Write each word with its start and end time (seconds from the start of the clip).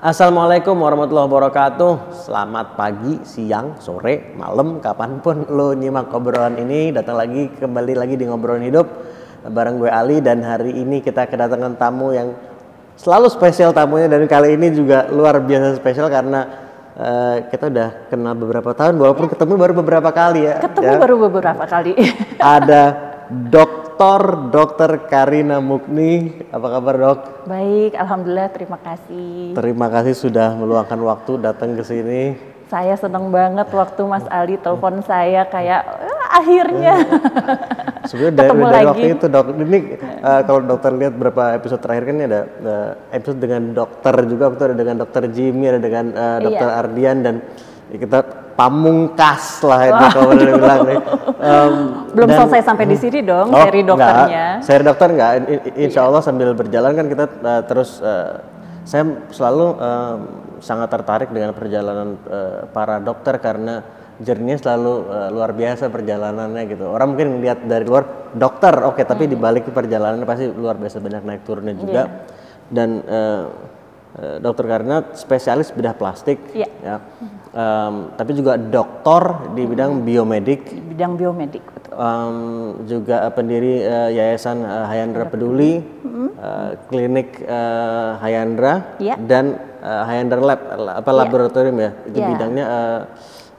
Assalamualaikum 0.00 0.80
warahmatullahi 0.80 1.28
wabarakatuh. 1.28 2.24
Selamat 2.24 2.72
pagi, 2.72 3.20
siang, 3.20 3.76
sore, 3.84 4.32
malam, 4.32 4.80
kapan 4.80 5.20
pun 5.20 5.44
lo 5.52 5.76
nyimak 5.76 6.08
obrolan 6.16 6.56
ini. 6.56 6.88
Datang 6.88 7.20
lagi, 7.20 7.52
kembali 7.52 8.00
lagi 8.00 8.16
di 8.16 8.24
ngobrolan 8.24 8.64
hidup 8.64 8.88
bareng 9.44 9.76
gue 9.76 9.92
Ali 9.92 10.24
dan 10.24 10.40
hari 10.40 10.72
ini 10.72 11.04
kita 11.04 11.28
kedatangan 11.28 11.76
tamu 11.76 12.16
yang 12.16 12.32
selalu 12.96 13.28
spesial 13.28 13.76
tamunya 13.76 14.08
dan 14.08 14.24
kali 14.24 14.56
ini 14.56 14.72
juga 14.72 15.04
luar 15.12 15.36
biasa 15.36 15.76
spesial 15.76 16.08
karena 16.08 16.48
uh, 16.96 17.36
kita 17.52 17.68
udah 17.68 17.88
kenal 18.08 18.32
beberapa 18.40 18.72
tahun 18.72 18.96
walaupun 18.96 19.28
ketemu 19.28 19.52
baru 19.60 19.72
beberapa 19.84 20.08
kali 20.16 20.48
ya. 20.48 20.64
Ketemu 20.64 20.96
ya. 20.96 20.96
baru 20.96 21.28
beberapa 21.28 21.64
kali. 21.68 21.92
Ada 22.40 22.84
Dokter 24.00 24.48
Dokter 24.48 24.90
Karina 25.12 25.60
Mukni. 25.60 26.32
Apa 26.48 26.80
kabar, 26.80 26.96
Dok? 26.96 27.44
Baik, 27.44 27.92
alhamdulillah 28.00 28.48
terima 28.48 28.80
kasih. 28.80 29.52
Terima 29.52 29.92
kasih 29.92 30.16
sudah 30.16 30.56
meluangkan 30.56 30.96
waktu 31.04 31.36
datang 31.36 31.76
ke 31.76 31.84
sini. 31.84 32.32
Saya 32.72 32.96
senang 32.96 33.28
banget 33.28 33.68
waktu 33.68 34.00
Mas 34.08 34.24
Ali 34.32 34.56
telepon 34.56 35.04
saya 35.04 35.44
kayak 35.44 35.84
eh, 36.00 36.20
akhirnya. 36.32 36.94
Sebenarnya 38.08 38.40
dari, 38.40 38.48
Ketemu 38.48 38.64
dari 38.64 38.72
lagi. 38.72 38.88
waktu 38.88 39.06
itu 39.20 39.26
dok, 39.28 39.46
ini 39.68 39.78
uh, 40.24 40.40
kalau 40.48 40.60
dokter 40.64 40.90
lihat 40.96 41.14
berapa 41.20 41.42
episode 41.60 41.80
terakhir 41.84 42.04
kan 42.08 42.14
ini 42.16 42.24
ada 42.24 42.40
uh, 42.64 42.90
episode 43.12 43.36
dengan 43.36 43.62
dokter 43.76 44.14
juga, 44.24 44.44
waktu 44.48 44.62
ada 44.72 44.76
dengan 44.80 44.96
dokter 44.96 45.22
Jimmy, 45.28 45.68
ada 45.68 45.76
dengan 45.76 46.04
uh, 46.16 46.38
dokter 46.40 46.68
Iya. 46.72 46.80
Ardian 46.80 47.16
dan 47.20 47.34
ya 47.92 47.96
kita 48.00 48.39
pamungkas 48.60 49.64
lah 49.64 49.80
itu 49.88 50.04
kalau 50.12 50.30
boleh 50.36 50.52
bilang 50.52 50.80
nih. 50.84 50.98
Um, 51.40 51.72
Belum 52.12 52.28
dan- 52.28 52.38
selesai 52.44 52.60
sampai 52.68 52.84
di 52.84 52.96
sini 53.00 53.24
dong 53.24 53.48
Oh, 53.48 53.64
seri 53.64 53.80
dokternya. 53.80 54.44
Enggak. 54.60 54.66
Seri 54.68 54.82
dokter 54.84 55.08
enggak. 55.08 55.30
I- 55.40 55.62
i- 55.64 55.76
Insya 55.88 56.04
Allah 56.04 56.20
sambil 56.20 56.52
berjalan 56.52 56.92
kan 56.92 57.06
kita 57.08 57.24
uh, 57.40 57.62
terus 57.64 58.04
uh, 58.04 58.44
saya 58.84 59.04
selalu 59.32 59.66
um, 59.80 60.18
sangat 60.60 60.92
tertarik 60.92 61.32
dengan 61.32 61.56
perjalanan 61.56 62.20
uh, 62.28 62.68
para 62.68 63.00
dokter 63.00 63.40
karena 63.40 63.80
journey 64.20 64.60
selalu 64.60 65.08
uh, 65.08 65.28
luar 65.32 65.56
biasa 65.56 65.88
perjalanannya 65.88 66.62
gitu. 66.68 66.84
Orang 66.84 67.16
mungkin 67.16 67.40
melihat 67.40 67.64
dari 67.64 67.88
luar 67.88 68.04
dokter, 68.36 68.76
oke, 68.84 69.00
tapi 69.00 69.24
di 69.24 69.36
balik 69.36 69.72
perjalanan 69.72 70.20
pasti 70.28 70.44
luar 70.44 70.76
biasa 70.76 71.00
banyak 71.00 71.22
naik 71.24 71.42
turunnya 71.48 71.72
juga. 71.72 72.02
Dan 72.68 73.00
uh, 73.00 73.42
uh, 74.20 74.36
dokter 74.38 74.68
karena 74.68 75.08
spesialis 75.16 75.72
bedah 75.72 75.96
plastik, 75.96 76.36
Iya. 76.52 76.68
ya. 76.84 76.96
Um, 77.50 78.14
tapi 78.14 78.38
juga 78.38 78.54
doktor 78.54 79.50
di 79.58 79.66
bidang 79.66 80.06
biomedik 80.06 80.70
Di 80.70 80.78
bidang 80.86 81.18
biomedik 81.18 81.66
betul. 81.66 81.98
um, 81.98 82.36
juga 82.86 83.26
uh, 83.26 83.32
pendiri 83.34 83.82
uh, 83.82 84.06
Yayasan 84.06 84.62
uh, 84.62 84.86
Hayandra 84.86 85.26
Peduli, 85.26 85.82
uh, 86.38 86.78
klinik 86.86 87.42
uh, 87.42 88.22
Hayandra 88.22 88.94
Iya. 89.02 89.18
dan 89.18 89.58
uh, 89.82 90.06
Hayandra 90.06 90.38
Lab 90.38 90.60
apa 90.94 91.10
laboratorium 91.10 91.74
ya 91.74 91.90
itu 92.06 92.22
Iya. 92.22 92.28
bidangnya 92.30 92.64
uh, 92.70 93.00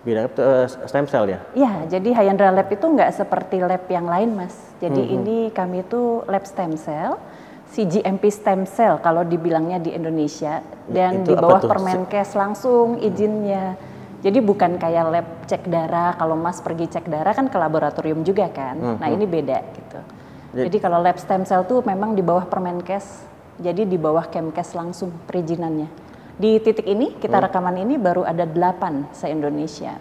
bidang 0.01 0.25
uh, 0.39 0.65
stem 0.87 1.05
cell 1.05 1.27
ya. 1.27 1.43
Ya, 1.51 1.83
jadi 1.85 2.15
Hayandra 2.15 2.47
Lab 2.47 2.71
itu 2.71 2.87
nggak 2.87 3.11
seperti 3.11 3.59
lab 3.59 3.85
yang 3.85 4.07
lain, 4.07 4.33
Mas. 4.33 4.55
Jadi 4.79 4.97
Mm-hmm. 4.97 5.17
ini 5.19 5.37
kami 5.51 5.83
itu 5.83 6.23
lab 6.25 6.47
stem 6.47 6.73
cell, 6.73 7.19
CGMP 7.71 8.27
stem 8.27 8.67
cell 8.67 8.99
kalau 8.99 9.23
dibilangnya 9.23 9.79
di 9.79 9.95
Indonesia 9.95 10.59
dan 10.91 11.23
Itu 11.23 11.31
di 11.31 11.33
bawah? 11.39 11.63
Permenkes 11.63 12.35
langsung 12.35 12.99
izinnya. 12.99 13.79
Jadi 14.21 14.37
bukan 14.43 14.77
kayak 14.77 15.03
lab 15.07 15.27
cek 15.47 15.65
darah, 15.71 16.13
kalau 16.19 16.35
Mas 16.37 16.59
pergi 16.61 16.91
cek 16.91 17.07
darah 17.09 17.33
kan 17.33 17.47
ke 17.47 17.57
laboratorium 17.57 18.21
juga 18.21 18.51
kan. 18.51 18.77
Mm-hmm. 18.77 18.97
Nah, 19.01 19.09
ini 19.09 19.25
beda 19.25 19.57
gitu. 19.73 19.99
Jadi 20.51 20.77
kalau 20.83 20.99
lab 20.99 21.15
stem 21.15 21.47
cell 21.47 21.63
tuh 21.63 21.79
memang 21.87 22.11
di 22.11 22.19
bawah 22.19 22.43
Permenkes, 22.43 23.23
jadi 23.55 23.87
di 23.87 23.95
bawah 23.95 24.27
Kemkes 24.27 24.75
langsung 24.75 25.09
perizinannya. 25.25 25.87
Di 26.35 26.59
titik 26.59 26.85
ini 26.85 27.15
kita 27.17 27.39
Mm. 27.39 27.43
rekaman 27.47 27.75
ini 27.79 27.95
baru 27.95 28.27
ada 28.27 28.43
8 28.43 29.09
se-Indonesia. 29.15 29.95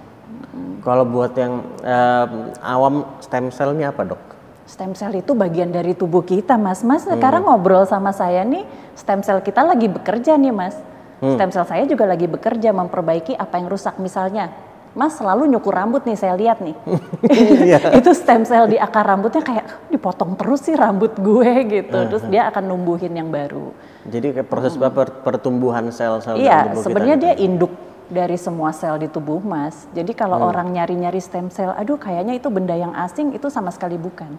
Kalau 0.83 1.05
buat 1.07 1.37
yang 1.39 1.63
um, 1.85 2.31
awam 2.65 2.95
stem 3.23 3.53
cell-nya 3.53 3.95
apa 3.95 4.11
dok? 4.11 4.23
Stem 4.71 4.95
cell 4.95 5.19
itu 5.19 5.35
bagian 5.35 5.75
dari 5.75 5.99
tubuh 5.99 6.23
kita, 6.23 6.55
Mas. 6.55 6.87
Mas 6.87 7.03
sekarang 7.03 7.43
ngobrol 7.43 7.83
sama 7.91 8.15
saya 8.15 8.47
nih, 8.47 8.63
stem 8.95 9.19
cell 9.19 9.43
kita 9.43 9.67
lagi 9.67 9.91
bekerja 9.91 10.39
nih, 10.39 10.55
Mas. 10.55 10.79
Stem 11.19 11.51
cell 11.51 11.67
saya 11.67 11.91
juga 11.91 12.07
lagi 12.07 12.31
bekerja 12.31 12.71
memperbaiki 12.71 13.35
apa 13.35 13.59
yang 13.59 13.67
rusak. 13.67 13.99
Misalnya, 13.99 14.55
Mas 14.95 15.19
selalu 15.19 15.51
nyukur 15.51 15.75
rambut 15.75 16.07
nih, 16.07 16.15
saya 16.15 16.39
lihat 16.39 16.63
nih. 16.63 16.79
itu 17.99 18.11
stem 18.15 18.47
cell 18.47 18.71
di 18.71 18.79
akar 18.79 19.11
rambutnya 19.11 19.43
kayak 19.43 19.91
dipotong 19.91 20.39
terus 20.39 20.63
sih 20.63 20.79
rambut 20.79 21.19
gue 21.19 21.51
gitu. 21.67 21.99
Terus 22.07 22.23
dia 22.31 22.47
akan 22.47 22.71
numbuhin 22.71 23.11
yang 23.11 23.27
baru. 23.27 23.75
Jadi 24.07 24.39
kayak 24.39 24.47
proses 24.47 24.79
per- 24.79 25.19
pertumbuhan 25.27 25.91
sel-sel 25.91 26.39
Iya, 26.39 26.79
sebenarnya 26.79 27.17
gitu. 27.19 27.25
dia 27.27 27.35
induk 27.43 27.90
dari 28.11 28.35
semua 28.35 28.75
sel 28.75 28.99
di 28.99 29.07
tubuh 29.07 29.39
Mas. 29.41 29.87
Jadi 29.95 30.13
kalau 30.13 30.43
orang 30.43 30.75
nyari-nyari 30.75 31.23
stem 31.23 31.49
cell, 31.49 31.73
aduh 31.79 31.97
kayaknya 31.97 32.37
itu 32.37 32.51
benda 32.51 32.75
yang 32.75 32.93
asing, 32.93 33.33
itu 33.33 33.47
sama 33.49 33.71
sekali 33.71 33.95
bukan. 33.97 34.35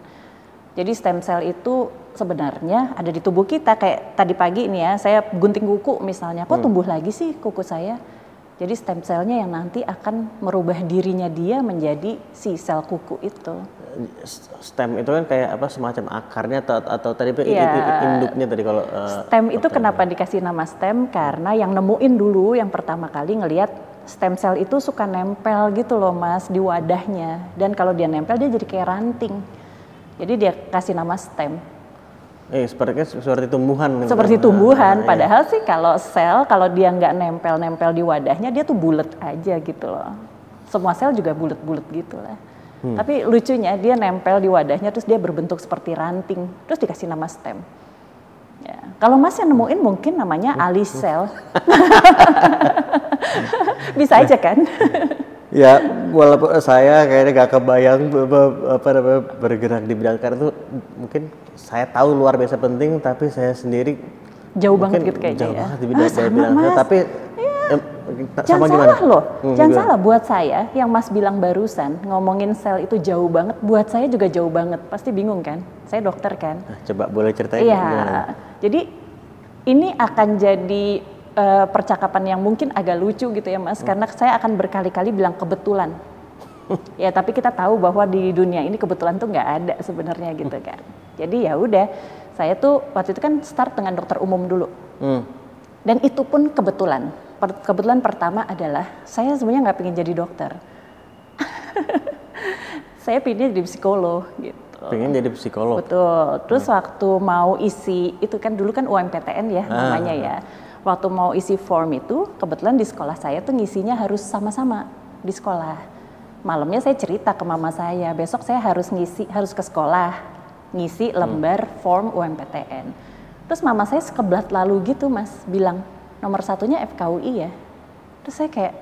Jadi 0.76 0.92
stem 0.92 1.18
cell 1.24 1.40
itu 1.44 1.88
sebenarnya 2.12 2.96
ada 2.96 3.08
di 3.08 3.20
tubuh 3.20 3.48
kita 3.48 3.76
kayak 3.76 4.16
tadi 4.16 4.36
pagi 4.36 4.68
ini 4.68 4.84
ya, 4.84 4.96
saya 5.00 5.24
gunting 5.24 5.64
kuku 5.64 6.04
misalnya, 6.04 6.44
kok 6.44 6.60
tumbuh 6.60 6.84
lagi 6.84 7.12
sih 7.12 7.32
kuku 7.36 7.64
saya? 7.64 7.96
Jadi 8.62 8.78
stem 8.78 9.02
cellnya 9.02 9.42
yang 9.42 9.50
nanti 9.50 9.82
akan 9.82 10.38
merubah 10.38 10.78
dirinya 10.86 11.26
dia 11.26 11.58
menjadi 11.66 12.14
si 12.30 12.54
sel 12.54 12.86
kuku 12.86 13.18
itu. 13.18 13.58
stem 14.62 15.02
itu 15.02 15.10
kan 15.10 15.26
kayak 15.26 15.58
apa 15.58 15.66
semacam 15.66 16.04
akarnya 16.14 16.62
atau, 16.62 16.78
atau 16.78 17.10
tadi 17.10 17.34
i- 17.42 17.58
induknya 18.06 18.46
tadi 18.46 18.62
kalau 18.62 18.86
uh, 18.86 19.26
Stem 19.26 19.50
itu 19.50 19.66
kenapa 19.66 20.06
dikasih 20.06 20.38
nama 20.40 20.62
stem? 20.62 21.10
Karena 21.10 21.58
yang 21.58 21.74
nemuin 21.74 22.14
dulu 22.14 22.54
yang 22.54 22.70
pertama 22.70 23.10
kali 23.10 23.34
ngelihat 23.42 23.68
stem 24.06 24.38
cell 24.38 24.54
itu 24.54 24.78
suka 24.78 25.10
nempel 25.10 25.74
gitu 25.74 25.98
loh 25.98 26.14
mas 26.14 26.46
di 26.46 26.62
wadahnya. 26.62 27.50
Dan 27.58 27.74
kalau 27.74 27.90
dia 27.90 28.06
nempel 28.06 28.38
dia 28.38 28.46
jadi 28.46 28.62
kayak 28.62 28.86
ranting. 28.86 29.42
Jadi 30.22 30.32
dia 30.38 30.54
kasih 30.70 30.94
nama 30.94 31.18
stem. 31.18 31.58
Eh 32.52 32.68
sepertinya 32.68 33.08
seperti 33.08 33.48
tumbuhan. 33.48 34.04
Seperti 34.04 34.36
Ah, 34.36 34.42
tumbuhan. 34.44 34.96
iya. 35.00 35.08
Padahal 35.08 35.42
sih 35.48 35.60
kalau 35.64 35.96
sel 35.96 36.44
kalau 36.44 36.68
dia 36.68 36.92
nggak 36.92 37.12
nempel-nempel 37.16 37.96
di 37.96 38.04
wadahnya 38.04 38.52
dia 38.52 38.60
tuh 38.60 38.76
bulat 38.76 39.08
aja 39.18 39.56
gitu 39.56 39.86
loh. 39.88 40.12
Semua 40.68 40.92
sel 40.92 41.16
juga 41.16 41.32
bulat-bulat 41.32 41.84
gitu 41.88 42.20
lah. 42.20 42.36
Hmm. 42.84 42.98
Tapi 42.98 43.24
lucunya 43.24 43.72
dia 43.80 43.96
nempel 43.96 44.36
di 44.36 44.52
wadahnya 44.52 44.92
terus 44.92 45.08
dia 45.08 45.16
berbentuk 45.16 45.58
seperti 45.58 45.96
ranting. 45.96 46.44
Terus 46.68 46.76
dikasih 46.76 47.08
nama 47.08 47.24
stem. 47.24 47.56
Ya. 48.62 48.78
Kalau 49.00 49.16
Mas 49.16 49.34
yang 49.40 49.48
nemuin 49.48 49.80
mungkin 49.80 50.12
namanya 50.14 50.54
alisel. 50.54 51.26
Bisa 53.98 54.22
aja 54.22 54.36
kan? 54.36 54.58
Ya, 55.52 55.84
walaupun 56.10 56.48
saya 56.64 57.04
kayaknya 57.04 57.44
gak 57.44 57.50
kebayang 57.52 58.08
be- 58.08 58.56
apa 58.72 58.88
namanya 58.92 59.20
bergerak 59.36 59.84
di 59.84 59.92
bidang 59.92 60.16
karena 60.16 60.36
itu 60.40 60.48
mungkin 60.96 61.22
saya 61.54 61.84
tahu 61.84 62.12
luar 62.12 62.34
biasa 62.34 62.56
penting, 62.56 62.96
tapi 62.98 63.28
saya 63.28 63.52
sendiri 63.52 63.96
Jauh 64.52 64.76
banget 64.76 65.00
gitu 65.06 65.16
kayaknya 65.16 65.40
jauh 65.42 65.54
ya. 65.54 65.64
banget 65.64 65.78
Ah, 65.96 66.08
sama. 66.10 66.44
Mas. 66.50 66.74
tapi 66.76 66.96
em, 67.64 67.80
ta- 68.30 68.44
Jangan 68.44 68.60
sama 68.60 68.66
gimana? 68.66 68.84
salah 68.84 69.00
loh, 69.02 69.22
Hmm, 69.40 69.54
jangan 69.54 69.70
gimana? 69.70 69.80
salah 69.80 69.96
buat 69.98 70.22
saya 70.22 70.60
yang 70.72 70.88
Mas 70.88 71.08
bilang 71.08 71.36
barusan 71.38 71.90
ngomongin 72.02 72.52
sel 72.52 72.80
itu 72.80 72.96
jauh 72.98 73.26
banget, 73.26 73.56
buat 73.58 73.86
saya 73.86 74.06
juga 74.06 74.26
jauh 74.26 74.48
banget. 74.48 74.80
Pasti 74.86 75.08
bingung 75.08 75.40
kan? 75.40 75.60
Saya 75.84 76.00
dokter 76.02 76.36
kan? 76.36 76.60
Nah, 76.60 76.78
coba 76.82 77.04
boleh 77.06 77.32
ceritain 77.32 77.62
Iya. 77.62 77.80
gimana? 77.80 78.20
Jadi 78.58 78.80
ini 79.64 79.88
akan 79.90 80.28
jadi 80.36 80.86
eh, 81.32 81.66
percakapan 81.66 82.22
yang 82.28 82.40
mungkin 82.40 82.68
agak 82.70 82.92
lucu 82.94 83.24
gitu 83.26 83.48
ya 83.48 83.56
Mas, 83.56 83.80
karena 83.80 84.04
saya 84.06 84.36
akan 84.36 84.52
berkali-kali 84.52 85.08
bilang 85.10 85.32
kebetulan. 85.32 85.96
ya 87.00 87.08
tapi 87.08 87.32
kita 87.32 87.48
tahu 87.48 87.76
bahwa 87.76 88.04
di 88.04 88.30
dunia 88.30 88.60
ini 88.60 88.76
kebetulan 88.76 89.16
tuh 89.16 89.26
nggak 89.26 89.48
ada 89.58 89.74
sebenarnya 89.80 90.28
gitu 90.34 90.52
kan. 90.60 90.76
Jadi 91.20 91.44
ya 91.44 91.56
udah, 91.60 91.86
saya 92.36 92.56
tuh 92.56 92.80
waktu 92.96 93.12
itu 93.12 93.20
kan 93.20 93.44
start 93.44 93.76
dengan 93.76 93.92
dokter 93.96 94.16
umum 94.18 94.48
dulu. 94.48 94.66
Hmm. 95.00 95.22
Dan 95.82 96.00
itu 96.00 96.22
pun 96.24 96.48
kebetulan. 96.48 97.12
Per- 97.42 97.60
kebetulan 97.66 97.98
pertama 97.98 98.46
adalah 98.46 98.86
saya 99.02 99.34
sebenarnya 99.34 99.70
nggak 99.70 99.78
pengen 99.82 99.94
jadi 99.98 100.12
dokter. 100.14 100.50
saya 103.04 103.18
pengen 103.18 103.50
jadi 103.52 103.62
psikolog 103.66 104.30
gitu. 104.38 104.82
Pengen 104.88 105.10
jadi 105.10 105.30
psikolog. 105.34 105.82
Betul. 105.82 106.42
Terus 106.48 106.64
waktu 106.70 107.08
mau 107.18 107.58
isi 107.58 108.14
itu 108.22 108.36
kan 108.38 108.54
dulu 108.54 108.70
kan 108.70 108.86
UMPTN 108.86 109.46
ya 109.50 109.64
namanya 109.66 110.14
ya. 110.14 110.36
Waktu 110.82 111.06
mau 111.10 111.30
isi 111.34 111.54
form 111.54 111.94
itu 111.94 112.26
kebetulan 112.38 112.74
di 112.74 112.86
sekolah 112.86 113.14
saya 113.14 113.38
tuh 113.38 113.54
ngisinya 113.54 113.94
harus 113.94 114.22
sama-sama 114.22 114.90
di 115.22 115.30
sekolah. 115.30 115.78
Malamnya 116.42 116.82
saya 116.82 116.98
cerita 116.98 117.30
ke 117.30 117.44
mama 117.46 117.70
saya, 117.70 118.10
besok 118.10 118.42
saya 118.42 118.58
harus 118.58 118.90
ngisi 118.90 119.30
harus 119.30 119.54
ke 119.54 119.62
sekolah 119.62 120.31
ngisi 120.72 121.12
lembar 121.12 121.68
form 121.84 122.10
UMPTN. 122.16 122.90
Terus 123.46 123.60
mama 123.60 123.84
saya 123.84 124.00
sekeblat 124.00 124.48
lalu 124.48 124.80
gitu 124.92 125.12
mas, 125.12 125.30
bilang 125.44 125.84
nomor 126.24 126.40
satunya 126.40 126.80
FKUI 126.88 127.32
ya. 127.46 127.50
Terus 128.24 128.34
saya 128.40 128.48
kayak 128.48 128.74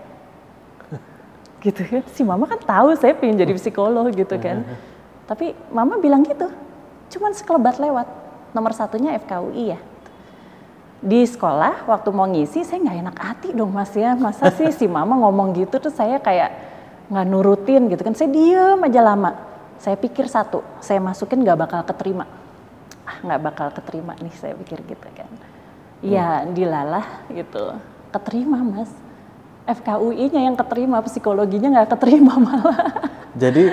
gitu 1.66 1.82
kan, 1.82 2.02
si 2.14 2.22
mama 2.22 2.46
kan 2.46 2.62
tahu 2.62 2.94
saya 2.94 3.14
pengen 3.18 3.42
jadi 3.42 3.52
psikolog 3.58 4.06
gitu 4.14 4.38
kan. 4.38 4.62
Tapi 5.30 5.54
mama 5.70 5.98
bilang 5.98 6.22
gitu, 6.26 6.50
cuman 7.18 7.34
sekelebat 7.34 7.78
lewat. 7.82 8.06
Nomor 8.50 8.74
satunya 8.74 9.14
FKUI 9.18 9.64
ya. 9.74 9.78
di 11.00 11.24
sekolah 11.24 11.88
waktu 11.88 12.12
mau 12.12 12.28
ngisi 12.28 12.60
saya 12.60 12.76
nggak 12.76 12.98
enak 13.00 13.16
hati 13.16 13.48
dong 13.56 13.72
mas 13.72 13.88
ya 13.96 14.12
masa 14.20 14.52
sih 14.52 14.68
si 14.68 14.84
mama 14.84 15.16
ngomong 15.16 15.56
gitu 15.56 15.80
terus 15.80 15.96
saya 15.96 16.20
kayak 16.20 16.52
nggak 17.08 17.24
nurutin 17.24 17.88
gitu 17.88 18.04
kan 18.04 18.12
saya 18.12 18.28
diem 18.28 18.76
aja 18.84 19.00
lama 19.00 19.32
saya 19.80 19.96
pikir 19.96 20.28
satu 20.28 20.60
saya 20.84 21.00
masukin 21.00 21.40
nggak 21.40 21.58
bakal 21.58 21.80
keterima 21.82 22.28
ah 23.08 23.16
nggak 23.24 23.40
bakal 23.40 23.68
keterima 23.72 24.12
nih 24.20 24.34
saya 24.36 24.54
pikir 24.54 24.84
gitu 24.84 25.08
kan 25.16 25.30
ya 26.04 26.44
dilalah 26.44 27.26
gitu 27.32 27.74
keterima 28.12 28.60
mas 28.60 28.92
FKUI-nya 29.70 30.50
yang 30.50 30.56
keterima, 30.58 30.98
psikologinya 31.04 31.68
nggak 31.78 31.88
keterima 31.94 32.34
malah. 32.46 32.90
Jadi 33.38 33.70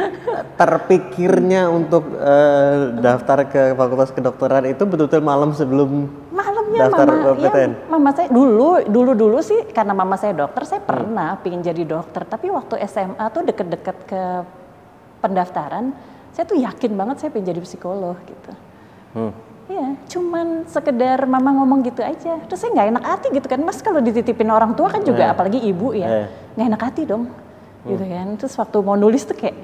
terpikirnya 0.54 1.66
untuk 1.66 2.14
uh, 2.14 2.94
daftar 3.02 3.42
ke 3.50 3.74
Fakultas 3.74 4.14
Kedokteran 4.14 4.70
itu 4.70 4.86
betul-betul 4.86 5.26
malam 5.26 5.50
sebelum 5.58 6.06
Malamnya 6.30 6.86
daftar 6.86 7.08
mama, 7.10 7.34
PTN. 7.42 7.72
Ya, 7.74 7.90
mama 7.90 8.10
saya 8.14 8.28
dulu, 8.30 8.86
dulu 8.86 9.12
dulu 9.18 9.38
sih 9.42 9.66
karena 9.74 9.98
mama 9.98 10.14
saya 10.14 10.38
dokter, 10.38 10.62
saya 10.70 10.82
pernah 10.86 11.34
hmm. 11.34 11.42
pingin 11.42 11.62
jadi 11.66 11.84
dokter. 11.90 12.22
Tapi 12.30 12.54
waktu 12.54 12.78
SMA 12.86 13.26
tuh 13.34 13.42
deket-deket 13.50 13.98
ke 14.06 14.22
pendaftaran, 15.20 15.94
saya 16.34 16.46
tuh 16.46 16.58
yakin 16.62 16.94
banget 16.94 17.16
saya 17.22 17.30
pengen 17.34 17.50
jadi 17.56 17.62
psikolog 17.66 18.18
gitu. 18.26 18.52
Hmm. 19.18 19.34
Iya, 19.68 20.00
cuman 20.08 20.64
sekedar 20.64 21.28
mama 21.28 21.52
ngomong 21.60 21.84
gitu 21.84 22.00
aja. 22.00 22.40
Terus 22.48 22.60
saya 22.62 22.72
nggak 22.72 22.88
enak 22.88 23.04
hati 23.04 23.28
gitu 23.36 23.48
kan, 23.52 23.60
mas 23.68 23.84
kalau 23.84 24.00
dititipin 24.00 24.48
orang 24.48 24.72
tua 24.80 24.88
kan 24.88 25.04
juga, 25.04 25.28
yeah. 25.28 25.34
apalagi 25.36 25.60
ibu 25.60 25.92
ya, 25.92 26.08
iya. 26.08 26.26
nggak 26.56 26.68
enak 26.72 26.82
hati 26.88 27.02
dong, 27.04 27.28
hmm. 27.28 27.90
gitu 27.92 28.04
kan. 28.08 28.28
Terus 28.40 28.54
waktu 28.56 28.78
mau 28.80 28.96
nulis 28.96 29.28
tuh 29.28 29.36
kayak, 29.36 29.60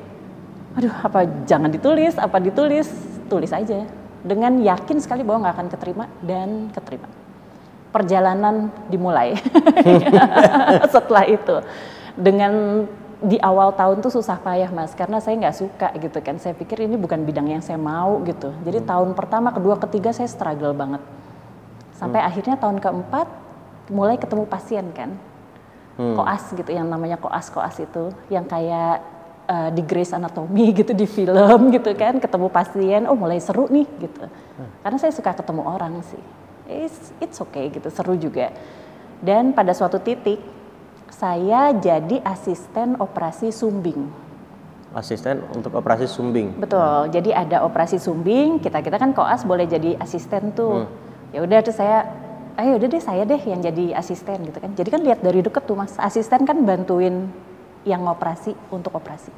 aduh 0.75 0.91
apa 1.07 1.19
jangan 1.47 1.71
ditulis, 1.71 2.19
apa 2.19 2.38
ditulis, 2.44 2.91
tulis 3.31 3.51
aja. 3.55 3.88
Dengan 4.23 4.59
yakin 4.59 5.00
sekali 5.00 5.23
bahwa 5.23 5.47
nggak 5.47 5.55
akan 5.55 5.67
keterima 5.71 6.05
dan 6.19 6.67
keterima. 6.75 7.07
Perjalanan 7.95 8.73
dimulai 8.91 9.39
setelah 10.94 11.23
itu 11.29 11.63
dengan 12.17 12.85
di 13.24 13.40
awal 13.40 13.72
tahun 13.72 14.04
tuh 14.04 14.12
susah 14.20 14.36
payah 14.36 14.68
mas 14.68 14.92
karena 14.92 15.24
saya 15.24 15.40
nggak 15.40 15.56
suka 15.56 15.88
gitu 15.96 16.20
kan. 16.20 16.36
Saya 16.44 16.52
pikir 16.52 16.84
ini 16.84 17.00
bukan 17.00 17.24
bidang 17.24 17.48
yang 17.48 17.64
saya 17.64 17.80
mau 17.80 18.20
gitu. 18.28 18.52
Jadi 18.68 18.84
hmm. 18.84 18.88
tahun 18.88 19.10
pertama 19.16 19.56
kedua 19.56 19.80
ketiga 19.80 20.12
saya 20.12 20.28
struggle 20.28 20.75
banget. 20.75 21.00
Sampai 21.96 22.20
hmm. 22.20 22.30
akhirnya 22.30 22.56
tahun 22.60 22.78
keempat 22.84 23.28
mulai 23.96 24.20
ketemu 24.20 24.44
pasien 24.44 24.92
kan. 24.92 25.16
Hmm. 25.94 26.18
koas 26.18 26.50
gitu 26.58 26.74
yang 26.74 26.90
namanya 26.90 27.16
koas 27.16 27.48
koas 27.48 27.80
itu. 27.80 28.12
Yang 28.28 28.46
kayak 28.52 28.96
uh, 29.48 29.70
di 29.72 29.81
Grace 29.88 30.12
Anatomy 30.12 30.74
gitu 30.84 30.92
di 30.92 31.08
film 31.08 31.72
gitu 31.72 31.96
kan. 31.96 32.20
Ketemu 32.20 32.52
pasien 32.52 33.08
oh 33.08 33.16
mulai 33.16 33.40
seru 33.40 33.72
nih 33.72 33.88
gitu. 34.04 34.28
Hmm. 34.28 34.70
karena 34.84 34.98
saya 35.00 35.16
suka 35.16 35.31
ketemu 35.31 35.64
orang 35.64 36.04
sih. 36.04 36.24
It's, 36.68 37.16
it's 37.24 37.40
okay 37.40 37.72
gitu 37.72 37.88
seru 37.88 38.20
juga. 38.20 38.52
Dan 39.24 39.56
pada 39.56 39.72
suatu 39.72 40.04
titik 40.04 40.44
saya 41.24 41.72
jadi 41.72 42.20
asisten 42.28 43.00
operasi 43.00 43.48
sumbing. 43.56 44.12
Asisten 44.92 45.40
untuk 45.56 45.72
operasi 45.80 46.04
sumbing. 46.04 46.60
Betul. 46.60 47.08
Jadi 47.16 47.31
ada 47.31 47.64
operasi 47.64 47.96
sumbing, 47.96 48.60
kita 48.60 48.84
kita 48.84 49.00
kan 49.00 49.16
koas 49.16 49.48
boleh 49.48 49.64
jadi 49.64 49.96
asisten 50.04 50.52
tuh. 50.52 50.84
Hmm. 50.84 50.92
Ya 51.31 51.40
udah 51.48 51.64
tuh 51.64 51.72
saya, 51.72 52.04
ayo 52.60 52.75
udah 52.75 52.88
deh 52.92 53.00
saya 53.00 53.24
deh 53.24 53.40
yang 53.40 53.64
jadi 53.64 53.96
asisten 53.96 54.52
gitu 54.52 54.60
kan. 54.60 54.75
Jadi 54.75 54.90
kan 54.92 55.00
lihat 55.00 55.24
dari 55.24 55.40
deket 55.40 55.64
tuh 55.64 55.80
mas, 55.80 55.96
asisten 55.96 56.44
kan 56.44 56.60
bantuin 56.60 57.31
yang 57.88 58.04
operasi 58.04 58.52
untuk 58.68 58.92
operasi. 59.00 59.31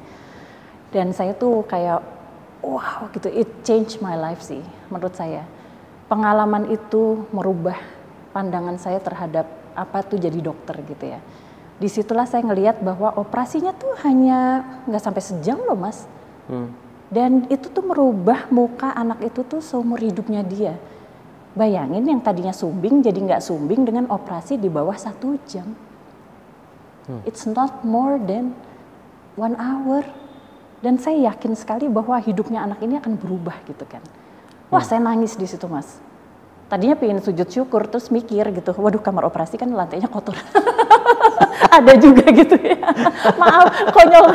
Dan 0.90 1.14
saya 1.14 1.38
tuh 1.38 1.62
kayak 1.70 2.02
wow 2.66 3.06
gitu, 3.14 3.30
it 3.30 3.48
change 3.62 4.02
my 4.02 4.18
life 4.18 4.42
sih 4.42 4.60
menurut 4.90 5.14
saya. 5.14 5.46
Pengalaman 6.10 6.66
itu 6.66 7.22
merubah 7.30 7.78
pandangan 8.34 8.74
saya 8.74 8.98
terhadap 8.98 9.46
apa 9.78 10.02
tuh 10.02 10.18
jadi 10.18 10.42
dokter 10.42 10.82
gitu 10.82 11.14
ya 11.14 11.22
di 11.76 11.88
situlah 11.92 12.24
saya 12.24 12.40
ngelihat 12.40 12.80
bahwa 12.80 13.12
operasinya 13.20 13.76
tuh 13.76 13.92
hanya 14.00 14.64
nggak 14.88 15.02
sampai 15.02 15.22
sejam 15.22 15.60
loh 15.64 15.76
mas. 15.76 16.08
Hmm. 16.46 16.70
dan 17.10 17.42
itu 17.50 17.66
tuh 17.74 17.82
merubah 17.82 18.46
muka 18.54 18.94
anak 18.94 19.18
itu 19.18 19.42
tuh 19.42 19.58
seumur 19.58 19.98
hidupnya 19.98 20.46
dia. 20.46 20.74
Bayangin 21.58 22.06
yang 22.06 22.22
tadinya 22.22 22.54
sumbing 22.54 23.02
jadi 23.02 23.18
nggak 23.18 23.42
sumbing 23.42 23.82
dengan 23.82 24.06
operasi 24.10 24.54
di 24.58 24.70
bawah 24.70 24.94
satu 24.94 25.38
jam. 25.46 25.66
Hmm. 27.06 27.22
it's 27.22 27.46
not 27.46 27.86
more 27.86 28.18
than 28.18 28.54
one 29.38 29.54
hour. 29.58 30.02
Dan 30.82 30.98
saya 31.02 31.32
yakin 31.32 31.54
sekali 31.58 31.86
bahwa 31.90 32.18
hidupnya 32.18 32.62
anak 32.62 32.82
ini 32.82 32.98
akan 32.98 33.18
berubah 33.18 33.58
gitu 33.66 33.86
kan. 33.86 34.02
Wah 34.70 34.82
hmm. 34.82 34.88
saya 34.90 35.00
nangis 35.02 35.34
di 35.34 35.46
situ 35.46 35.66
mas. 35.66 35.98
Tadinya 36.66 36.98
pengen 36.98 37.22
sujud 37.22 37.46
syukur 37.46 37.86
terus 37.86 38.10
mikir 38.10 38.50
gitu. 38.50 38.74
Waduh 38.74 39.02
kamar 39.02 39.26
operasi 39.26 39.58
kan 39.58 39.70
lantainya 39.70 40.10
kotor 40.10 40.34
ada 41.80 41.92
juga 42.00 42.24
gitu 42.44 42.56
ya. 42.58 42.78
Maaf, 43.36 43.92
konyol. 43.92 44.26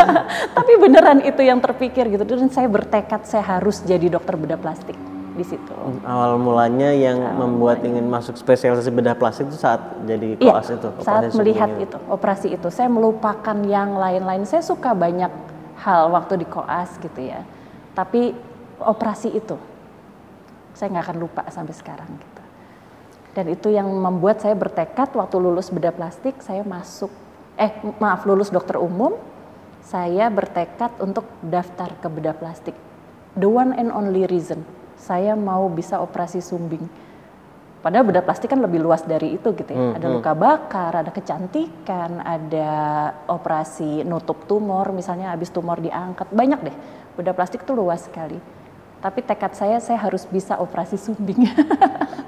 Tapi 0.56 0.72
beneran 0.78 1.18
itu 1.22 1.42
yang 1.42 1.58
terpikir 1.58 2.08
gitu. 2.10 2.22
Dan 2.22 2.50
saya 2.50 2.70
bertekad 2.70 3.26
saya 3.26 3.58
harus 3.58 3.82
jadi 3.82 4.06
dokter 4.06 4.38
bedah 4.38 4.58
plastik 4.58 4.96
di 5.34 5.42
situ. 5.42 5.74
Awal 6.06 6.38
mulanya 6.38 6.94
yang 6.94 7.18
Awal 7.18 7.38
membuat 7.46 7.82
mulanya. 7.82 7.90
ingin 7.98 8.06
masuk 8.06 8.34
spesialisasi 8.38 8.90
bedah 8.94 9.18
plastik 9.18 9.50
itu 9.50 9.58
saat 9.58 9.82
jadi 10.06 10.38
iya, 10.38 10.52
koas 10.54 10.70
iya, 10.70 10.76
itu. 10.78 10.88
Saat 11.02 11.22
melihat 11.34 11.70
itu, 11.82 11.98
operasi 12.06 12.46
itu, 12.54 12.68
saya 12.70 12.86
melupakan 12.86 13.58
yang 13.66 13.98
lain-lain. 13.98 14.46
Saya 14.46 14.62
suka 14.62 14.94
banyak 14.94 15.30
hal 15.82 16.14
waktu 16.14 16.38
di 16.38 16.46
koas 16.46 16.94
gitu 17.02 17.18
ya. 17.18 17.42
Tapi 17.98 18.34
operasi 18.78 19.34
itu, 19.34 19.58
saya 20.74 20.90
nggak 20.94 21.04
akan 21.10 21.18
lupa 21.18 21.42
sampai 21.50 21.74
sekarang. 21.74 22.33
Dan 23.34 23.50
itu 23.50 23.66
yang 23.66 23.90
membuat 23.90 24.38
saya 24.38 24.54
bertekad 24.54 25.10
waktu 25.18 25.36
lulus 25.42 25.74
bedah 25.74 25.90
plastik 25.90 26.38
saya 26.38 26.62
masuk 26.62 27.10
eh 27.58 27.70
maaf 27.98 28.26
lulus 28.26 28.50
dokter 28.50 28.78
umum 28.78 29.18
saya 29.82 30.30
bertekad 30.30 30.96
untuk 31.02 31.26
daftar 31.42 31.92
ke 31.98 32.08
bedah 32.08 32.34
plastik. 32.38 32.78
The 33.34 33.50
one 33.50 33.74
and 33.74 33.90
only 33.90 34.24
reason 34.30 34.62
saya 34.94 35.34
mau 35.34 35.66
bisa 35.66 35.98
operasi 35.98 36.38
sumbing. 36.38 36.86
Padahal 37.82 38.08
bedah 38.08 38.24
plastik 38.24 38.48
kan 38.48 38.64
lebih 38.64 38.80
luas 38.80 39.04
dari 39.04 39.36
itu 39.36 39.52
gitu 39.52 39.68
ya. 39.68 39.76
Hmm, 39.76 39.96
ada 40.00 40.06
hmm. 40.08 40.14
luka 40.16 40.32
bakar, 40.32 41.04
ada 41.04 41.10
kecantikan, 41.12 42.16
ada 42.24 42.70
operasi 43.28 44.08
nutup 44.08 44.48
tumor, 44.48 44.88
misalnya 44.96 45.36
habis 45.36 45.52
tumor 45.52 45.76
diangkat, 45.84 46.32
banyak 46.32 46.64
deh. 46.64 46.76
Bedah 47.20 47.36
plastik 47.36 47.60
itu 47.66 47.76
luas 47.76 48.08
sekali 48.08 48.63
tapi 49.04 49.20
tekad 49.20 49.52
saya 49.52 49.76
saya 49.84 50.00
harus 50.00 50.24
bisa 50.24 50.56
operasi 50.56 50.96
sumbing. 50.96 51.44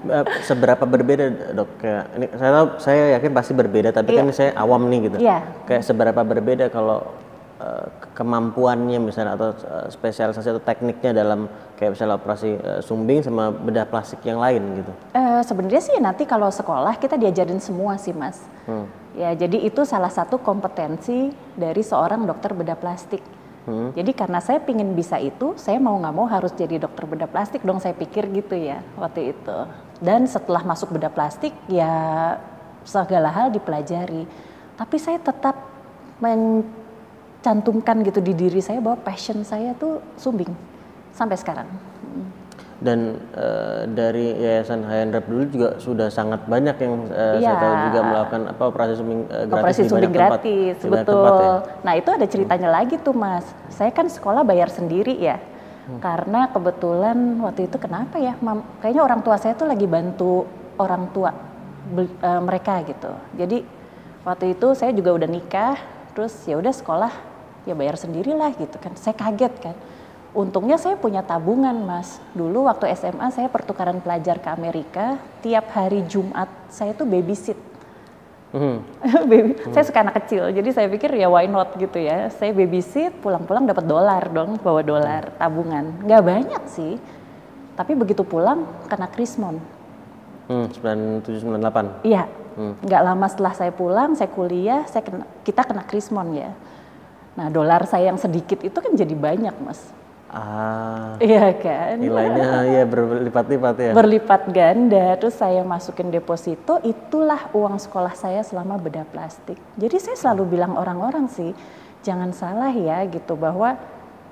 Eh, 0.07 0.23
seberapa 0.47 0.87
berbeda 0.87 1.51
dok? 1.51 1.83
Kayak 1.83 2.15
ini 2.15 2.27
saya 2.39 2.51
tahu 2.55 2.67
saya 2.79 3.03
yakin 3.19 3.33
pasti 3.35 3.53
berbeda, 3.59 3.91
tapi 3.91 4.15
yeah. 4.15 4.19
kan 4.23 4.27
saya 4.31 4.51
awam 4.55 4.87
nih 4.87 5.11
gitu. 5.11 5.17
Yeah. 5.19 5.43
Kayak 5.67 5.83
seberapa 5.83 6.23
berbeda 6.23 6.71
kalau 6.71 7.11
uh, 7.59 7.91
kemampuannya 8.15 9.03
misalnya 9.03 9.35
atau 9.35 9.51
uh, 9.67 9.91
spesialisasi 9.91 10.47
atau 10.55 10.63
tekniknya 10.63 11.11
dalam 11.11 11.51
kayak 11.75 11.99
misalnya 11.99 12.23
operasi 12.23 12.55
uh, 12.55 12.79
sumbing 12.87 13.27
sama 13.27 13.51
bedah 13.51 13.83
plastik 13.91 14.23
yang 14.23 14.39
lain 14.39 14.63
gitu? 14.79 14.93
Uh, 15.11 15.43
Sebenarnya 15.43 15.83
sih 15.83 15.99
nanti 15.99 16.23
kalau 16.23 16.55
sekolah 16.55 16.95
kita 17.03 17.19
diajarin 17.19 17.59
semua 17.59 17.99
sih 17.99 18.15
mas. 18.15 18.39
Hmm. 18.71 18.87
Ya 19.19 19.35
jadi 19.35 19.59
itu 19.59 19.83
salah 19.83 20.15
satu 20.15 20.39
kompetensi 20.39 21.35
dari 21.59 21.83
seorang 21.83 22.31
dokter 22.31 22.55
bedah 22.55 22.79
plastik 22.79 23.27
Hmm. 23.67 23.91
Jadi 23.99 24.15
karena 24.15 24.39
saya 24.39 24.63
pingin 24.63 24.95
bisa 24.95 25.19
itu, 25.19 25.59
saya 25.59 25.83
mau 25.83 25.99
nggak 25.99 26.15
mau 26.15 26.27
harus 26.31 26.55
jadi 26.55 26.79
dokter 26.79 27.03
bedah 27.03 27.27
plastik 27.27 27.67
dong. 27.67 27.83
Saya 27.83 27.99
pikir 27.99 28.31
gitu 28.31 28.55
ya 28.55 28.79
waktu 28.95 29.35
itu. 29.35 29.59
Dan 29.99 30.31
setelah 30.31 30.63
masuk 30.63 30.95
bedah 30.95 31.11
plastik 31.11 31.51
ya 31.67 31.91
segala 32.87 33.35
hal 33.35 33.51
dipelajari. 33.51 34.23
Tapi 34.79 34.97
saya 35.03 35.19
tetap 35.19 35.59
mencantumkan 36.23 38.07
gitu 38.07 38.23
di 38.23 38.33
diri 38.39 38.63
saya 38.63 38.79
bahwa 38.79 39.03
passion 39.03 39.43
saya 39.43 39.75
tuh 39.75 39.99
sumbing 40.15 40.55
sampai 41.11 41.35
sekarang. 41.35 41.67
Dan 42.77 43.17
uh, 43.33 43.89
dari 43.89 44.37
Yayasan 44.37 44.85
Hayan 44.85 45.09
Rep 45.09 45.25
dulu 45.25 45.49
juga 45.49 45.69
sudah 45.81 46.13
sangat 46.13 46.45
banyak 46.45 46.77
yang 46.77 47.09
uh, 47.09 47.41
ya. 47.41 47.49
saya 47.49 47.57
tahu 47.57 47.75
juga 47.89 48.01
melakukan 48.05 48.43
apa 48.53 48.63
operasi 48.69 48.93
sumbing 49.01 49.21
uh, 49.33 49.49
gratis 49.49 49.57
operasi 49.57 49.81
di 49.81 49.89
sumbing 49.89 50.13
banyak 50.13 50.21
gratis, 50.21 50.75
tempat, 50.85 50.93
betul. 50.93 51.17
Tempat, 51.17 51.33
ya? 51.41 51.57
Nah 51.81 51.93
itu 51.97 52.11
ada 52.13 52.27
ceritanya 52.29 52.69
hmm. 52.69 52.77
lagi 52.77 52.95
tuh 53.01 53.15
mas. 53.17 53.47
Saya 53.73 53.91
kan 53.97 54.07
sekolah 54.13 54.45
bayar 54.45 54.69
sendiri 54.69 55.17
ya, 55.17 55.41
hmm. 55.41 56.05
karena 56.05 56.53
kebetulan 56.53 57.17
waktu 57.41 57.65
itu 57.65 57.77
kenapa 57.81 58.21
ya, 58.21 58.37
mam, 58.45 58.61
kayaknya 58.85 59.03
orang 59.09 59.21
tua 59.25 59.41
saya 59.41 59.57
tuh 59.57 59.73
lagi 59.73 59.89
bantu 59.89 60.45
orang 60.77 61.09
tua 61.17 61.33
uh, 61.33 62.41
mereka 62.45 62.85
gitu. 62.85 63.09
Jadi 63.41 63.65
waktu 64.21 64.53
itu 64.53 64.77
saya 64.77 64.93
juga 64.93 65.17
udah 65.17 65.29
nikah, 65.33 65.81
terus 66.13 66.37
ya 66.45 66.61
udah 66.61 66.77
sekolah 66.77 67.13
ya 67.65 67.73
bayar 67.73 67.97
sendirilah 67.97 68.53
gitu 68.61 68.77
kan. 68.77 68.93
Saya 69.01 69.17
kaget 69.17 69.57
kan 69.65 69.77
Untungnya 70.37 70.77
saya 70.77 71.01
punya 71.01 71.25
tabungan, 71.25 71.73
Mas. 71.73 72.21
Dulu 72.37 72.69
waktu 72.69 72.93
SMA 72.93 73.33
saya 73.33 73.49
pertukaran 73.49 74.05
pelajar 74.05 74.37
ke 74.37 74.53
Amerika, 74.53 75.17
tiap 75.41 75.73
hari 75.73 76.05
Jumat 76.05 76.53
saya 76.69 76.93
tuh 76.93 77.09
babysit. 77.09 77.57
Mm. 78.53 78.79
Baby, 79.33 79.57
mm. 79.57 79.73
Saya 79.73 79.89
suka 79.89 80.05
anak 80.05 80.21
kecil, 80.21 80.53
jadi 80.53 80.69
saya 80.77 80.93
pikir 80.93 81.09
ya 81.17 81.33
why 81.33 81.49
not 81.49 81.73
gitu 81.81 81.97
ya. 81.97 82.29
Saya 82.29 82.53
babysit, 82.53 83.17
pulang-pulang 83.25 83.65
dapat 83.65 83.89
dolar 83.89 84.29
dong, 84.29 84.61
bawa 84.61 84.85
dolar 84.85 85.33
tabungan. 85.41 86.05
Nggak 86.05 86.23
banyak 86.29 86.63
sih, 86.69 87.01
tapi 87.73 87.97
begitu 87.97 88.21
pulang 88.21 88.69
kena 88.93 89.09
krismon. 89.09 89.57
Hmm, 90.53 90.69
97 90.69 91.49
98. 91.49 92.05
Iya. 92.05 92.29
Nggak 92.85 93.03
lama 93.09 93.27
setelah 93.33 93.53
saya 93.57 93.73
pulang, 93.73 94.13
saya 94.13 94.29
kuliah, 94.29 94.85
saya 94.85 95.01
kena, 95.01 95.25
kita 95.49 95.65
kena 95.65 95.81
krismon 95.89 96.37
ya. 96.37 96.53
Nah, 97.41 97.49
dolar 97.49 97.89
saya 97.89 98.13
yang 98.13 98.21
sedikit 98.21 98.61
itu 98.61 98.77
kan 98.77 98.93
jadi 98.93 99.17
banyak, 99.17 99.57
Mas. 99.65 99.81
Ah, 100.27 101.15
Iya 101.23 101.55
kan? 101.55 102.03
nilainya 102.03 102.67
ya 102.67 102.83
berlipat-lipat 102.83 103.75
ya. 103.79 103.93
Berlipat 103.95 104.43
ganda, 104.51 105.15
terus 105.23 105.39
saya 105.39 105.63
masukin 105.63 106.11
deposito, 106.11 106.83
itulah 106.83 107.47
uang 107.55 107.79
sekolah 107.79 108.11
saya 108.19 108.43
selama 108.43 108.75
bedah 108.75 109.07
plastik. 109.07 109.55
Jadi 109.79 109.97
saya 110.03 110.17
selalu 110.19 110.59
bilang 110.59 110.75
orang-orang 110.75 111.31
sih, 111.31 111.55
jangan 112.03 112.35
salah 112.35 112.75
ya 112.75 113.07
gitu 113.07 113.39
bahwa 113.39 113.79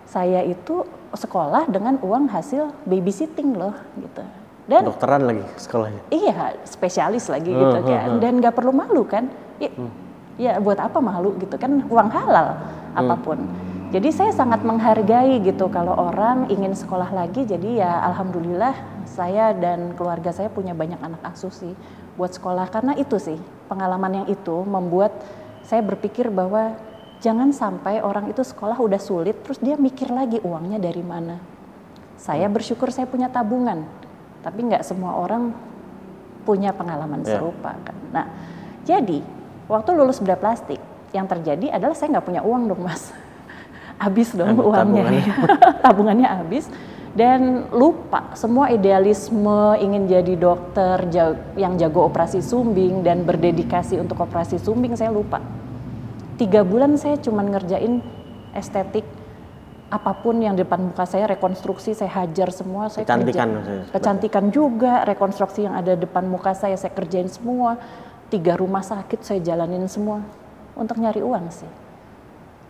saya 0.04 0.42
itu 0.42 0.82
sekolah 1.14 1.70
dengan 1.70 1.96
uang 2.02 2.26
hasil 2.26 2.74
babysitting 2.84 3.54
loh 3.54 3.74
gitu. 3.96 4.22
Dan 4.64 4.88
Dokteran 4.88 5.28
lagi 5.28 5.44
sekolahnya. 5.60 6.02
Iya, 6.10 6.58
spesialis 6.66 7.28
lagi 7.30 7.52
gitu 7.52 7.78
kan. 7.84 8.18
Dan 8.18 8.40
nggak 8.42 8.54
perlu 8.56 8.72
malu 8.74 9.06
kan. 9.06 9.28
Ya, 9.60 9.70
ya 10.34 10.52
buat 10.58 10.80
apa 10.80 10.98
malu 10.98 11.36
gitu 11.38 11.54
kan 11.54 11.86
uang 11.86 12.08
halal 12.10 12.58
apa 12.96 13.14
pun. 13.20 13.38
Jadi 13.94 14.10
saya 14.10 14.34
sangat 14.34 14.66
menghargai 14.66 15.38
gitu 15.38 15.70
kalau 15.70 15.94
orang 15.94 16.50
ingin 16.50 16.74
sekolah 16.74 17.14
lagi. 17.14 17.46
Jadi 17.46 17.78
ya 17.78 18.02
alhamdulillah 18.10 18.74
saya 19.06 19.54
dan 19.54 19.94
keluarga 19.94 20.34
saya 20.34 20.50
punya 20.50 20.74
banyak 20.74 20.98
anak 20.98 21.22
asuh 21.30 21.54
sih 21.54 21.78
buat 22.18 22.34
sekolah 22.34 22.74
karena 22.74 22.98
itu 22.98 23.22
sih 23.22 23.38
pengalaman 23.70 24.22
yang 24.22 24.26
itu 24.26 24.66
membuat 24.66 25.14
saya 25.62 25.78
berpikir 25.86 26.26
bahwa 26.34 26.74
jangan 27.22 27.54
sampai 27.54 28.02
orang 28.02 28.34
itu 28.34 28.42
sekolah 28.42 28.82
udah 28.82 28.98
sulit 28.98 29.38
terus 29.46 29.62
dia 29.62 29.78
mikir 29.78 30.10
lagi 30.10 30.42
uangnya 30.42 30.82
dari 30.82 31.06
mana. 31.06 31.38
Saya 32.18 32.50
bersyukur 32.50 32.90
saya 32.90 33.06
punya 33.06 33.30
tabungan, 33.30 33.86
tapi 34.42 34.74
nggak 34.74 34.82
semua 34.82 35.14
orang 35.22 35.54
punya 36.42 36.74
pengalaman 36.74 37.22
Ya. 37.22 37.38
serupa 37.38 37.78
kan. 37.78 37.96
Nah, 38.10 38.26
jadi 38.82 39.22
waktu 39.70 39.90
lulus 39.94 40.18
bedah 40.18 40.38
plastik 40.38 40.82
yang 41.14 41.30
terjadi 41.30 41.78
adalah 41.78 41.94
saya 41.94 42.18
nggak 42.18 42.26
punya 42.26 42.42
uang 42.42 42.74
dong 42.74 42.82
mas, 42.82 43.14
habis 44.04 44.28
dong 44.30 44.52
Tab- 44.52 44.60
uangnya, 44.62 45.02
tabungannya. 45.02 45.24
tabungannya 45.84 46.28
habis 46.28 46.64
dan 47.14 47.70
lupa 47.70 48.34
semua 48.34 48.68
idealisme 48.68 49.78
ingin 49.78 50.04
jadi 50.04 50.34
dokter 50.34 50.98
yang 51.54 51.78
jago 51.78 52.04
operasi 52.04 52.42
sumbing 52.42 53.00
dan 53.00 53.22
berdedikasi 53.22 53.96
untuk 53.96 54.18
operasi 54.18 54.58
sumbing 54.58 54.92
saya 54.92 55.08
lupa. 55.08 55.38
Tiga 56.34 56.60
bulan 56.60 56.98
saya 56.98 57.14
cuman 57.16 57.46
ngerjain 57.48 58.02
estetik 58.52 59.06
apa 59.86 60.10
pun 60.12 60.42
yang 60.42 60.58
depan 60.58 60.82
muka 60.82 61.06
saya 61.06 61.30
rekonstruksi 61.30 61.94
saya 61.94 62.10
hajar 62.18 62.50
semua 62.50 62.90
saya 62.90 63.06
Kecantikan 63.06 63.48
kerja. 63.54 63.94
kecantikan 63.94 64.44
juga 64.50 65.06
rekonstruksi 65.06 65.62
yang 65.62 65.78
ada 65.78 65.94
depan 65.94 66.26
muka 66.26 66.50
saya 66.50 66.74
saya 66.74 66.90
kerjain 66.90 67.30
semua 67.30 67.78
tiga 68.26 68.58
rumah 68.58 68.82
sakit 68.82 69.22
saya 69.22 69.38
jalanin 69.38 69.86
semua 69.86 70.18
untuk 70.74 70.98
nyari 70.98 71.22
uang 71.22 71.46
sih 71.54 71.70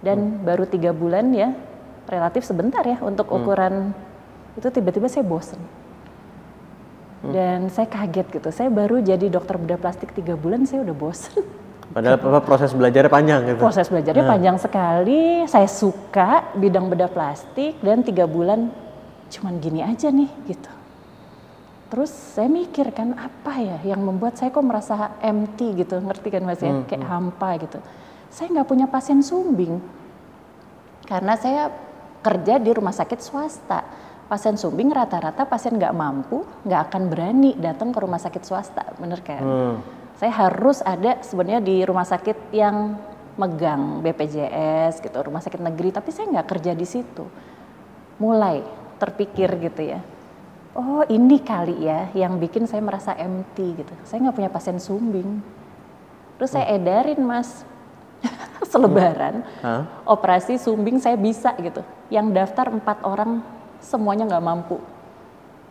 dan 0.04 0.44
baru 0.44 0.68
tiga 0.68 0.92
bulan 0.92 1.32
ya 1.32 1.56
relatif 2.04 2.44
sebentar 2.44 2.84
ya 2.84 3.00
untuk 3.00 3.32
ukuran 3.32 3.96
itu 4.54 4.68
tiba-tiba 4.68 5.08
saya 5.08 5.24
bosen 5.24 5.58
dan 7.24 7.72
saya 7.72 7.88
kaget 7.88 8.28
gitu 8.36 8.48
saya 8.52 8.68
baru 8.68 9.00
jadi 9.00 9.32
dokter 9.32 9.56
bedah 9.56 9.80
plastik 9.80 10.12
tiga 10.12 10.36
bulan 10.36 10.68
saya 10.68 10.84
udah 10.84 10.92
bosen 10.92 11.40
Padahal 11.94 12.18
apa, 12.18 12.42
proses 12.42 12.74
belajarnya 12.74 13.12
panjang 13.12 13.40
gitu. 13.46 13.60
Proses 13.62 13.86
belajarnya 13.86 14.24
panjang 14.26 14.56
sekali. 14.58 15.46
Saya 15.46 15.68
suka 15.70 16.50
bidang 16.58 16.90
bedah 16.90 17.06
plastik 17.06 17.78
dan 17.84 18.02
tiga 18.02 18.26
bulan 18.26 18.72
cuman 19.30 19.62
gini 19.62 19.78
aja 19.78 20.10
nih 20.10 20.26
gitu. 20.50 20.72
Terus 21.94 22.10
saya 22.10 22.50
mikir 22.50 22.90
kan 22.90 23.14
apa 23.14 23.62
ya 23.62 23.78
yang 23.86 24.02
membuat 24.02 24.34
saya 24.34 24.50
kok 24.50 24.66
merasa 24.66 25.14
empty 25.22 25.86
gitu, 25.86 26.02
ngerti 26.02 26.28
kan 26.34 26.42
mas 26.42 26.58
ya, 26.58 26.82
kayak 26.82 27.06
hampa 27.06 27.62
gitu. 27.62 27.78
Saya 28.34 28.50
nggak 28.50 28.66
punya 28.66 28.90
pasien 28.90 29.22
sumbing 29.22 29.78
karena 31.06 31.38
saya 31.38 31.70
kerja 32.18 32.58
di 32.58 32.74
rumah 32.74 32.90
sakit 32.90 33.20
swasta. 33.22 33.86
Pasien 34.24 34.56
sumbing 34.58 34.90
rata-rata 34.90 35.44
pasien 35.46 35.76
nggak 35.76 35.94
mampu, 35.94 36.42
nggak 36.64 36.90
akan 36.90 37.02
berani 37.12 37.54
datang 37.54 37.92
ke 37.92 37.98
rumah 38.00 38.18
sakit 38.18 38.42
swasta, 38.42 38.96
bener 38.96 39.20
kan? 39.20 39.38
Hmm. 39.44 39.76
Saya 40.18 40.32
harus 40.48 40.80
ada 40.80 41.20
sebenarnya 41.20 41.60
di 41.60 41.84
rumah 41.84 42.08
sakit 42.08 42.50
yang 42.50 42.96
megang 43.36 44.00
BPJS 44.00 45.04
gitu, 45.04 45.14
rumah 45.20 45.44
sakit 45.44 45.60
negeri, 45.60 45.92
tapi 45.92 46.08
saya 46.10 46.32
nggak 46.32 46.48
kerja 46.56 46.72
di 46.72 46.86
situ. 46.88 47.28
Mulai 48.16 48.64
terpikir 48.96 49.60
gitu 49.60 49.92
ya, 49.92 50.00
oh 50.72 51.04
ini 51.06 51.38
kali 51.44 51.84
ya 51.84 52.08
yang 52.16 52.40
bikin 52.40 52.64
saya 52.64 52.80
merasa 52.80 53.12
empty 53.14 53.84
gitu. 53.84 53.92
Saya 54.08 54.24
nggak 54.24 54.36
punya 54.40 54.50
pasien 54.50 54.80
sumbing. 54.80 55.44
Terus 56.40 56.50
saya 56.50 56.72
edarin 56.74 57.20
mas, 57.22 57.62
selebaran, 58.72 59.44
Hah? 59.60 59.82
operasi 60.04 60.56
sumbing 60.56 60.98
saya 60.98 61.14
bisa 61.14 61.54
gitu. 61.58 61.80
Yang 62.08 62.26
daftar 62.34 62.70
empat 62.70 63.04
orang 63.04 63.40
semuanya 63.78 64.26
nggak 64.26 64.44
mampu. 64.44 64.76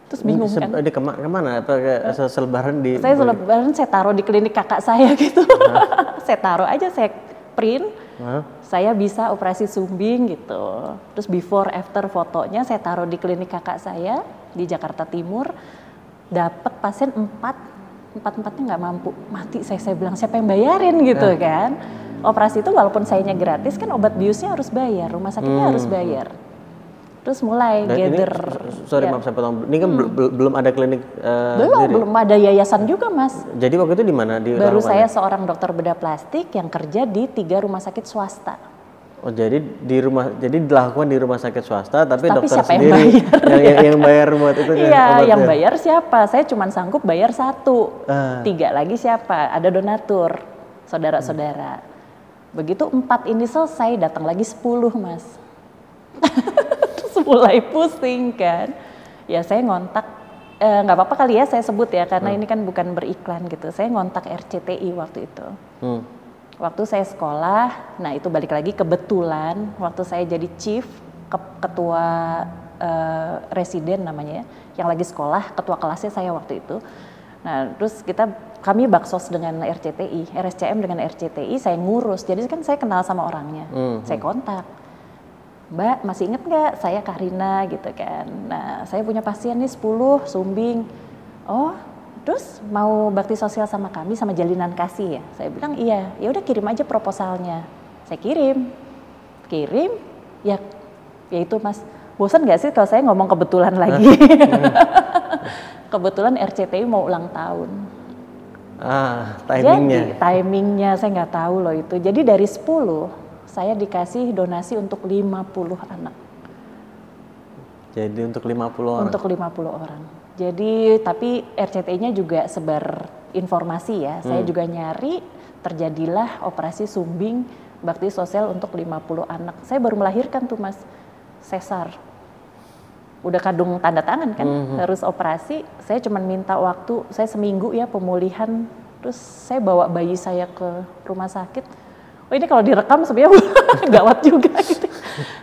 Terus 0.07 0.21
bingung 0.21 0.45
Se- 0.45 0.61
kan? 0.61 0.69
Ini 0.69 0.91
kema- 0.93 1.17
ke 1.17 1.25
mana? 1.25 1.49
Apa 1.59 1.73
kayak 1.73 2.01
se- 2.13 2.31
selebaran 2.31 2.79
di 2.79 3.01
Saya 3.01 3.17
selebaran 3.17 3.73
saya 3.73 3.89
taruh 3.89 4.13
di 4.13 4.21
klinik 4.21 4.53
kakak 4.53 4.79
saya 4.79 5.09
gitu. 5.19 5.41
saya 6.21 6.37
taruh 6.37 6.67
aja 6.69 6.87
saya 6.89 7.09
print. 7.57 7.89
Hah? 8.21 8.45
Saya 8.61 8.93
bisa 8.93 9.33
operasi 9.33 9.65
sumbing 9.65 10.29
gitu. 10.29 10.63
Terus 11.17 11.25
before 11.25 11.69
after 11.69 12.05
fotonya 12.05 12.61
saya 12.61 12.77
taruh 12.77 13.09
di 13.09 13.17
klinik 13.17 13.49
kakak 13.49 13.81
saya 13.81 14.21
di 14.53 14.69
Jakarta 14.69 15.03
Timur. 15.03 15.49
Dapat 16.29 16.73
pasien 16.77 17.09
empat, 17.09 17.53
empat 18.13 18.33
empatnya 18.37 18.61
nggak 18.73 18.81
mampu 18.81 19.09
mati. 19.29 19.61
Saya 19.61 19.77
saya 19.77 19.93
bilang 19.93 20.13
siapa 20.13 20.37
yang 20.37 20.45
bayarin 20.45 21.01
gitu 21.01 21.29
kan? 21.37 21.77
Operasi 22.23 22.63
itu 22.63 22.71
walaupun 22.71 23.03
sayanya 23.03 23.35
gratis 23.35 23.75
kan 23.75 23.91
obat 23.91 24.15
biusnya 24.15 24.51
harus 24.51 24.71
bayar, 24.71 25.11
rumah 25.11 25.29
sakitnya 25.29 25.69
harus 25.69 25.83
bayar. 25.83 26.31
Terus 27.23 27.39
mulai 27.39 27.87
Dan 27.87 27.95
ini, 27.95 28.19
gather. 28.19 28.31
sorry 28.83 29.07
ya. 29.07 29.11
maaf 29.11 29.23
saya 29.23 29.31
potong. 29.31 29.63
Ini 29.63 29.77
kan 29.77 29.89
bel- 29.89 30.11
bel- 30.11 30.33
belum 30.33 30.53
ada 30.55 30.69
klinik 30.71 30.99
eh, 30.99 31.55
belum 31.55 31.71
sendiri. 31.73 31.93
belum 31.95 32.11
ada 32.13 32.35
yayasan 32.35 32.83
juga 32.83 33.07
mas. 33.07 33.31
Jadi 33.53 33.75
waktu 33.75 33.93
itu 33.93 34.03
di 34.03 34.11
mana? 34.11 34.33
Di 34.39 34.51
Baru 34.55 34.79
saya 34.79 35.07
seorang 35.07 35.43
dokter 35.43 35.71
bedah 35.71 35.95
plastik 35.95 36.51
yang 36.51 36.67
kerja 36.67 37.03
di 37.03 37.27
tiga 37.27 37.63
rumah 37.63 37.79
sakit 37.79 38.03
swasta. 38.03 38.55
Oh 39.23 39.31
jadi 39.31 39.55
di 39.55 39.97
rumah 40.03 40.35
jadi 40.35 40.59
dilakukan 40.59 41.07
di 41.07 41.15
rumah 41.15 41.39
sakit 41.39 41.63
swasta 41.63 42.03
tapi, 42.03 42.27
Tapi 42.27 42.43
dokter 42.43 42.59
siapa 42.59 42.71
yang 42.75 42.81
sendiri 42.81 42.91
bayar? 42.91 43.39
yang, 43.55 43.61
yang, 43.63 43.79
yang 43.79 43.99
bayar 44.03 44.27
buat 44.35 44.55
itu 44.57 44.63
kan 44.67 44.75
Iya, 44.75 44.91
obatnya. 44.91 45.23
yang 45.23 45.41
bayar 45.47 45.73
siapa? 45.79 46.19
Saya 46.27 46.43
cuma 46.43 46.65
sanggup 46.67 47.01
bayar 47.03 47.31
satu. 47.31 48.03
Ah. 48.03 48.43
Tiga 48.43 48.75
lagi 48.75 48.99
siapa? 48.99 49.47
Ada 49.47 49.71
donatur, 49.71 50.43
saudara-saudara. 50.87 51.92
Begitu 52.53 52.85
empat 52.85 53.25
ini 53.25 53.49
selesai, 53.49 53.97
datang 53.97 54.29
lagi 54.29 54.45
sepuluh 54.45 54.93
mas. 54.93 55.25
Terus 57.01 57.17
mulai 57.25 57.57
pusing 57.65 58.29
kan. 58.37 58.69
Ya 59.25 59.41
saya 59.41 59.65
ngontak, 59.65 60.05
eh, 60.61 60.79
nggak 60.85 60.93
apa-apa 60.93 61.15
kali 61.25 61.41
ya 61.41 61.49
saya 61.49 61.65
sebut 61.65 61.89
ya, 61.89 62.05
karena 62.05 62.29
ini 62.29 62.45
kan 62.45 62.61
bukan 62.61 62.93
beriklan 62.93 63.49
gitu. 63.49 63.73
Saya 63.73 63.89
ngontak 63.89 64.29
RCTI 64.29 64.93
waktu 64.93 65.25
itu. 65.25 65.47
Hmm. 65.81 66.01
Waktu 66.61 66.85
saya 66.85 67.05
sekolah, 67.09 67.97
nah 67.97 68.13
itu 68.13 68.29
balik 68.29 68.53
lagi 68.53 68.77
kebetulan 68.77 69.73
waktu 69.81 70.05
saya 70.05 70.21
jadi 70.21 70.45
chief 70.61 70.85
ke- 71.33 71.57
ketua 71.57 72.05
eh, 72.77 73.35
residen 73.49 74.05
namanya 74.05 74.45
ya, 74.45 74.85
yang 74.85 74.87
lagi 74.93 75.01
sekolah, 75.01 75.57
ketua 75.57 75.81
kelasnya 75.81 76.13
saya 76.13 76.29
waktu 76.29 76.61
itu. 76.61 76.77
Nah, 77.41 77.73
terus 77.75 78.05
kita 78.05 78.29
kami 78.63 78.87
baksos 78.87 79.27
dengan 79.27 79.59
RCTI, 79.59 80.31
RSCM 80.31 80.79
dengan 80.79 81.03
RCTI, 81.03 81.59
saya 81.59 81.75
ngurus. 81.75 82.23
Jadi 82.23 82.47
kan 82.47 82.63
saya 82.63 82.79
kenal 82.79 83.03
sama 83.03 83.27
orangnya. 83.27 83.67
Saya 84.07 84.17
kontak. 84.23 84.63
Mbak, 85.73 85.97
masih 86.07 86.31
inget 86.31 86.43
nggak 86.47 86.71
saya 86.79 87.03
Karina 87.03 87.67
gitu 87.67 87.91
kan. 87.91 88.23
Nah, 88.47 88.87
saya 88.87 89.03
punya 89.03 89.19
pasien 89.19 89.59
nih 89.59 89.67
10 89.67 90.23
sumbing. 90.29 90.87
Oh, 91.43 91.75
terus 92.23 92.63
mau 92.71 93.11
bakti 93.11 93.35
sosial 93.35 93.67
sama 93.67 93.91
kami 93.91 94.15
sama 94.15 94.31
jalinan 94.31 94.71
kasih 94.77 95.19
ya? 95.19 95.23
Saya 95.35 95.51
bilang 95.51 95.75
iya. 95.75 96.15
Ya 96.23 96.31
udah 96.31 96.39
kirim 96.39 96.63
aja 96.63 96.87
proposalnya. 96.87 97.67
Saya 98.07 98.15
kirim. 98.15 98.71
Kirim 99.51 99.91
ya 100.47 100.55
ya 101.27 101.39
itu 101.43 101.59
Mas. 101.59 101.83
Bosan 102.15 102.47
nggak 102.47 102.59
sih 102.63 102.69
kalau 102.71 102.87
saya 102.87 103.01
ngomong 103.03 103.27
kebetulan 103.27 103.75
lagi? 103.75 104.07
kebetulan 105.93 106.37
RCTI 106.37 106.85
mau 106.85 107.03
ulang 107.03 107.27
tahun. 107.33 107.92
Ah, 108.83 109.39
timingnya. 109.47 110.11
Jadi 110.11 110.19
timingnya 110.19 110.91
saya 110.99 111.09
nggak 111.15 111.31
tahu 111.31 111.55
loh 111.63 111.71
itu. 111.71 111.95
Jadi 112.03 112.19
dari 112.27 112.43
10 112.43 113.07
saya 113.47 113.71
dikasih 113.73 114.35
donasi 114.35 114.75
untuk 114.75 115.07
50 115.07 115.79
anak. 115.87 116.11
Jadi 117.95 118.21
untuk 118.27 118.43
50 118.43 118.91
orang. 118.91 119.07
Untuk 119.07 119.23
50 119.23 119.71
orang. 119.71 120.01
Jadi 120.35 120.99
tapi 120.99 121.45
RCTI-nya 121.55 122.11
juga 122.11 122.49
sebar 122.51 123.07
informasi 123.31 124.03
ya. 124.03 124.19
Saya 124.19 124.41
Hmm. 124.43 124.49
juga 124.49 124.63
nyari 124.67 125.21
terjadilah 125.63 126.43
operasi 126.43 126.83
sumbing 126.83 127.47
bakti 127.79 128.11
sosial 128.11 128.51
untuk 128.51 128.75
50 128.75 129.23
anak. 129.29 129.63
Saya 129.63 129.79
baru 129.79 129.95
melahirkan 129.95 130.43
tuh 130.43 130.59
Mas 130.59 130.75
sesar. 131.39 131.93
Udah 133.23 133.39
kadung 133.39 133.79
tanda 133.79 134.03
tangan 134.03 134.35
kan 134.35 134.47
harus 134.83 134.99
operasi 134.99 135.63
saya 135.87 136.03
cuma 136.03 136.19
minta 136.19 136.59
waktu 136.59 137.07
saya 137.07 137.25
seminggu 137.25 137.71
ya 137.71 137.87
pemulihan 137.87 138.67
terus 139.03 139.19
saya 139.19 139.59
bawa 139.59 139.91
bayi 139.91 140.15
saya 140.15 140.47
ke 140.47 140.87
rumah 141.03 141.27
sakit. 141.27 141.83
Oh 142.31 142.33
ini 142.39 142.47
kalau 142.47 142.63
direkam 142.63 143.03
sebenarnya 143.03 143.35
gawat 143.99 144.23
juga 144.23 144.55
gitu. 144.63 144.87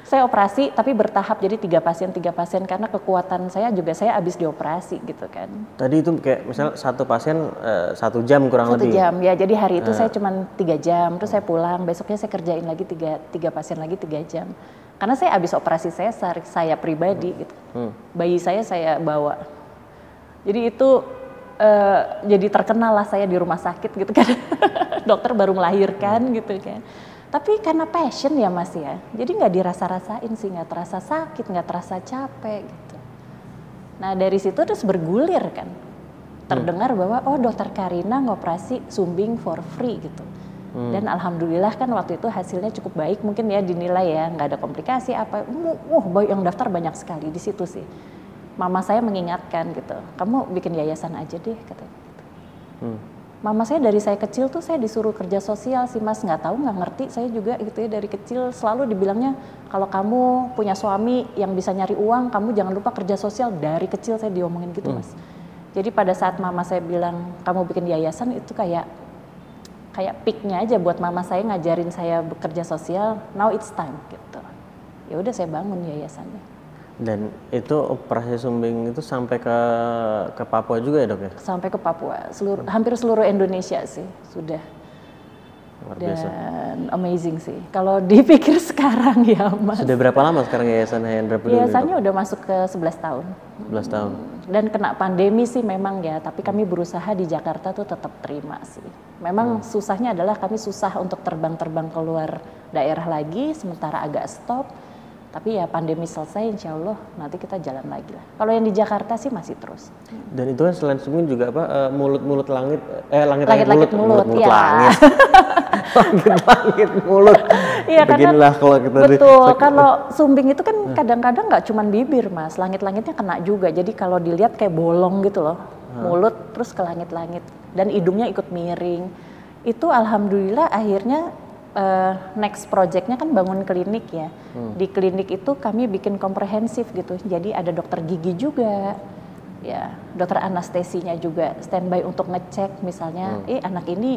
Saya 0.09 0.25
operasi 0.25 0.73
tapi 0.73 0.97
bertahap 0.97 1.39
jadi 1.39 1.61
tiga 1.61 1.79
pasien 1.79 2.09
tiga 2.09 2.33
pasien 2.33 2.65
karena 2.65 2.89
kekuatan 2.89 3.53
saya 3.53 3.69
juga 3.69 3.93
saya 3.93 4.17
habis 4.17 4.35
dioperasi 4.41 4.97
gitu 5.05 5.29
kan. 5.29 5.53
Tadi 5.77 6.01
itu 6.01 6.17
kayak 6.19 6.49
misalnya 6.49 6.73
satu 6.81 7.05
pasien 7.05 7.53
eh, 7.61 7.93
satu 7.93 8.25
jam 8.25 8.49
kurang 8.49 8.73
satu 8.73 8.89
lebih. 8.89 8.97
jam 8.97 9.13
ya 9.21 9.37
jadi 9.37 9.55
hari 9.61 9.85
itu 9.85 9.93
saya 9.93 10.09
cuma 10.09 10.49
tiga 10.57 10.81
jam 10.81 11.21
terus 11.21 11.31
saya 11.31 11.45
pulang 11.45 11.85
besoknya 11.85 12.17
saya 12.17 12.33
kerjain 12.33 12.65
lagi 12.65 12.89
tiga 12.89 13.21
tiga 13.29 13.53
pasien 13.53 13.77
lagi 13.77 14.01
tiga 14.01 14.25
jam 14.25 14.49
karena 15.01 15.17
saya 15.17 15.33
habis 15.33 15.57
operasi 15.57 15.89
sesar 15.89 16.45
saya 16.45 16.77
pribadi 16.77 17.33
gitu. 17.33 17.55
Bayi 18.13 18.37
saya 18.37 18.61
saya 18.61 19.01
bawa. 19.01 19.41
Jadi 20.45 20.69
itu 20.69 20.89
eh, 21.57 22.01
jadi 22.29 22.47
terkenal 22.53 22.93
lah 22.93 23.09
saya 23.09 23.25
di 23.25 23.33
rumah 23.41 23.57
sakit 23.57 23.97
gitu 23.97 24.13
kan. 24.13 24.29
Dokter 25.09 25.33
baru 25.33 25.57
melahirkan 25.57 26.29
gitu 26.37 26.53
kan. 26.61 26.85
Tapi 27.33 27.65
karena 27.65 27.89
passion 27.89 28.37
ya 28.37 28.53
mas 28.53 28.77
ya. 28.77 29.01
Jadi 29.17 29.41
nggak 29.41 29.53
dirasa-rasain 29.57 30.33
sih 30.37 30.53
nggak 30.53 30.69
terasa 30.69 31.01
sakit 31.01 31.49
nggak 31.49 31.67
terasa 31.67 31.97
capek 32.05 32.69
gitu. 32.69 32.97
Nah 34.05 34.13
dari 34.13 34.37
situ 34.37 34.61
terus 34.61 34.85
bergulir 34.85 35.49
kan, 35.57 35.69
terdengar 36.45 36.93
bahwa 36.93 37.25
oh 37.25 37.41
dokter 37.41 37.73
Karina 37.73 38.21
ngoperasi 38.21 38.85
sumbing 38.93 39.41
for 39.41 39.65
free 39.81 39.97
gitu. 39.97 40.25
Dan 40.71 41.11
alhamdulillah 41.11 41.75
kan 41.75 41.91
waktu 41.91 42.15
itu 42.15 42.31
hasilnya 42.31 42.71
cukup 42.71 42.95
baik 42.95 43.27
mungkin 43.27 43.51
ya 43.51 43.59
dinilai 43.59 44.07
ya 44.07 44.31
nggak 44.31 44.55
ada 44.55 44.59
komplikasi 44.63 45.19
apa. 45.19 45.43
Wah 45.91 46.05
baik 46.07 46.31
yang 46.31 46.47
daftar 46.47 46.71
banyak 46.71 46.95
sekali 46.95 47.27
di 47.27 47.43
situ 47.43 47.67
sih. 47.67 47.83
Mama 48.55 48.79
saya 48.85 49.03
mengingatkan 49.03 49.73
gitu, 49.75 49.99
kamu 50.21 50.47
bikin 50.55 50.79
yayasan 50.79 51.17
aja 51.19 51.41
deh 51.43 51.59
katanya. 51.67 51.97
Gitu. 51.97 52.23
Mama 53.41 53.65
saya 53.65 53.81
dari 53.81 53.97
saya 54.05 54.21
kecil 54.21 54.53
tuh 54.53 54.61
saya 54.61 54.77
disuruh 54.77 55.17
kerja 55.17 55.41
sosial 55.41 55.89
sih 55.89 55.97
mas 55.97 56.21
nggak 56.21 56.45
tahu 56.45 56.61
nggak 56.61 56.77
ngerti 56.77 57.05
saya 57.09 57.25
juga 57.33 57.57
gitu 57.57 57.81
ya 57.81 57.89
dari 57.89 58.05
kecil 58.05 58.53
selalu 58.53 58.93
dibilangnya 58.93 59.33
kalau 59.73 59.89
kamu 59.89 60.53
punya 60.53 60.77
suami 60.77 61.25
yang 61.41 61.57
bisa 61.57 61.73
nyari 61.73 61.97
uang 61.97 62.29
kamu 62.29 62.53
jangan 62.53 62.73
lupa 62.77 62.93
kerja 62.93 63.17
sosial 63.17 63.49
dari 63.57 63.89
kecil 63.89 64.21
saya 64.21 64.29
diomongin 64.29 64.77
gitu 64.77 64.93
mas. 64.93 65.17
Jadi 65.73 65.89
pada 65.89 66.13
saat 66.13 66.37
mama 66.37 66.61
saya 66.69 66.85
bilang 66.85 67.33
kamu 67.41 67.65
bikin 67.65 67.89
yayasan 67.89 68.37
itu 68.37 68.53
kayak 68.53 68.85
kayak 69.91 70.23
peaknya 70.23 70.63
aja 70.63 70.77
buat 70.79 71.03
mama 71.03 71.27
saya 71.27 71.43
ngajarin 71.47 71.91
saya 71.91 72.23
bekerja 72.23 72.63
sosial. 72.63 73.19
Now 73.35 73.51
it's 73.51 73.71
time 73.75 73.99
gitu. 74.11 74.41
Ya 75.11 75.19
udah 75.19 75.33
saya 75.35 75.51
bangun 75.51 75.83
yayasannya. 75.83 76.43
Dan 77.01 77.33
itu 77.49 77.73
operasi 77.73 78.37
sumbing 78.37 78.93
itu 78.93 79.01
sampai 79.01 79.41
ke 79.41 79.59
ke 80.37 80.45
Papua 80.45 80.79
juga 80.85 81.01
ya 81.01 81.09
dok 81.09 81.21
ya? 81.25 81.33
Sampai 81.41 81.73
ke 81.73 81.81
Papua, 81.81 82.29
seluruh 82.29 82.69
hampir 82.69 82.93
seluruh 82.93 83.25
Indonesia 83.25 83.81
sih 83.89 84.05
sudah. 84.29 84.61
Luar 85.81 85.97
biasa. 85.97 86.29
Dan 86.29 86.79
amazing 86.93 87.41
sih. 87.41 87.57
Kalau 87.73 88.05
dipikir 88.05 88.61
sekarang 88.71 89.25
ya 89.25 89.49
Mas. 89.57 89.81
Sudah 89.81 89.97
berapa 89.97 90.21
lama 90.21 90.45
sekarang 90.45 90.69
Yayasan 90.69 91.09
Hendra 91.09 91.41
Peduli? 91.41 91.57
Biasanya 91.57 91.95
udah 92.05 92.13
masuk 92.13 92.39
ke 92.45 92.57
11 92.69 93.01
tahun. 93.01 93.25
11 93.73 93.89
tahun. 93.89 94.13
Dan 94.51 94.67
kena 94.67 94.99
pandemi 94.99 95.47
sih 95.47 95.63
memang 95.63 96.03
ya, 96.03 96.19
tapi 96.19 96.43
kami 96.43 96.67
berusaha 96.67 97.15
di 97.15 97.23
Jakarta 97.23 97.71
tuh 97.71 97.87
tetap 97.87 98.11
terima 98.19 98.59
sih. 98.67 98.83
Memang 99.23 99.63
susahnya 99.63 100.11
adalah 100.11 100.35
kami 100.35 100.59
susah 100.59 100.99
untuk 100.99 101.23
terbang-terbang 101.23 101.87
keluar 101.95 102.43
daerah 102.75 103.07
lagi, 103.07 103.55
sementara 103.55 104.03
agak 104.03 104.27
stop. 104.27 104.67
Tapi 105.31 105.63
ya 105.63 105.71
pandemi 105.71 106.11
selesai 106.11 106.43
insya 106.43 106.75
Allah 106.75 106.99
nanti 107.15 107.39
kita 107.39 107.63
jalan 107.63 107.87
lagi 107.87 108.11
lah. 108.11 108.25
Kalau 108.35 108.51
yang 108.51 108.67
di 108.67 108.75
Jakarta 108.75 109.15
sih 109.15 109.31
masih 109.31 109.55
terus. 109.63 109.87
Dan 110.35 110.51
itu 110.51 110.59
kan 110.67 110.75
selain 110.75 110.99
sumbing 110.99 111.31
juga 111.31 111.55
apa 111.55 111.63
eh, 111.71 111.91
mulut-mulut 111.95 112.51
langit 112.51 112.83
eh 113.15 113.23
langit 113.23 113.47
Langit-langit 113.47 113.95
mulut, 113.95 114.27
mulut 114.27 114.43
ya. 114.43 114.51
langit. 114.51 114.99
langit 116.51 116.91
mulut. 117.07 117.41
Iya 117.91 118.03
karena 118.07 118.31
Beginilah 118.31 118.53
kalau 118.55 118.77
kita 118.79 118.99
di- 118.99 119.03
betul 119.19 119.49
kalau 119.59 119.91
sumbing 120.15 120.49
itu 120.55 120.63
kan 120.63 120.77
kadang-kadang 120.95 121.45
nggak 121.51 121.65
cuman 121.67 121.87
bibir 121.91 122.27
mas, 122.31 122.55
langit-langitnya 122.55 123.15
kena 123.19 123.43
juga. 123.43 123.69
Jadi 123.75 123.91
kalau 123.93 124.23
dilihat 124.23 124.55
kayak 124.55 124.71
bolong 124.71 125.27
gitu 125.27 125.43
loh, 125.43 125.59
mulut 125.99 126.55
terus 126.55 126.71
ke 126.71 126.81
langit-langit 126.87 127.43
dan 127.75 127.91
hidungnya 127.91 128.31
ikut 128.31 128.47
miring. 128.55 129.11
Itu 129.67 129.91
alhamdulillah 129.91 130.71
akhirnya 130.71 131.35
eh, 131.75 132.13
next 132.39 132.71
projectnya 132.71 133.19
kan 133.19 133.35
bangun 133.35 133.67
klinik 133.67 134.07
ya. 134.15 134.31
Di 134.79 134.87
klinik 134.87 135.29
itu 135.29 135.51
kami 135.59 135.91
bikin 135.91 136.15
komprehensif 136.17 136.87
gitu. 136.95 137.19
Jadi 137.27 137.51
ada 137.51 137.75
dokter 137.75 137.99
gigi 138.07 138.39
juga. 138.39 138.95
Ya, 139.61 139.93
dokter 140.17 140.41
anestesinya 140.41 141.13
juga 141.21 141.53
standby 141.61 142.01
untuk 142.01 142.33
ngecek 142.33 142.81
misalnya, 142.81 143.45
eh 143.45 143.61
anak 143.61 143.93
ini 143.93 144.17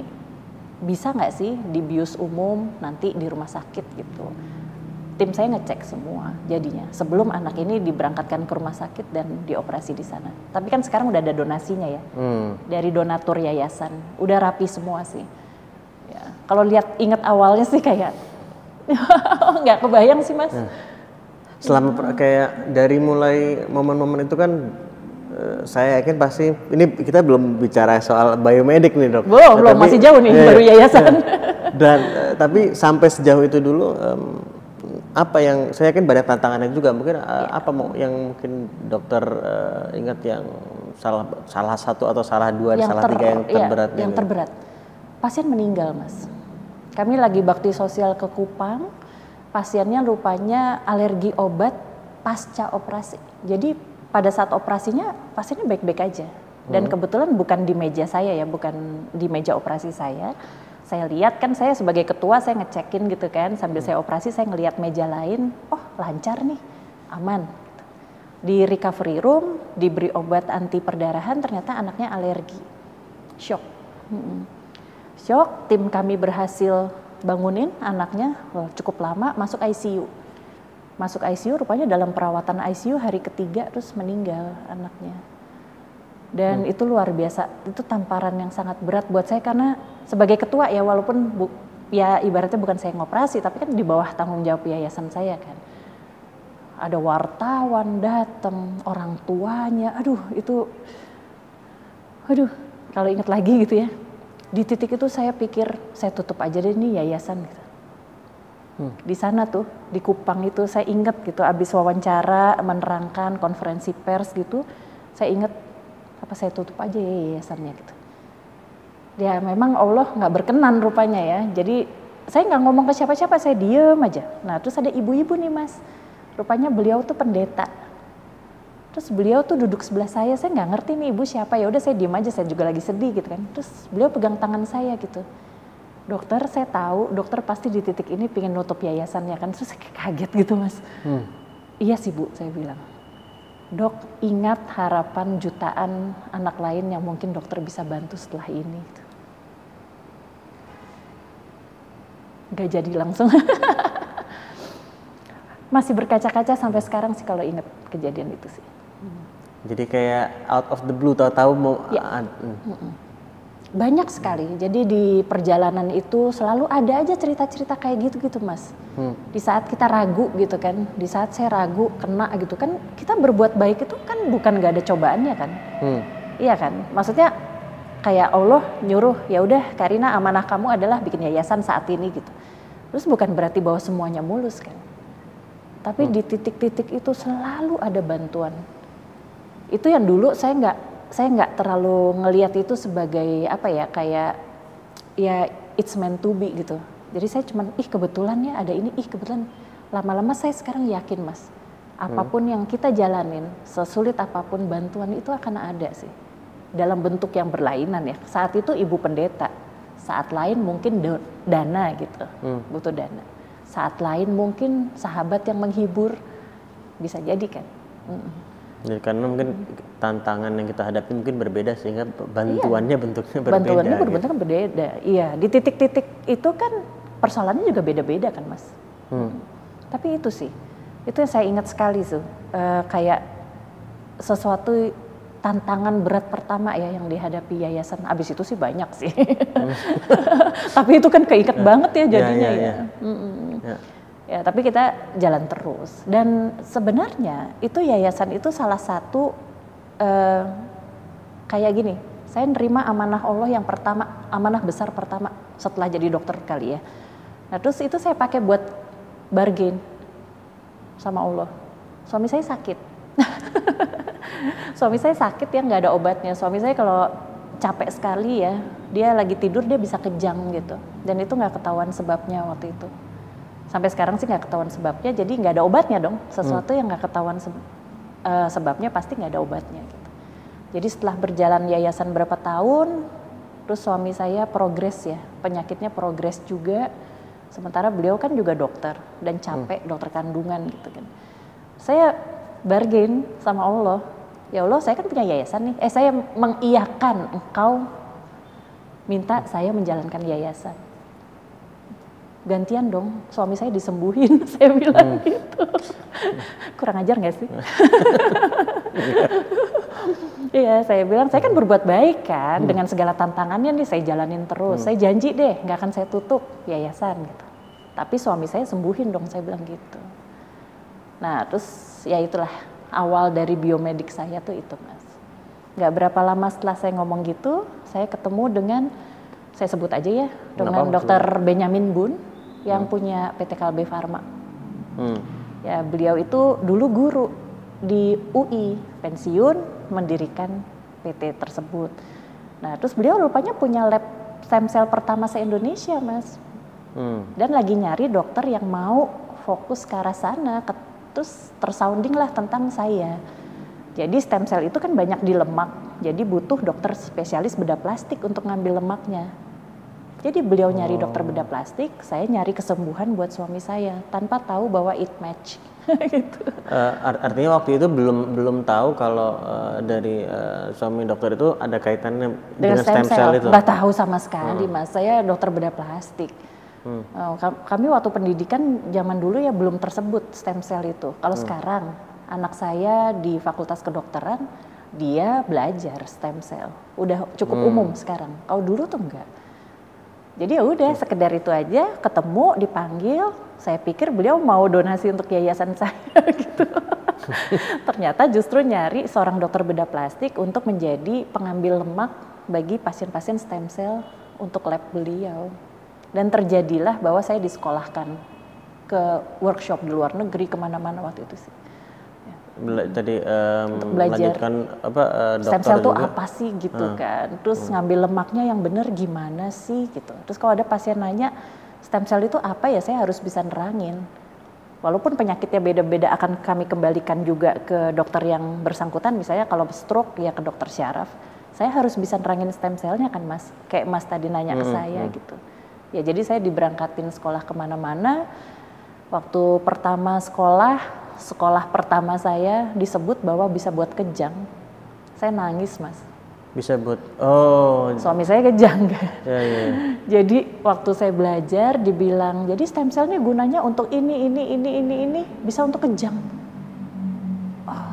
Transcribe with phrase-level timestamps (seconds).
[0.83, 4.27] bisa nggak sih di bius umum nanti di rumah sakit gitu.
[5.13, 10.01] Tim saya ngecek semua jadinya sebelum anak ini diberangkatkan ke rumah sakit dan dioperasi di
[10.01, 10.33] sana.
[10.49, 12.57] Tapi kan sekarang udah ada donasinya ya Hmm.
[12.65, 15.21] dari donatur yayasan, udah rapi semua sih.
[16.09, 18.11] Ya, kalau lihat inget awalnya sih kayak
[19.63, 20.51] nggak kebayang sih mas.
[21.61, 24.51] Selama per- kayak dari mulai momen-momen itu kan
[25.63, 29.25] saya yakin pasti ini kita belum bicara soal biomedik nih dok.
[29.25, 30.73] Belum, belum Tapi- masih jauh nih Iya, baru iya.
[30.77, 31.13] yayasan.
[31.81, 34.21] Dan eh, tapi sampai sejauh itu dulu em,
[35.13, 37.47] apa yang saya yakin banyak tantangannya juga mungkin eh, Iya.
[37.49, 38.51] apa mau yang mungkin
[38.85, 40.43] dokter eh, ingat yang
[41.01, 44.17] salah salah satu atau salah dua salah tiga yang iya, terberat yang ini?
[44.17, 44.49] terberat.
[45.17, 46.29] Pasien meninggal mas.
[46.93, 48.93] Kami lagi bakti sosial ke Kupang,
[49.49, 51.73] pasiennya rupanya alergi obat
[52.21, 53.17] pasca operasi.
[53.43, 53.73] Jadi
[54.13, 56.29] pada saat operasinya pasiennya baik-baik aja.
[56.63, 60.31] Dan kebetulan bukan di meja saya ya, bukan di meja operasi saya.
[60.87, 64.79] Saya lihat kan saya sebagai ketua saya ngecekin gitu kan, sambil saya operasi saya ngelihat
[64.79, 66.61] meja lain, oh lancar nih,
[67.11, 67.43] aman.
[68.39, 72.59] Di recovery room diberi obat anti perdarahan ternyata anaknya alergi.
[73.35, 73.63] Shock.
[74.11, 74.47] Mm-mm.
[75.19, 78.39] Shock, tim kami berhasil bangunin anaknya
[78.75, 80.07] cukup lama masuk ICU.
[80.95, 85.17] Masuk ICU rupanya dalam perawatan ICU hari ketiga terus meninggal anaknya.
[86.33, 89.77] Dan itu luar biasa, itu tamparan yang sangat berat buat saya karena
[90.09, 91.53] sebagai ketua ya walaupun bu-
[91.93, 95.53] ya ibaratnya bukan saya ngoperasi tapi kan di bawah tanggung jawab yayasan saya kan.
[96.81, 100.65] Ada wartawan datang, orang tuanya, aduh itu
[102.23, 102.47] Aduh,
[102.95, 103.91] kalau ingat lagi gitu ya.
[104.53, 107.62] Di titik itu saya pikir saya tutup aja deh nih yayasan gitu.
[108.81, 114.65] Di sana tuh di Kupang itu saya ingat gitu abis wawancara menerangkan konferensi pers gitu,
[115.13, 115.53] saya ingat
[116.23, 117.93] apa saya tutup aja ya yayasannya gitu.
[119.21, 121.39] Ya memang Allah nggak berkenan rupanya ya.
[121.53, 121.85] Jadi
[122.25, 124.25] saya nggak ngomong ke siapa-siapa, saya diem aja.
[124.41, 125.77] Nah terus ada ibu-ibu nih mas,
[126.33, 127.69] rupanya beliau tuh pendeta.
[128.93, 131.93] Terus beliau tuh duduk sebelah saya, saya nggak ngerti nih ibu siapa ya udah saya
[131.93, 133.41] diem aja, saya juga lagi sedih gitu kan.
[133.53, 135.21] Terus beliau pegang tangan saya gitu.
[136.03, 139.55] Dokter saya tahu, dokter pasti di titik ini pengen nutup yayasannya kan.
[139.55, 140.75] Terus saya kaget gitu mas.
[141.79, 142.79] Iya sih bu, saya bilang.
[143.73, 148.77] dok ingat harapan jutaan anak lain yang mungkin dokter bisa bantu setelah ini.
[152.53, 153.33] Gak jadi langsung.
[155.73, 158.65] Masih berkaca-kaca sampai sekarang sih kalau ingat kejadian itu sih.
[159.63, 162.05] Jadi kayak out of the blue tahu-tahu mau Ya.
[162.05, 162.93] ah, hmm.
[163.73, 164.45] Banyak sekali.
[164.61, 168.69] Jadi di perjalanan itu selalu ada aja cerita-cerita kayak gitu-gitu, Mas.
[168.93, 169.17] Hmm.
[169.33, 173.57] Di saat kita ragu gitu kan, di saat saya ragu kena gitu kan, kita berbuat
[173.57, 175.51] baik itu kan bukan gak ada cobaannya kan.
[175.81, 176.01] Hmm.
[176.37, 176.73] Iya kan?
[176.93, 177.33] Maksudnya
[178.05, 182.31] kayak Allah nyuruh, ya udah Karina amanah kamu adalah bikin yayasan saat ini gitu.
[182.93, 184.77] Terus bukan berarti bahwa semuanya mulus kan.
[185.81, 188.53] Tapi di titik-titik itu selalu ada bantuan.
[189.73, 190.77] Itu yang dulu saya nggak
[191.13, 194.33] saya nggak terlalu ngelihat itu sebagai apa ya kayak
[195.13, 195.45] ya
[195.77, 196.81] it's meant to be gitu.
[197.13, 199.45] Jadi saya cuman ih kebetulan ya ada ini, ih kebetulan
[199.93, 201.53] lama-lama saya sekarang yakin mas,
[202.01, 206.09] apa pun yang kita jalanin, sesulit apa pun bantuan itu akan ada sih
[206.73, 208.17] dalam bentuk yang berlainan ya.
[208.25, 209.53] Saat itu ibu pendeta,
[210.01, 210.97] saat lain mungkin
[211.45, 212.25] dana gitu,
[212.73, 213.21] butuh dana.
[213.69, 216.17] Saat lain mungkin sahabat yang menghibur,
[216.97, 217.65] bisa jadi kan.
[218.09, 218.42] Mm.
[218.83, 219.49] Jadi karena mungkin
[220.03, 223.55] tantangan yang kita hadapi mungkin berbeda sehingga bantuannya bentuknya berbeda.
[223.63, 224.03] Bantuannya gitu.
[224.03, 224.87] berbentuk berbeda.
[225.07, 226.83] Iya, di titik-titik itu kan
[227.23, 228.67] persoalannya juga beda-beda kan, Mas.
[229.07, 229.31] Hmm.
[229.87, 230.51] Tapi itu sih,
[231.07, 232.19] itu yang saya ingat sekali tuh,
[232.53, 233.25] Eh, kayak
[234.21, 234.93] sesuatu
[235.41, 238.05] tantangan berat pertama ya yang dihadapi yayasan.
[238.05, 239.09] Abis itu sih banyak sih.
[240.77, 242.61] Tapi itu kan keinget banget ya jadinya ya, ya.
[242.61, 242.73] ya.
[243.01, 243.57] Mm-mm.
[243.65, 243.77] Ya.
[244.23, 246.07] Ya, tapi kita jalan terus.
[246.07, 249.35] Dan sebenarnya itu yayasan itu salah satu
[249.99, 250.43] eh,
[251.51, 251.95] kayak gini.
[252.31, 256.79] Saya nerima amanah Allah yang pertama, amanah besar pertama setelah jadi dokter kali ya.
[257.51, 258.63] Nah, terus itu saya pakai buat
[259.27, 259.75] bargain
[260.97, 261.51] sama Allah.
[262.07, 262.79] Suami saya sakit.
[264.79, 266.31] Suami saya sakit ya nggak ada obatnya.
[266.33, 267.11] Suami saya kalau
[267.59, 268.55] capek sekali ya,
[268.89, 270.79] dia lagi tidur dia bisa kejang gitu.
[271.03, 272.87] Dan itu nggak ketahuan sebabnya waktu itu
[273.73, 276.21] sampai sekarang sih nggak ketahuan sebabnya jadi nggak ada obatnya dong.
[276.29, 277.49] Sesuatu yang nggak ketahuan se-
[278.21, 280.09] eh, sebabnya pasti nggak ada obatnya gitu.
[280.77, 283.09] Jadi setelah berjalan yayasan berapa tahun
[283.65, 286.93] terus suami saya progres ya penyakitnya progres juga.
[287.49, 291.05] Sementara beliau kan juga dokter dan capek dokter kandungan gitu kan.
[291.81, 292.13] Saya
[292.61, 293.99] bargain sama Allah
[294.53, 295.75] ya Allah saya kan punya yayasan nih.
[295.81, 297.89] Eh saya mengiyakan engkau
[299.09, 300.77] minta saya menjalankan yayasan
[302.43, 305.63] gantian dong suami saya disembuhin saya bilang gitu
[306.75, 307.47] kurang ajar nggak sih
[310.53, 314.85] Iya, saya bilang saya kan berbuat baik kan dengan segala tantangannya nih saya jalanin terus.
[314.85, 317.45] Saya janji deh nggak akan saya tutup yayasan gitu.
[317.97, 319.97] Tapi suami saya sembuhin dong, saya bilang gitu.
[321.25, 321.65] Nah, terus
[322.05, 322.53] ya itulah
[322.93, 325.01] awal dari biomedik saya tuh itu mas.
[325.73, 328.83] Nggak berapa lama setelah saya ngomong gitu, saya ketemu dengan
[329.57, 332.13] saya sebut aja ya dengan dokter Benyamin Bun
[332.63, 334.23] yang punya PT Kalbe Farma.
[334.99, 335.19] Hmm.
[335.63, 337.25] Ya beliau itu dulu guru
[337.83, 340.63] di UI, pensiun mendirikan
[341.03, 341.91] PT tersebut.
[342.63, 344.03] Nah terus beliau rupanya punya lab
[344.43, 346.39] stem cell pertama se Indonesia mas.
[346.95, 347.27] Hmm.
[347.35, 349.11] Dan lagi nyari dokter yang mau
[349.43, 350.63] fokus ke arah sana.
[350.63, 353.21] Ke- Terus tersounding lah tentang saya.
[353.93, 356.01] Jadi stem cell itu kan banyak di lemak.
[356.01, 359.29] Jadi butuh dokter spesialis bedah plastik untuk ngambil lemaknya.
[360.23, 364.95] Jadi beliau nyari dokter bedah plastik, saya nyari kesembuhan buat suami saya tanpa tahu bahwa
[364.95, 365.59] it match.
[366.15, 366.47] gitu.
[367.03, 371.75] Art- artinya waktu itu belum belum tahu kalau eh, dari eh, suami dokter itu ada
[371.75, 373.51] kaitannya Dengan stem, cell, itu.
[373.51, 374.95] nggak tahu sama sekali mas.
[374.95, 376.31] Saya dokter bedah plastik.
[377.15, 381.11] Oh, ka- kami waktu pendidikan zaman dulu ya belum tersebut stem cell itu.
[381.19, 381.95] Kalau sekarang
[382.27, 384.39] anak saya di Fakultas Kedokteran
[384.95, 388.31] dia belajar stem cell, udah cukup umum sekarang.
[388.47, 389.27] Kalau dulu tuh enggak.
[390.33, 395.77] Jadi ya udah sekedar itu aja ketemu dipanggil, saya pikir beliau mau donasi untuk yayasan
[395.81, 396.65] saya gitu.
[397.85, 402.11] Ternyata justru nyari seorang dokter bedah plastik untuk menjadi pengambil lemak
[402.49, 404.01] bagi pasien-pasien stem cell
[404.41, 405.53] untuk lab beliau.
[406.13, 408.05] Dan terjadilah bahwa saya disekolahkan
[408.85, 409.01] ke
[409.41, 411.62] workshop di luar negeri ke mana-mana waktu itu sih.
[412.53, 414.37] Bela- tadi em, belajar.
[414.85, 415.03] apa
[415.41, 416.05] dokter stem cell juga.
[416.05, 417.27] apa sih gitu kan.
[417.41, 420.13] Terus ngambil lemaknya yang bener gimana sih gitu.
[420.29, 421.33] Terus kalau ada pasien nanya
[421.81, 423.97] stem cell itu apa ya saya harus bisa nerangin.
[424.85, 429.17] Walaupun penyakitnya beda-beda akan kami kembalikan juga ke dokter yang bersangkutan.
[429.17, 431.09] Misalnya kalau stroke ya ke dokter syaraf.
[431.57, 433.49] Saya harus bisa nerangin stem cellnya kan mas.
[433.65, 435.35] Kayak mas tadi nanya ke saya gitu.
[435.89, 438.29] Ya jadi saya diberangkatin sekolah ke mana-mana.
[439.09, 440.81] Waktu pertama sekolah
[441.19, 444.33] sekolah pertama saya disebut bahwa bisa buat kejang,
[445.17, 445.97] saya nangis mas.
[446.53, 449.05] Bisa buat oh Suami saya kejang kan.
[449.25, 449.63] ya ya.
[450.05, 454.95] Jadi waktu saya belajar dibilang, jadi stem cell ini gunanya untuk ini, ini, ini, ini,
[455.09, 456.13] ini, bisa untuk kejang.
[457.65, 457.89] Oh,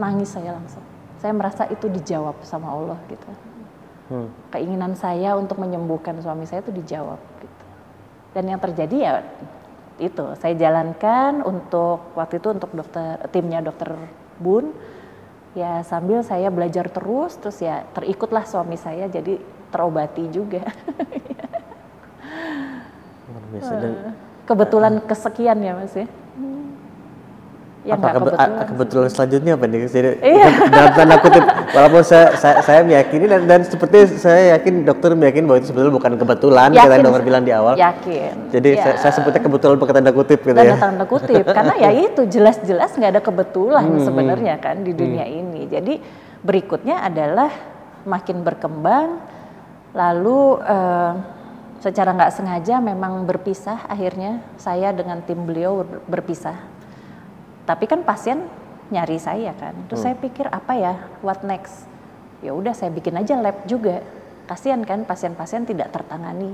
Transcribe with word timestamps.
nangis 0.00 0.32
saya 0.32 0.56
langsung. 0.56 0.80
Saya 1.20 1.36
merasa 1.36 1.68
itu 1.68 1.84
dijawab 1.92 2.40
sama 2.40 2.72
Allah 2.72 2.96
gitu. 3.12 3.28
Hmm. 4.12 4.28
Keinginan 4.52 4.96
saya 4.96 5.36
untuk 5.36 5.60
menyembuhkan 5.60 6.16
suami 6.24 6.48
saya 6.48 6.64
itu 6.64 6.72
dijawab 6.72 7.20
gitu. 7.40 7.64
Dan 8.32 8.48
yang 8.48 8.60
terjadi 8.60 8.96
ya 8.96 9.12
itu, 9.98 10.34
saya 10.42 10.54
jalankan 10.58 11.46
untuk 11.46 12.14
waktu 12.18 12.42
itu 12.42 12.50
untuk 12.50 12.70
dokter 12.74 13.22
timnya 13.30 13.62
dokter 13.62 13.94
Bun. 14.42 14.74
Ya 15.54 15.86
sambil 15.86 16.26
saya 16.26 16.50
belajar 16.50 16.90
terus, 16.90 17.38
terus 17.38 17.62
ya 17.62 17.86
terikutlah 17.94 18.42
suami 18.42 18.74
saya 18.74 19.06
jadi 19.06 19.38
terobati 19.70 20.26
juga. 20.34 20.66
Luar 23.30 23.44
biasa 23.54 23.72
dan 23.78 23.92
kebetulan 24.50 24.94
kesekian 25.06 25.58
ya 25.62 25.78
mas 25.78 25.94
ya. 25.94 26.10
Ya 27.84 27.94
apa 27.94 28.06
kebe- 28.08 28.32
kebetulan. 28.32 28.48
a- 28.50 28.64
kebetulan 28.64 29.08
selanjutnya 29.08 29.52
apa 29.52 29.64
nih? 29.66 29.78
Jadi, 29.84 30.10
Iya. 30.18 30.46
dalam 30.66 30.90
tanda 30.90 31.16
kutip, 31.20 31.44
walaupun 31.70 32.00
saya, 32.00 32.26
saya, 32.34 32.56
saya 32.58 32.80
meyakini 32.80 33.24
dan, 33.24 33.44
dan 33.44 33.60
seperti 33.60 33.96
saya 34.16 34.56
yakin 34.56 34.82
dokter 34.82 35.12
meyakini 35.12 35.44
bahwa 35.44 35.58
itu 35.58 35.68
sebetulnya 35.68 35.92
bukan 35.92 36.12
kebetulan, 36.16 36.68
Yakin, 36.70 36.88
kata 36.90 37.04
dokter 37.04 37.22
bilang 37.22 37.44
di 37.44 37.52
awal. 37.52 37.76
Yakin. 37.76 38.48
Jadi 38.48 38.68
Ya, 38.70 38.82
saya, 38.82 38.94
saya 38.98 39.12
sebutnya 39.14 39.38
kebetulan 39.38 39.76
pakai 39.76 39.94
tanda 39.94 40.10
kutip 40.10 40.40
gitu 40.40 40.50
tanda 40.50 40.64
ya. 40.66 40.76
tanda 40.78 41.04
kutip 41.04 41.44
karena 41.44 41.74
ya 41.76 41.90
itu 42.06 42.22
jelas-jelas 42.26 42.90
nggak 42.90 43.10
ada 43.10 43.22
kebetulan 43.22 43.84
Hmm, 43.86 44.00
sebenarnya 44.00 44.54
kan 44.56 44.80
di 44.80 44.92
dunia 44.92 45.24
ini. 45.24 45.66
Jadi 45.66 46.00
berikutnya 46.40 47.02
adalah 47.02 47.52
makin 48.02 48.40
berkembang, 48.40 49.20
lalu 49.92 50.40
eh, 50.58 51.12
secara 51.78 52.10
nggak 52.12 52.32
sengaja 52.32 52.80
memang 52.80 53.22
berpisah 53.22 53.84
akhirnya 53.84 54.40
saya 54.56 54.88
dengan 54.90 55.20
tim 55.20 55.36
beliau 55.38 55.84
ber- 55.84 56.00
berpisah. 56.10 56.72
Tapi 57.64 57.84
kan 57.84 58.00
pasien 58.00 58.44
nyari 58.86 59.16
saya 59.16 59.56
kan, 59.56 59.72
terus 59.88 60.04
Hmm. 60.04 60.12
saya 60.12 60.16
pikir 60.20 60.46
apa 60.46 60.72
ya, 60.72 60.92
what 61.20 61.40
next? 61.40 61.88
Ya 62.40 62.52
udah 62.52 62.76
saya 62.76 62.92
bikin 62.92 63.16
aja 63.16 63.34
lab 63.36 63.64
juga. 63.64 64.04
Kasihan 64.44 64.84
kan 64.84 65.02
pasien-pasien 65.02 65.64
tidak 65.64 65.88
tertangani. 65.88 66.52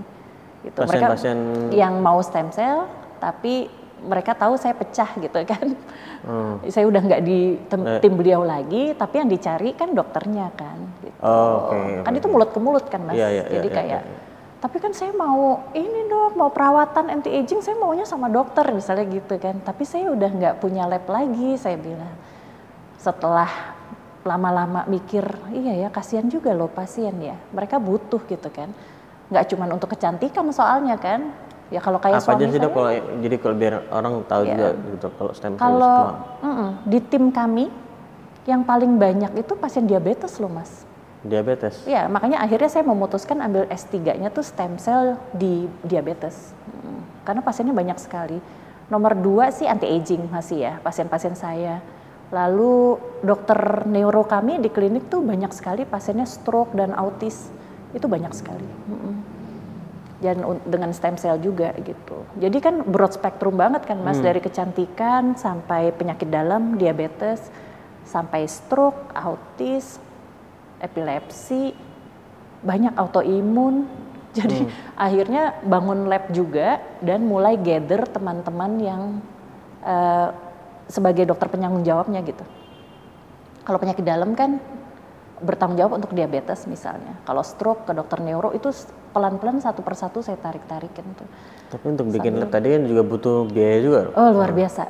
Gitu. 0.62 0.78
Mereka 0.78 1.10
Pasien-pasien- 1.10 1.74
yang 1.74 1.98
mau 1.98 2.22
stem 2.22 2.54
cell, 2.54 2.86
tapi 3.18 3.66
mereka 4.00 4.32
tahu 4.32 4.54
saya 4.54 4.72
pecah 4.72 5.10
gitu 5.18 5.34
kan. 5.42 5.74
Hmm. 6.20 6.56
Saya 6.70 6.86
udah 6.86 7.00
nggak 7.00 7.22
di 7.22 7.58
tem- 7.66 7.82
Eh. 7.82 7.98
tim 7.98 8.14
beliau 8.14 8.40
lagi, 8.40 8.94
tapi 8.94 9.18
yang 9.18 9.28
dicari 9.28 9.74
kan 9.74 9.90
dokternya 9.90 10.52
kan. 10.54 10.78
Gitu. 11.02 11.18
Oh, 11.18 11.66
oke, 11.66 11.76
Kan 12.00 12.12
oke, 12.12 12.16
itu 12.16 12.28
mulut 12.28 12.50
ke 12.50 12.58
mulut 12.58 12.86
kan 12.86 13.00
mas. 13.02 13.16
Iya, 13.16 13.28
iya, 13.30 13.42
Jadi 13.50 13.68
iya, 13.68 13.74
kayak, 13.74 14.00
iya, 14.00 14.06
iya. 14.06 14.20
Tapi 14.60 14.76
kan 14.76 14.92
saya 14.92 15.16
mau 15.16 15.72
ini 15.72 16.04
dok, 16.04 16.36
mau 16.36 16.52
perawatan 16.52 17.08
anti 17.08 17.32
aging, 17.32 17.64
saya 17.64 17.80
maunya 17.80 18.04
sama 18.04 18.28
dokter 18.28 18.68
misalnya 18.76 19.08
gitu 19.08 19.40
kan. 19.40 19.56
Tapi 19.64 19.88
saya 19.88 20.12
udah 20.12 20.28
nggak 20.28 20.54
punya 20.60 20.84
lab 20.84 21.08
lagi, 21.08 21.56
saya 21.56 21.80
bilang. 21.80 22.12
Setelah 23.00 23.48
lama-lama 24.20 24.84
mikir, 24.84 25.24
iya 25.56 25.80
ya 25.80 25.88
kasihan 25.88 26.28
juga 26.28 26.52
loh 26.52 26.68
pasien 26.68 27.16
ya. 27.24 27.40
Mereka 27.56 27.80
butuh 27.80 28.20
gitu 28.28 28.52
kan. 28.52 28.68
Nggak 29.32 29.48
cuma 29.48 29.64
untuk 29.72 29.96
kecantikan 29.96 30.44
soalnya 30.52 31.00
kan. 31.00 31.32
Ya 31.72 31.80
kalau 31.80 31.96
kayak 31.96 32.20
Apa 32.20 32.36
aja 32.36 32.44
suami 32.44 32.52
sih 32.52 32.60
dok 32.60 32.72
kalau 32.76 32.90
jadi 33.24 33.36
kalau 33.40 33.56
biar 33.56 33.74
orang 33.94 34.12
tahu 34.26 34.42
Iya. 34.42 34.50
juga 34.52 34.68
gitu 34.90 35.06
kalau 35.14 35.32
stem 35.32 35.52
cell 35.54 35.62
kalau 35.62 35.98
itu 36.02 36.44
mm-mm, 36.44 36.70
di 36.82 36.98
tim 36.98 37.24
kami 37.30 37.64
yang 38.42 38.66
paling 38.66 38.98
banyak 38.98 39.38
itu 39.38 39.52
pasien 39.54 39.86
diabetes 39.86 40.42
loh 40.42 40.50
mas. 40.50 40.82
Diabetes. 41.20 41.84
Ya, 41.84 42.08
makanya 42.08 42.40
akhirnya 42.40 42.70
saya 42.72 42.84
memutuskan 42.86 43.44
ambil 43.44 43.68
S3-nya 43.68 44.32
tuh 44.32 44.44
stem 44.44 44.80
cell 44.80 45.20
di 45.36 45.68
diabetes. 45.84 46.56
Mm, 46.68 47.00
Karena 47.28 47.40
pasiennya 47.44 47.76
banyak 47.76 47.98
sekali. 48.00 48.38
Nomor 48.88 49.14
dua 49.20 49.52
sih 49.52 49.68
anti 49.68 49.86
aging 49.86 50.32
masih 50.32 50.58
ya, 50.64 50.72
pasien-pasien 50.80 51.36
saya. 51.36 51.84
Lalu 52.32 52.96
dokter 53.20 53.84
neuro 53.90 54.24
kami 54.24 54.62
di 54.62 54.70
klinik 54.70 55.10
tuh 55.10 55.20
banyak 55.20 55.50
sekali 55.52 55.84
pasiennya 55.84 56.24
stroke 56.24 56.72
dan 56.72 56.96
autis. 56.96 57.52
Itu 57.92 58.08
banyak 58.08 58.32
sekali. 58.32 58.66
Mm-mm. 58.88 59.14
Dan 60.20 60.36
dengan 60.68 60.92
stem 60.92 61.16
cell 61.16 61.40
juga 61.40 61.72
gitu. 61.80 62.28
Jadi 62.36 62.58
kan 62.60 62.84
broad 62.84 63.12
spektrum 63.12 63.56
banget 63.56 63.88
kan 63.88 64.00
Mas 64.04 64.20
dari 64.20 64.40
kecantikan 64.40 65.32
sampai 65.32 65.96
penyakit 65.96 66.28
dalam, 66.28 66.76
diabetes, 66.76 67.40
sampai 68.04 68.44
stroke, 68.44 69.16
autis, 69.16 69.96
epilepsi, 70.80 71.72
banyak 72.64 72.96
autoimun. 72.96 73.86
Jadi 74.38 74.62
akhirnya 74.94 75.58
bangun 75.66 76.06
lab 76.06 76.30
juga 76.30 76.78
dan 77.02 77.26
mulai 77.26 77.58
gather 77.58 78.06
teman-teman 78.06 78.72
yang 78.78 79.02
eh, 79.82 80.28
sebagai 80.86 81.26
dokter 81.26 81.50
penyanggung 81.50 81.82
jawabnya 81.82 82.22
gitu. 82.22 82.42
Kalau 83.66 83.78
penyakit 83.82 84.06
dalam 84.06 84.38
kan 84.38 84.62
bertanggung 85.40 85.78
jawab 85.80 85.98
untuk 85.98 86.12
diabetes 86.12 86.68
misalnya. 86.68 87.16
Kalau 87.24 87.40
stroke 87.40 87.88
ke 87.88 87.92
dokter 87.96 88.20
neuro 88.20 88.52
itu 88.52 88.70
pelan-pelan 89.10 89.58
satu 89.58 89.80
persatu 89.80 90.20
saya 90.20 90.36
tarik-tarikin 90.38 91.06
tuh. 91.16 91.28
Tapi 91.72 91.84
untuk 91.90 92.12
bikin 92.12 92.38
lab 92.38 92.52
tadi 92.52 92.76
kan 92.76 92.82
juga 92.86 93.02
butuh 93.02 93.48
biaya 93.48 93.78
juga. 93.80 93.98
loh. 94.06 94.12
Oh 94.14 94.28
luar 94.30 94.52
biasa. 94.52 94.86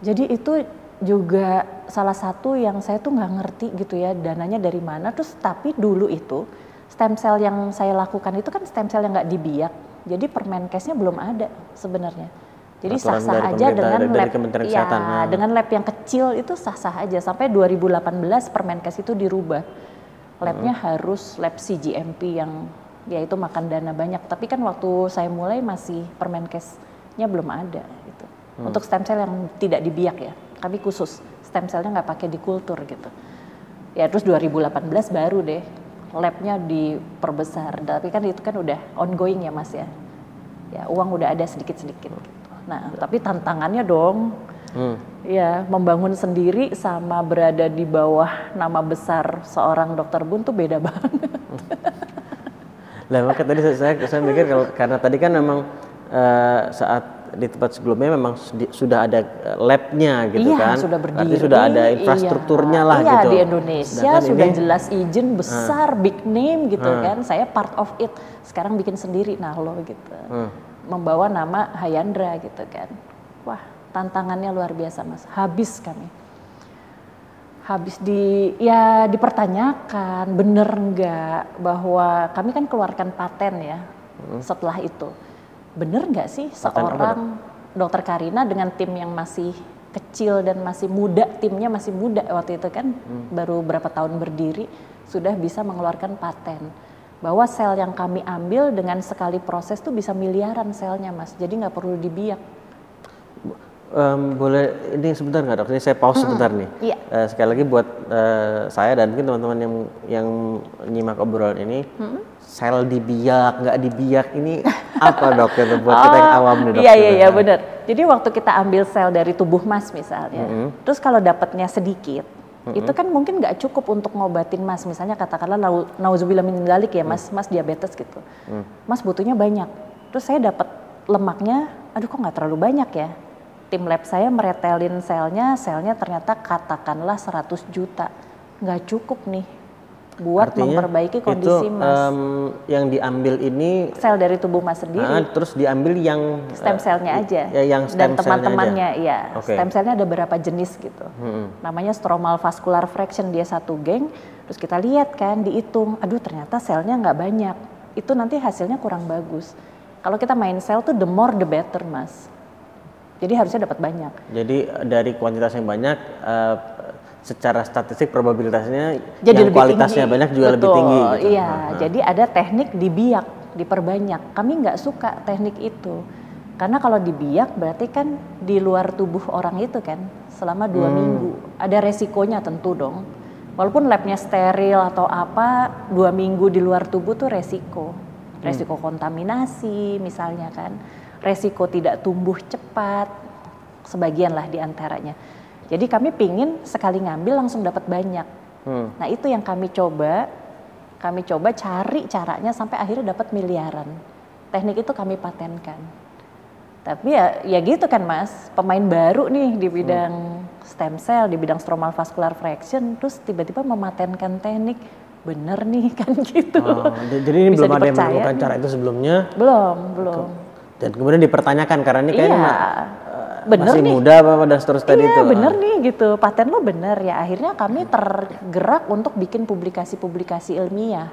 Jadi 0.00 0.32
itu 0.32 0.64
juga 1.00 1.64
salah 1.88 2.12
satu 2.12 2.54
yang 2.54 2.84
saya 2.84 3.00
tuh 3.00 3.16
nggak 3.16 3.32
ngerti 3.40 3.66
gitu 3.72 3.96
ya 3.96 4.12
dananya 4.12 4.60
dari 4.60 4.78
mana. 4.78 5.10
Terus 5.16 5.32
tapi 5.40 5.72
dulu 5.72 6.06
itu 6.12 6.44
stem 6.92 7.16
cell 7.16 7.40
yang 7.40 7.72
saya 7.72 7.96
lakukan 7.96 8.36
itu 8.36 8.52
kan 8.52 8.62
stem 8.68 8.86
cell 8.92 9.02
yang 9.04 9.16
nggak 9.16 9.30
dibiak. 9.32 9.72
Jadi 10.04 10.28
permenkesnya 10.28 10.92
belum 10.96 11.16
ada 11.16 11.48
sebenarnya. 11.72 12.28
Jadi 12.80 12.96
sah-sah 12.96 13.52
aja 13.52 13.76
dengan 13.76 14.00
dari 14.08 14.32
lab, 14.32 14.32
ya, 14.64 14.88
nah. 14.88 15.24
dengan 15.28 15.52
lab 15.52 15.68
yang 15.68 15.84
kecil 15.84 16.32
itu 16.32 16.56
sah-sah 16.56 17.04
aja. 17.04 17.20
Sampai 17.20 17.52
2018 17.52 18.48
permenkes 18.48 19.04
itu 19.04 19.12
dirubah. 19.12 19.60
Labnya 20.40 20.72
Hmm. 20.72 20.84
harus 20.88 21.36
lab 21.36 21.60
CGMP 21.60 22.40
yang 22.40 22.72
yaitu 23.04 23.36
makan 23.36 23.68
dana 23.68 23.92
banyak. 23.92 24.24
Tapi 24.24 24.48
kan 24.48 24.64
waktu 24.64 25.12
saya 25.12 25.28
mulai 25.28 25.60
masih 25.60 26.08
permenkesnya 26.16 27.28
belum 27.28 27.48
ada 27.52 27.84
gitu. 27.84 28.24
Hmm. 28.56 28.72
Untuk 28.72 28.80
stem 28.88 29.04
cell 29.04 29.20
yang 29.20 29.52
tidak 29.60 29.84
dibiak 29.84 30.16
ya. 30.16 30.32
Kami 30.60 30.76
khusus 30.78 31.24
stem 31.40 31.66
cellnya 31.66 32.00
nggak 32.00 32.08
pakai 32.08 32.28
di 32.28 32.38
kultur 32.38 32.78
gitu. 32.84 33.08
Ya 33.96 34.06
terus 34.06 34.22
2018 34.22 34.70
baru 35.10 35.38
deh 35.42 35.62
labnya 36.14 36.60
diperbesar. 36.60 37.80
Tapi 37.82 38.08
kan 38.12 38.22
itu 38.22 38.40
kan 38.44 38.54
udah 38.60 38.78
ongoing 39.00 39.48
ya 39.48 39.52
mas 39.52 39.72
ya. 39.72 39.88
Ya 40.70 40.86
uang 40.86 41.18
udah 41.18 41.34
ada 41.34 41.42
sedikit-sedikit 41.48 42.12
gitu. 42.12 42.20
Nah 42.68 42.92
tapi 43.00 43.18
tantangannya 43.18 43.82
dong 43.82 44.36
Hmm. 44.70 44.96
Ya, 45.26 45.66
membangun 45.66 46.14
sendiri 46.14 46.72
sama 46.78 47.20
berada 47.20 47.66
di 47.66 47.82
bawah 47.84 48.54
nama 48.56 48.80
besar 48.80 49.42
seorang 49.44 49.98
dokter 49.98 50.22
Bun 50.24 50.46
tuh 50.46 50.54
beda 50.54 50.78
banget. 50.86 51.30
Lah 53.10 53.20
makanya 53.26 53.48
tadi 53.50 53.60
saya, 53.66 53.76
saya, 53.76 53.94
saya 54.06 54.22
mikir 54.22 54.46
kalau 54.46 54.64
karena 54.72 54.96
tadi 55.02 55.16
kan 55.18 55.34
memang 55.34 55.66
eh, 56.14 56.60
saat 56.70 57.04
di 57.30 57.46
tempat 57.46 57.78
sebelumnya 57.78 58.18
memang 58.18 58.34
sudah 58.70 59.06
ada 59.06 59.22
eh, 59.22 59.56
labnya 59.56 60.26
gitu 60.28 60.50
iya, 60.50 60.58
kan. 60.58 60.76
sudah 60.76 60.98
Artinya 60.98 61.22
berdiri. 61.22 61.38
sudah 61.38 61.60
ada 61.62 61.82
infrastrukturnya 61.90 62.82
iya. 62.82 62.90
lah 62.90 62.98
iya, 62.98 63.10
gitu. 63.12 63.28
di 63.28 63.36
Indonesia 63.38 63.94
Sedangkan 64.02 64.22
sudah 64.26 64.46
ini- 64.46 64.56
jelas 64.58 64.84
izin 64.90 65.28
besar, 65.38 65.88
big 65.94 66.18
name 66.24 66.60
gitu 66.68 66.90
Hmm. 66.90 67.02
kan. 67.02 67.16
Saya 67.22 67.46
part 67.46 67.70
of 67.76 67.90
it. 67.96 68.10
Sekarang 68.42 68.74
bikin 68.74 68.98
sendiri 68.98 69.36
nah 69.36 69.54
lo 69.54 69.78
gitu. 69.82 70.16
Hmm. 70.26 70.50
Membawa 70.86 71.26
nama 71.26 71.70
Hayandra 71.78 72.34
gitu 72.38 72.66
kan. 72.66 72.90
Wah, 73.46 73.62
tantangannya 73.90 74.50
luar 74.50 74.74
biasa 74.74 75.06
Mas. 75.06 75.22
Habis 75.30 75.78
kami. 75.78 76.08
Habis 77.62 78.02
di 78.02 78.50
ya 78.58 79.06
dipertanyakan 79.06 80.34
bener 80.34 80.66
nggak 80.66 81.62
bahwa 81.62 82.26
kami 82.34 82.50
kan 82.50 82.66
keluarkan 82.66 83.14
paten 83.14 83.54
ya 83.62 83.78
setelah 84.42 84.82
itu. 84.82 85.06
Bener 85.80 86.02
nggak 86.12 86.28
sih 86.28 86.52
Hmm. 86.52 86.60
Seorang 86.60 87.20
dokter 87.72 88.04
Karina 88.04 88.44
dengan 88.44 88.68
tim 88.76 88.92
yang 88.92 89.16
masih 89.16 89.56
kecil 89.90 90.44
dan 90.44 90.60
masih 90.62 90.86
muda, 90.86 91.26
timnya 91.40 91.66
masih 91.66 91.90
muda 91.90 92.22
waktu 92.30 92.60
itu 92.60 92.68
kan 92.68 92.92
Hmm. 92.94 93.32
baru 93.32 93.64
berapa 93.64 93.88
tahun 93.88 94.20
berdiri 94.20 94.68
sudah 95.08 95.34
bisa 95.34 95.66
mengeluarkan 95.66 96.14
paten 96.20 96.70
bahwa 97.18 97.44
sel 97.44 97.74
yang 97.74 97.92
kami 97.92 98.22
ambil 98.22 98.70
dengan 98.70 99.02
sekali 99.02 99.42
proses 99.42 99.82
tuh 99.82 99.90
bisa 99.90 100.14
miliaran 100.14 100.70
selnya 100.72 101.10
mas, 101.10 101.34
jadi 101.36 101.52
nggak 101.52 101.74
perlu 101.74 101.98
dibiak. 101.98 102.38
Um, 103.90 104.38
boleh 104.38 104.94
ini 104.94 105.10
sebentar 105.18 105.42
nggak 105.42 105.66
dok? 105.66 105.74
Ini 105.74 105.82
saya 105.82 105.98
pause 105.98 106.22
sebentar 106.22 106.46
nih. 106.54 106.70
Iya. 106.78 106.96
Eh, 107.10 107.26
sekali 107.26 107.58
lagi 107.58 107.64
buat 107.66 107.86
eh, 108.06 108.60
saya 108.70 108.94
dan 108.94 109.10
mungkin 109.10 109.26
teman-teman 109.26 109.58
yang 109.58 109.74
yang 110.06 110.26
nyimak 110.86 111.18
obrolan 111.18 111.58
ini, 111.58 111.82
sel 112.50 112.82
dibiak 112.82 113.62
nggak 113.62 113.76
dibiak 113.78 114.28
ini 114.34 114.66
apa 114.98 115.26
dok? 115.38 115.54
Gitu, 115.54 115.74
buat 115.86 115.94
kita 116.02 116.16
yang 116.18 116.32
awam 116.34 116.56
nih 116.66 116.70
dok. 116.74 116.82
Iya 116.82 116.92
iya 116.98 117.10
gitu. 117.14 117.18
iya 117.22 117.28
benar. 117.30 117.58
Jadi 117.86 118.02
waktu 118.10 118.28
kita 118.34 118.50
ambil 118.58 118.82
sel 118.90 119.08
dari 119.14 119.32
tubuh 119.38 119.62
mas 119.62 119.94
misalnya, 119.94 120.74
terus 120.82 120.98
kalau 120.98 121.22
dapatnya 121.22 121.70
sedikit, 121.70 122.26
itu 122.74 122.90
kan 122.90 123.06
mungkin 123.06 123.38
nggak 123.38 123.62
cukup 123.62 123.86
untuk 123.94 124.10
ngobatin 124.18 124.66
mas. 124.66 124.82
Misalnya 124.82 125.14
katakanlah 125.14 125.58
nau- 125.58 125.86
nauzubillah 125.94 126.42
min 126.42 126.66
dzalik 126.66 126.90
ya 126.90 127.06
mas, 127.06 127.30
mas 127.30 127.46
diabetes 127.46 127.94
gitu. 127.94 128.18
Mas 128.90 128.98
butuhnya 129.06 129.38
banyak. 129.38 129.70
Terus 130.10 130.26
saya 130.26 130.42
dapat 130.42 130.66
lemaknya, 131.06 131.70
aduh 131.94 132.10
kok 132.10 132.18
nggak 132.18 132.34
terlalu 132.34 132.58
banyak 132.58 132.90
ya. 132.90 133.10
Tim 133.70 133.86
lab 133.86 134.02
saya 134.02 134.26
meretelin 134.34 134.98
selnya, 134.98 135.54
selnya 135.54 135.94
ternyata 135.94 136.34
katakanlah 136.34 137.14
100 137.14 137.62
juta. 137.70 138.10
Nggak 138.58 138.90
cukup 138.90 139.22
nih 139.30 139.59
buat 140.20 140.52
Artinya 140.52 140.84
memperbaiki 140.84 141.18
kondisi 141.24 141.66
itu, 141.66 141.72
mas. 141.72 142.12
em, 142.12 142.18
yang 142.68 142.84
diambil 142.92 143.34
ini 143.40 143.88
Sel 143.96 144.20
dari 144.20 144.36
tubuh 144.36 144.60
mas 144.60 144.84
sendiri. 144.84 145.00
ah, 145.00 145.24
terus 145.24 145.56
diambil 145.56 145.96
yang 145.96 146.44
stem 146.52 146.76
eh, 146.76 146.82
cellnya 146.84 147.12
aja. 147.16 147.42
Ya, 147.48 147.62
yang 147.64 147.88
stem 147.88 147.98
dan 147.98 148.10
teman-temannya 148.20 148.88
iya. 149.00 149.32
Oke. 149.32 149.56
stem 149.56 149.68
cellnya 149.72 149.96
ada 149.96 150.04
beberapa 150.04 150.36
jenis 150.36 150.76
gitu. 150.76 151.06
Namanya 151.64 151.96
stromal 151.96 152.36
vascular 152.36 152.84
fraction 152.84 153.32
dia 153.32 153.48
satu 153.48 153.80
geng. 153.80 154.12
Terus 154.46 154.58
kita 154.60 154.76
lihat 154.76 155.16
kan 155.16 155.40
dihitung. 155.40 155.96
Aduh 156.04 156.20
ternyata 156.20 156.60
selnya 156.60 157.00
nggak 157.00 157.16
banyak. 157.16 157.56
Itu 157.96 158.12
nanti 158.12 158.36
hasilnya 158.36 158.76
kurang 158.76 159.08
bagus. 159.08 159.56
Kalau 160.04 160.20
kita 160.20 160.36
main 160.36 160.60
sel 160.60 160.84
tuh 160.84 160.92
the 160.92 161.08
more 161.08 161.32
the 161.32 161.48
better 161.48 161.80
mas. 161.88 162.28
Jadi 163.20 163.36
harusnya 163.36 163.68
dapat 163.68 163.78
banyak. 163.80 164.12
Jadi 164.32 164.56
eh, 164.64 164.84
dari 164.88 165.12
kuantitas 165.16 165.52
yang 165.52 165.68
banyak, 165.68 165.96
eh, 166.24 166.54
secara 167.20 167.60
statistik 167.62 168.08
probabilitasnya 168.08 168.96
jadi 169.20 169.44
yang 169.44 169.52
lebih 169.52 169.56
kualitasnya 169.60 170.04
tinggi. 170.08 170.14
banyak 170.16 170.30
juga 170.32 170.48
lebih 170.56 170.64
Betul, 170.64 170.76
tinggi. 170.80 171.00
Gitu. 171.00 171.28
Iya, 171.30 171.50
jadi 171.76 171.98
ada 172.00 172.24
teknik 172.26 172.68
dibiak, 172.72 173.26
diperbanyak. 173.54 174.22
Kami 174.32 174.52
nggak 174.64 174.76
suka 174.80 175.10
teknik 175.22 175.56
itu. 175.60 176.00
Karena 176.56 176.76
kalau 176.76 177.00
dibiak 177.00 177.56
berarti 177.56 177.88
kan 177.88 178.16
di 178.40 178.60
luar 178.60 178.92
tubuh 178.92 179.32
orang 179.32 179.60
itu 179.60 179.80
kan 179.80 179.96
selama 180.28 180.68
dua 180.68 180.88
Hmm. 180.88 180.96
minggu. 180.96 181.30
Ada 181.56 181.80
resikonya 181.80 182.40
tentu 182.40 182.72
dong. 182.72 183.04
Walaupun 183.56 183.88
labnya 183.88 184.16
steril 184.16 184.80
atau 184.80 185.04
apa, 185.04 185.68
dua 185.92 186.12
minggu 186.12 186.48
di 186.48 186.60
luar 186.60 186.88
tubuh 186.88 187.16
tuh 187.16 187.28
resiko. 187.28 187.92
Resiko 188.40 188.80
kontaminasi 188.80 190.00
misalnya 190.00 190.48
kan. 190.48 190.72
Resiko 191.20 191.68
tidak 191.68 192.00
tumbuh 192.00 192.40
cepat, 192.40 193.12
sebagian 193.84 194.32
lah 194.32 194.48
di 194.48 194.56
antaranya. 194.56 195.12
Jadi 195.70 195.86
kami 195.86 196.10
pingin 196.10 196.58
sekali 196.66 196.98
ngambil 196.98 197.46
langsung 197.46 197.62
dapat 197.62 197.86
banyak. 197.86 198.26
Hmm. 198.66 198.90
Nah 198.98 199.06
itu 199.06 199.30
yang 199.30 199.40
kami 199.40 199.70
coba, 199.70 200.26
kami 200.98 201.22
coba 201.22 201.54
cari 201.54 202.04
caranya 202.04 202.50
sampai 202.50 202.76
akhirnya 202.76 203.14
dapat 203.14 203.30
miliaran. 203.30 203.86
Teknik 204.50 204.82
itu 204.82 204.92
kami 204.92 205.14
patenkan. 205.14 205.78
Tapi 206.80 207.12
ya, 207.12 207.38
ya 207.46 207.58
gitu 207.62 207.86
kan 207.86 208.02
mas, 208.02 208.50
pemain 208.52 208.82
baru 208.82 209.30
nih 209.30 209.54
di 209.54 209.68
bidang 209.70 210.42
stem 210.64 210.98
cell, 210.98 211.28
di 211.28 211.36
bidang 211.38 211.60
stromal 211.60 211.92
vascular 211.92 212.34
fraction, 212.34 212.96
terus 212.98 213.20
tiba-tiba 213.20 213.60
mematenkan 213.62 214.40
teknik, 214.40 214.80
bener 215.22 215.60
nih 215.68 215.92
kan 216.00 216.10
gitu. 216.18 216.58
Oh, 216.58 216.88
jadi 217.06 217.36
ini 217.46 217.54
Bisa 217.54 217.68
belum 217.68 217.76
ada 217.78 217.86
yang 217.86 217.96
nih. 218.32 218.40
cara 218.40 218.54
itu 218.56 218.68
sebelumnya 218.72 219.28
Belum, 219.36 219.76
belum. 219.92 220.26
dan 220.80 220.90
kemudian 220.96 221.20
dipertanyakan 221.20 221.78
karena 221.84 222.00
ini 222.00 222.12
kayaknya 222.16 222.40
Iya, 222.40 222.56
bener 223.46 223.72
masih 223.72 223.82
nih. 223.84 223.94
muda 223.96 224.12
apa 224.20 224.44
dan 224.44 224.58
seterus 224.60 224.84
tadi 224.84 225.04
iya 225.04 225.12
itu. 225.12 225.22
bener 225.28 225.52
nih 225.56 225.74
gitu, 225.92 226.08
paten 226.20 226.48
lo 226.52 226.60
bener 226.60 226.96
ya. 227.00 227.22
Akhirnya 227.22 227.56
kami 227.56 227.86
tergerak 227.88 228.88
untuk 228.90 229.16
bikin 229.16 229.48
publikasi-publikasi 229.48 230.58
ilmiah. 230.60 231.08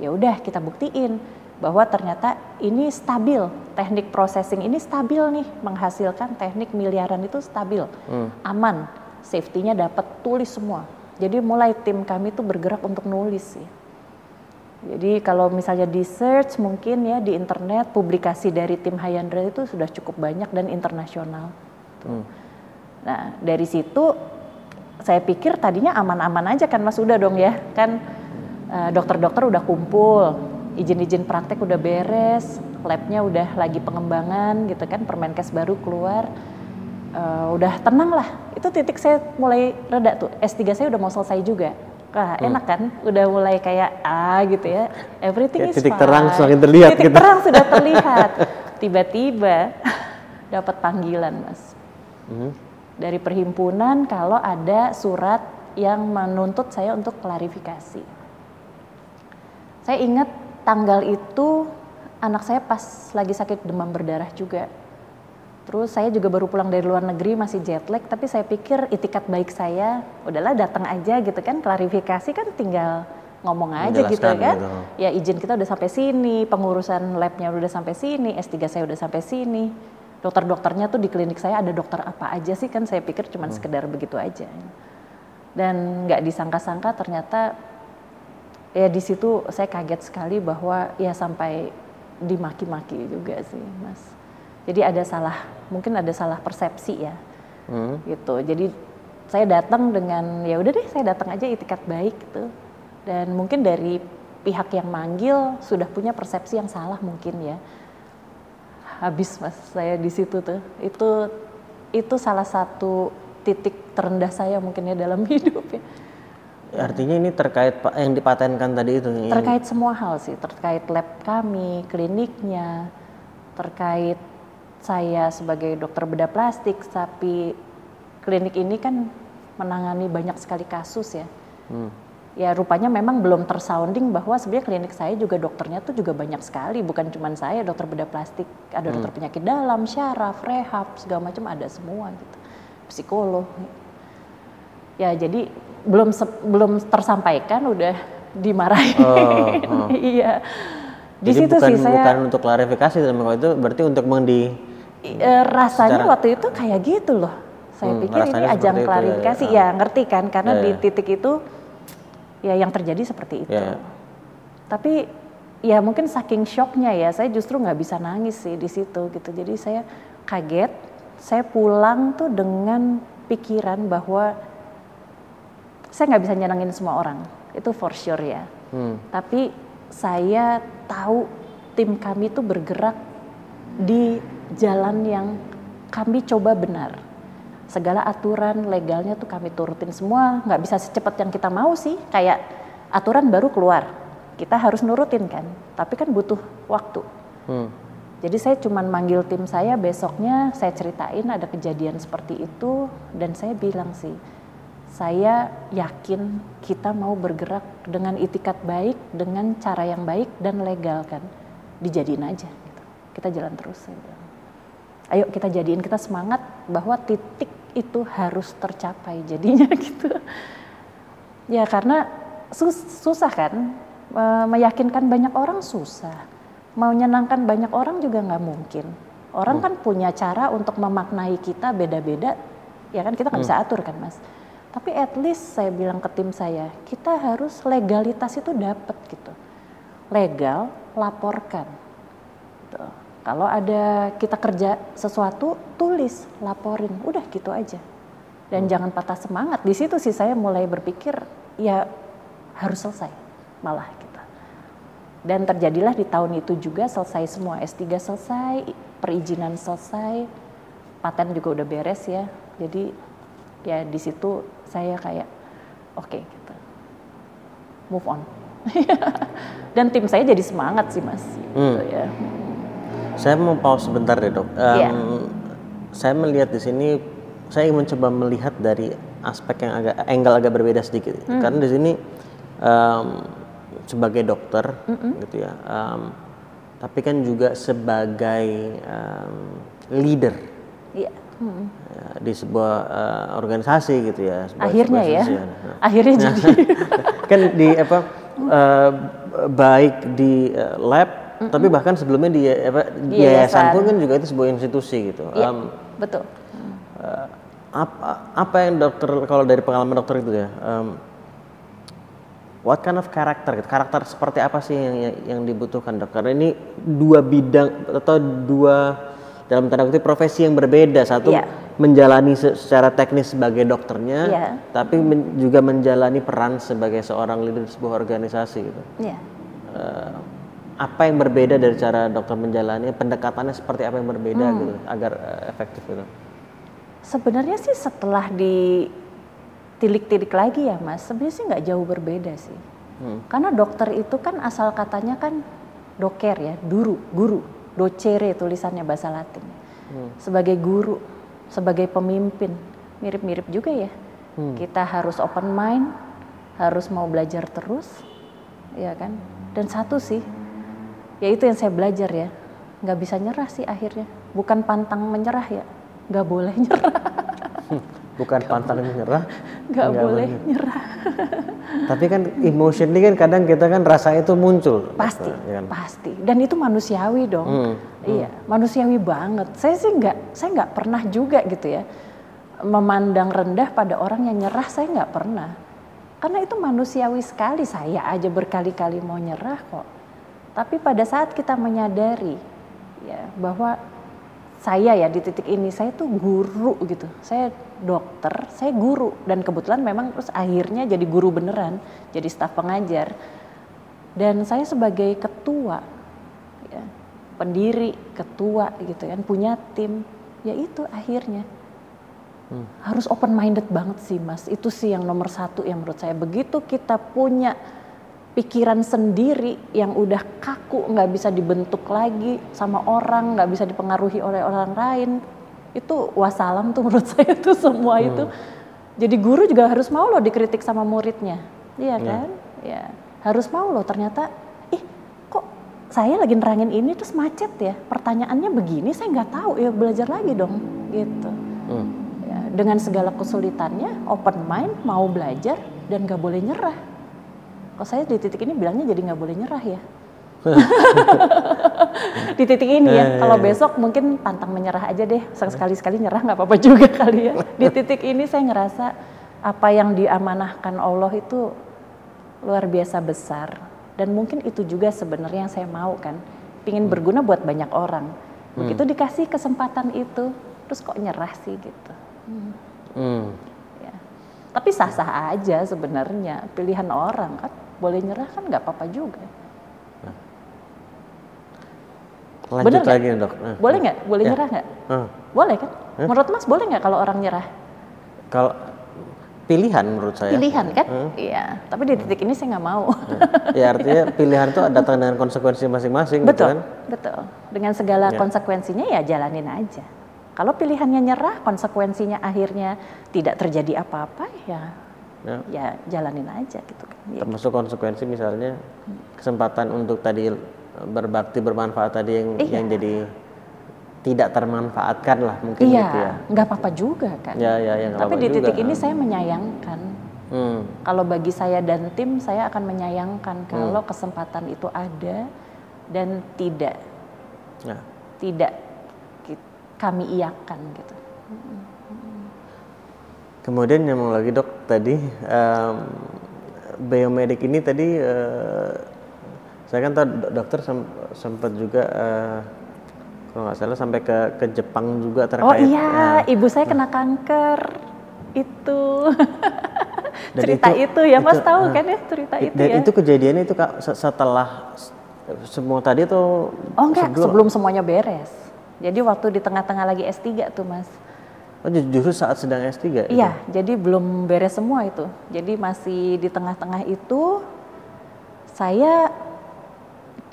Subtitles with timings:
[0.00, 1.20] Ya udah kita buktiin
[1.62, 3.38] bahwa ternyata ini stabil,
[3.78, 7.86] teknik processing ini stabil nih, menghasilkan teknik miliaran itu stabil,
[8.42, 8.90] aman,
[9.22, 10.82] safety-nya dapat tulis semua.
[11.22, 13.66] Jadi mulai tim kami tuh bergerak untuk nulis sih.
[14.82, 19.86] Jadi kalau misalnya di search mungkin ya di internet publikasi dari tim Hayandra itu sudah
[19.86, 21.54] cukup banyak dan internasional.
[22.02, 22.26] Hmm.
[23.06, 24.14] Nah dari situ
[25.02, 28.02] saya pikir tadinya aman-aman aja kan Mas udah dong ya kan
[28.70, 30.34] eh, dokter-dokter udah kumpul,
[30.74, 36.26] izin-izin praktek udah beres, labnya udah lagi pengembangan gitu kan, Permenkes baru keluar,
[37.12, 38.28] Eh, udah tenang lah.
[38.56, 40.32] Itu titik saya mulai reda tuh.
[40.40, 41.76] S3 saya udah mau selesai juga.
[42.12, 46.02] Wah enak kan, udah mulai kayak ah gitu ya, everything Kayak is titik fine.
[46.04, 47.16] terang semakin terlihat Titik gitu.
[47.16, 48.30] terang sudah terlihat.
[48.76, 49.56] Tiba-tiba
[50.54, 51.72] dapat panggilan mas
[52.22, 52.50] Mhm.
[52.96, 55.40] dari perhimpunan kalau ada surat
[55.72, 58.04] yang menuntut saya untuk klarifikasi.
[59.82, 60.28] Saya ingat
[60.62, 61.64] tanggal itu
[62.20, 62.78] anak saya pas
[63.10, 64.68] lagi sakit demam berdarah juga.
[65.62, 69.30] Terus saya juga baru pulang dari luar negeri masih jet lag, tapi saya pikir itikat
[69.30, 73.06] baik saya, udahlah datang aja gitu kan, klarifikasi kan tinggal
[73.46, 74.58] ngomong aja gitu kan.
[74.58, 74.68] gitu.
[74.98, 79.22] Ya izin kita udah sampai sini, pengurusan labnya udah sampai sini, S3 saya udah sampai
[79.22, 79.70] sini.
[80.22, 83.86] Dokter-dokternya tuh di klinik saya ada dokter apa aja sih kan saya pikir cuman sekedar
[83.90, 84.46] begitu aja.
[85.54, 87.58] Dan nggak disangka-sangka ternyata
[88.70, 91.74] ya di situ saya kaget sekali bahwa ya sampai
[92.22, 94.21] dimaki-maki juga sih mas.
[94.62, 97.14] Jadi ada salah, mungkin ada salah persepsi ya
[97.70, 98.02] Hmm.
[98.06, 98.42] gitu.
[98.42, 98.74] Jadi
[99.30, 102.50] saya datang dengan ya udah deh saya datang aja itikat baik gitu.
[103.06, 104.02] Dan mungkin dari
[104.42, 107.56] pihak yang manggil sudah punya persepsi yang salah mungkin ya.
[109.02, 110.62] Habis mas saya di situ tuh.
[110.82, 111.30] Itu
[111.90, 113.10] itu salah satu
[113.42, 115.82] titik terendah saya mungkin ya dalam hidup ya.
[116.72, 119.08] Artinya ini terkait yang dipatenkan tadi itu.
[119.28, 122.88] Terkait semua hal sih, terkait lab kami, kliniknya,
[123.52, 124.16] terkait
[124.82, 127.54] saya sebagai dokter bedah plastik, tapi
[128.26, 129.06] klinik ini kan
[129.54, 131.26] menangani banyak sekali kasus ya.
[131.70, 131.90] Hmm.
[132.32, 136.82] Ya rupanya memang belum tersounding bahwa sebenarnya klinik saya juga dokternya tuh juga banyak sekali,
[136.82, 141.68] bukan cuma saya dokter bedah plastik, ada dokter penyakit dalam, syaraf, rehab, segala macam ada
[141.70, 142.36] semua gitu.
[142.90, 143.46] Psikolog.
[144.96, 145.46] Ya jadi
[145.86, 146.10] belum
[146.48, 147.94] belum tersampaikan udah
[148.34, 148.98] dimarahin.
[148.98, 149.88] Oh, oh.
[150.16, 150.40] iya.
[151.22, 154.71] Di Jadi situ bukan, sih saya bukan untuk klarifikasi tapi kalau itu berarti untuk mengdi
[155.02, 157.34] Eh, rasanya Secara- waktu itu kayak gitu loh.
[157.74, 159.52] Saya Hmm, pikir ini ajang seperti itu ya, klarifikasi, ya.
[159.52, 160.24] ya, ngerti kan?
[160.30, 160.78] Karena Ya, di ya.
[160.78, 161.32] titik itu
[162.40, 163.50] ya yang terjadi seperti itu.
[163.52, 163.82] Ya.
[164.66, 165.10] Tapi
[165.60, 169.28] ya mungkin saking shocknya ya, saya justru nggak bisa nangis sih di situ gitu.
[169.28, 169.82] Jadi saya
[170.22, 170.70] kaget,
[171.18, 174.38] saya pulang tuh dengan pikiran bahwa
[175.88, 177.20] saya nggak bisa nyenengin semua orang
[177.52, 178.96] itu for sure ya Hmm.
[179.08, 179.52] tapi
[179.88, 180.56] saya
[180.88, 181.28] tahu
[181.72, 182.96] tim kami tuh bergerak
[183.78, 184.20] di
[184.56, 185.26] jalan yang
[185.92, 186.96] kami coba benar.
[187.68, 190.44] Segala aturan legalnya tuh kami turutin semua.
[190.44, 191.96] Nggak bisa secepat yang kita mau sih.
[192.12, 192.44] Kayak
[192.92, 193.88] aturan baru keluar.
[194.36, 195.44] Kita harus nurutin kan.
[195.76, 197.04] Tapi kan butuh waktu.
[197.42, 197.66] Hmm.
[198.22, 202.86] jadi saya cuman manggil tim saya besoknya saya ceritain ada kejadian seperti itu.
[203.16, 204.14] Dan saya bilang sih
[204.92, 211.24] saya yakin kita mau bergerak dengan itikat baik dengan cara yang baik dan legal kan.
[211.80, 212.61] Dijadiin aja.
[213.12, 214.22] Kita jalan terus saya bilang.
[215.12, 220.08] Ayo kita jadiin kita semangat bahwa titik itu harus tercapai jadinya gitu.
[221.52, 222.08] Ya karena
[222.52, 223.76] sus- susah kan?
[224.12, 226.28] E, meyakinkan banyak orang susah.
[226.76, 228.86] Mau menyenangkan banyak orang juga nggak mungkin.
[229.32, 232.36] Orang kan punya cara untuk memaknai kita beda-beda
[232.92, 233.12] ya kan?
[233.12, 234.16] Kita nggak bisa atur kan mas?
[234.72, 239.32] Tapi at least saya bilang ke tim saya kita harus legalitas itu dapat gitu.
[240.08, 241.68] Legal laporkan.
[242.68, 243.01] Gitu.
[243.22, 247.78] Kalau ada kita kerja sesuatu, tulis, laporin, udah gitu aja.
[248.50, 249.62] Dan jangan patah semangat.
[249.62, 251.14] Di situ sih saya mulai berpikir,
[251.54, 251.86] ya
[252.58, 253.08] harus selesai,
[253.62, 254.20] malah gitu.
[255.22, 258.54] Dan terjadilah di tahun itu juga selesai semua S3 selesai,
[258.98, 260.26] perizinan selesai,
[260.98, 262.26] paten juga udah beres ya.
[262.58, 262.90] Jadi
[263.62, 265.30] ya di situ saya kayak
[265.94, 266.54] oke gitu.
[267.86, 268.20] Move on.
[269.78, 271.22] Dan tim saya jadi semangat sih Mas.
[271.54, 272.10] Gitu ya.
[273.14, 274.48] Saya mau pause sebentar deh dok.
[274.52, 274.90] Em, Iya.
[275.92, 276.88] Saya melihat di sini,
[277.48, 278.88] saya ingin mencoba melihat dari
[279.20, 281.20] aspek yang agak angle agak berbeda sedikit.
[281.22, 281.38] Hmm.
[281.38, 281.92] Karena di sini
[282.58, 283.06] em,
[283.84, 284.64] sebagai dokter,
[285.20, 285.52] gitu ya.
[285.58, 286.00] em,
[286.78, 288.46] tapi kan juga sebagai
[288.78, 289.34] em,
[289.92, 290.32] leader
[290.92, 291.12] Iya.
[291.34, 291.66] Hmm.
[291.90, 294.46] ya, di sebuah eh, organisasi gitu ya.
[294.46, 295.20] sebuah- Akhirnya sebuah ya.
[295.20, 295.34] institusi
[295.66, 296.52] Nah, Akhirnya jadi.
[297.30, 297.98] kan di apa
[298.40, 298.90] eh,
[299.50, 301.10] baik di eh, lab
[301.48, 305.24] tapi bahkan sebelumnya di apa di yayasan pun kan juga itu sebuah institusi gitu.
[305.32, 305.58] Iya, Em,
[305.96, 306.22] betul.
[306.98, 307.26] eh,
[307.72, 310.92] apa apa yang dokter kalau dari pengalaman dokter itu ya em,
[312.62, 316.30] what kind of karakter gitu karakter seperti apa sih yang yang, yang dibutuhkan dok karena
[316.30, 318.76] ini dua bidang atau dua
[319.48, 321.44] dalam tanda kutip profesi yang berbeda satu Iya.
[321.74, 324.46] menjalani se- secara teknis sebagai dokternya Iya.
[324.70, 329.16] tapi men- juga menjalani peran sebagai seorang leader sebuah organisasi gitu Iya.
[329.72, 330.12] Eh,
[330.78, 334.58] apa yang berbeda dari cara dokter menjalani pendekatannya seperti apa yang berbeda Hmm.
[334.58, 336.04] gitu agar eh, efektif gitu
[337.02, 342.54] Sebenarnya sih setelah ditilik-tilik lagi ya mas, sebenarnya sih nggak jauh berbeda sih.
[343.26, 345.42] Karena dokter itu kan asal katanya kan
[345.98, 347.42] doker ya, duru, guru,
[347.74, 349.42] docere tulisannya bahasa Latin.
[350.22, 351.02] Sebagai guru,
[351.50, 352.54] sebagai pemimpin,
[353.02, 353.90] mirip-mirip juga ya.
[354.54, 355.90] Kita harus open mind,
[356.62, 357.90] harus mau belajar terus,
[358.78, 359.10] ya kan.
[359.58, 360.22] Dan satu sih,
[361.22, 362.28] ya itu yang saya belajar ya,
[362.82, 364.04] nggak bisa nyerah sih akhirnya.
[364.32, 365.64] Bukan pantang menyerah ya,
[366.10, 366.94] nggak boleh nyerah,
[368.20, 369.22] bukan pantang menyerah
[369.70, 370.28] nggak Nggak boleh boleh.
[370.44, 370.82] nyerah.
[371.90, 375.64] tapi kan emotion ini kan kadang kita kan rasa itu muncul Pasti, ya kan?
[375.66, 376.12] pasti.
[376.12, 377.46] Dan itu manusiawi dong.
[377.48, 379.54] Hmm, Iya, manusiawi banget.
[379.54, 381.86] Saya sih nggak, saya nggak pernah juga gitu ya
[382.60, 384.66] memandang rendah pada orang yang nyerah.
[384.66, 385.50] Saya nggak pernah.
[386.18, 387.62] Karena itu manusiawi sekali.
[387.62, 389.86] Saya aja berkali-kali mau nyerah kok.
[390.52, 392.36] Tapi pada saat kita menyadari
[393.08, 393.80] ya bahwa
[394.62, 397.10] saya ya di titik ini saya tuh guru gitu.
[397.24, 397.50] Saya
[397.82, 401.82] dokter, saya guru dan kebetulan memang terus akhirnya jadi guru beneran,
[402.14, 403.10] jadi staf pengajar.
[404.14, 405.82] Dan saya sebagai ketua
[406.70, 406.84] ya,
[407.40, 410.06] pendiri, ketua gitu kan, punya tim,
[410.46, 411.42] ya itu akhirnya
[412.84, 414.44] harus open minded banget sih mas.
[414.44, 416.12] Itu sih yang nomor satu yang menurut saya.
[416.12, 417.56] Begitu kita punya
[418.32, 424.40] pikiran sendiri yang udah kaku, nggak bisa dibentuk lagi sama orang, nggak bisa dipengaruhi oleh
[424.40, 425.10] orang lain,
[425.76, 428.24] itu wassalam tuh menurut saya tuh semua itu.
[428.96, 431.40] Jadi guru juga harus mau loh dikritik sama muridnya,
[431.80, 432.28] iya kan?
[432.60, 434.28] Ya harus mau loh ternyata,
[434.74, 434.82] ih
[435.30, 435.46] kok
[435.88, 440.32] saya lagi nerangin ini terus macet ya, pertanyaannya begini saya nggak tahu ya belajar lagi
[440.34, 440.60] dong,
[440.90, 441.30] gitu.
[441.70, 441.88] Hmm.
[442.26, 445.56] Ya, dengan segala kesulitannya, open mind, mau belajar
[445.88, 446.91] dan nggak boleh nyerah.
[447.76, 449.80] Kalau saya di titik ini bilangnya jadi nggak boleh nyerah ya.
[452.38, 456.56] di titik ini ya, kalau besok mungkin pantang menyerah aja deh, sekali-sekali nyerah nggak apa-apa
[456.58, 457.34] juga kali ya.
[457.62, 458.86] Di titik ini saya ngerasa
[459.38, 461.54] apa yang diamanahkan Allah itu
[462.42, 463.54] luar biasa besar
[463.94, 466.18] dan mungkin itu juga sebenarnya yang saya mau kan,
[466.66, 468.10] pingin berguna buat banyak orang.
[468.58, 470.34] Begitu dikasih kesempatan itu,
[470.66, 471.92] terus kok nyerah sih gitu.
[472.26, 472.52] Hmm.
[472.98, 473.24] Hmm.
[474.52, 479.20] Tapi sah-sah aja sebenarnya pilihan orang kan boleh nyerah kan nggak apa-apa juga.
[482.52, 483.32] Lanjut Bener lagi dok.
[483.40, 483.96] Nah, Boleh nggak?
[484.04, 484.30] Boleh Ya.
[484.36, 484.66] nyerah nggak?
[484.92, 485.06] ah.
[485.32, 485.70] Boleh kan?
[485.98, 487.46] Menurut Mas boleh nggak kalau orang nyerah?
[488.28, 488.52] Kalau
[489.48, 490.36] pilihan menurut saya.
[490.36, 490.86] Pilihan kan?
[491.16, 491.44] Iya.
[491.72, 492.92] Tapi di titik ini saya nggak mau.
[493.56, 496.58] ya artinya pilihan itu datang dengan konsekuensi masing-masing gitu betul, kan.
[496.92, 497.18] betul.
[497.56, 498.18] Dengan segala Ya.
[498.20, 499.84] konsekuensinya ya jalanin aja.
[500.42, 502.74] Kalau pilihannya nyerah, konsekuensinya akhirnya
[503.14, 504.74] tidak terjadi apa-apa ya
[505.22, 505.38] Ya.
[505.46, 506.98] ya jalanin aja gitu kan.
[507.14, 508.58] Ya, Termasuk konsekuensi misalnya
[509.14, 510.34] kesempatan untuk tadi
[510.82, 512.58] berbakti bermanfaat tadi yang Iya.
[512.58, 512.94] yang jadi
[514.02, 516.12] tidak termanfaatkan lah mungkin iya, gitu ya.
[516.26, 517.38] nggak apa-apa juga kan.
[517.38, 518.62] Ya ya ya Tapi di titik juga.
[518.66, 519.80] ini saya menyayangkan.
[520.34, 520.58] Hmm.
[520.82, 525.30] Kalau bagi saya dan tim, saya akan menyayangkan kalau kesempatan itu ada
[525.86, 526.82] dan tidak
[527.62, 527.78] Ya.
[528.18, 528.58] tidak
[529.82, 530.94] kami iakan gitu.
[533.42, 534.94] Kemudian nyambung lagi dok tadi
[535.26, 535.76] em,
[536.78, 538.70] biomedik ini tadi eh,
[539.66, 542.38] saya kan tahu dok- dokter sem- sempat juga eh,
[543.34, 545.48] kalau nggak salah sampai ke ke Jepang juga terkait.
[545.48, 547.60] Oh iya, nah, ibu saya kena kanker
[548.38, 548.82] itu.
[550.38, 552.78] Dan cerita itu- itu, ya Mas itu, tahu ah, kan ya cerita itu dan ya.
[552.78, 554.70] itu kejadiannya itu kak se- setelah
[555.50, 558.41] semua tadi tuh oh enggak, sebelum semuanya beres.
[558.82, 560.90] Jadi waktu di tengah-tengah lagi S3 tuh Mas.
[561.62, 563.14] Oh, ju- justru saat sedang S3 itu?
[563.14, 565.06] Iya, jadi belum beres semua itu.
[565.30, 567.38] Jadi masih di tengah-tengah itu
[568.52, 569.14] saya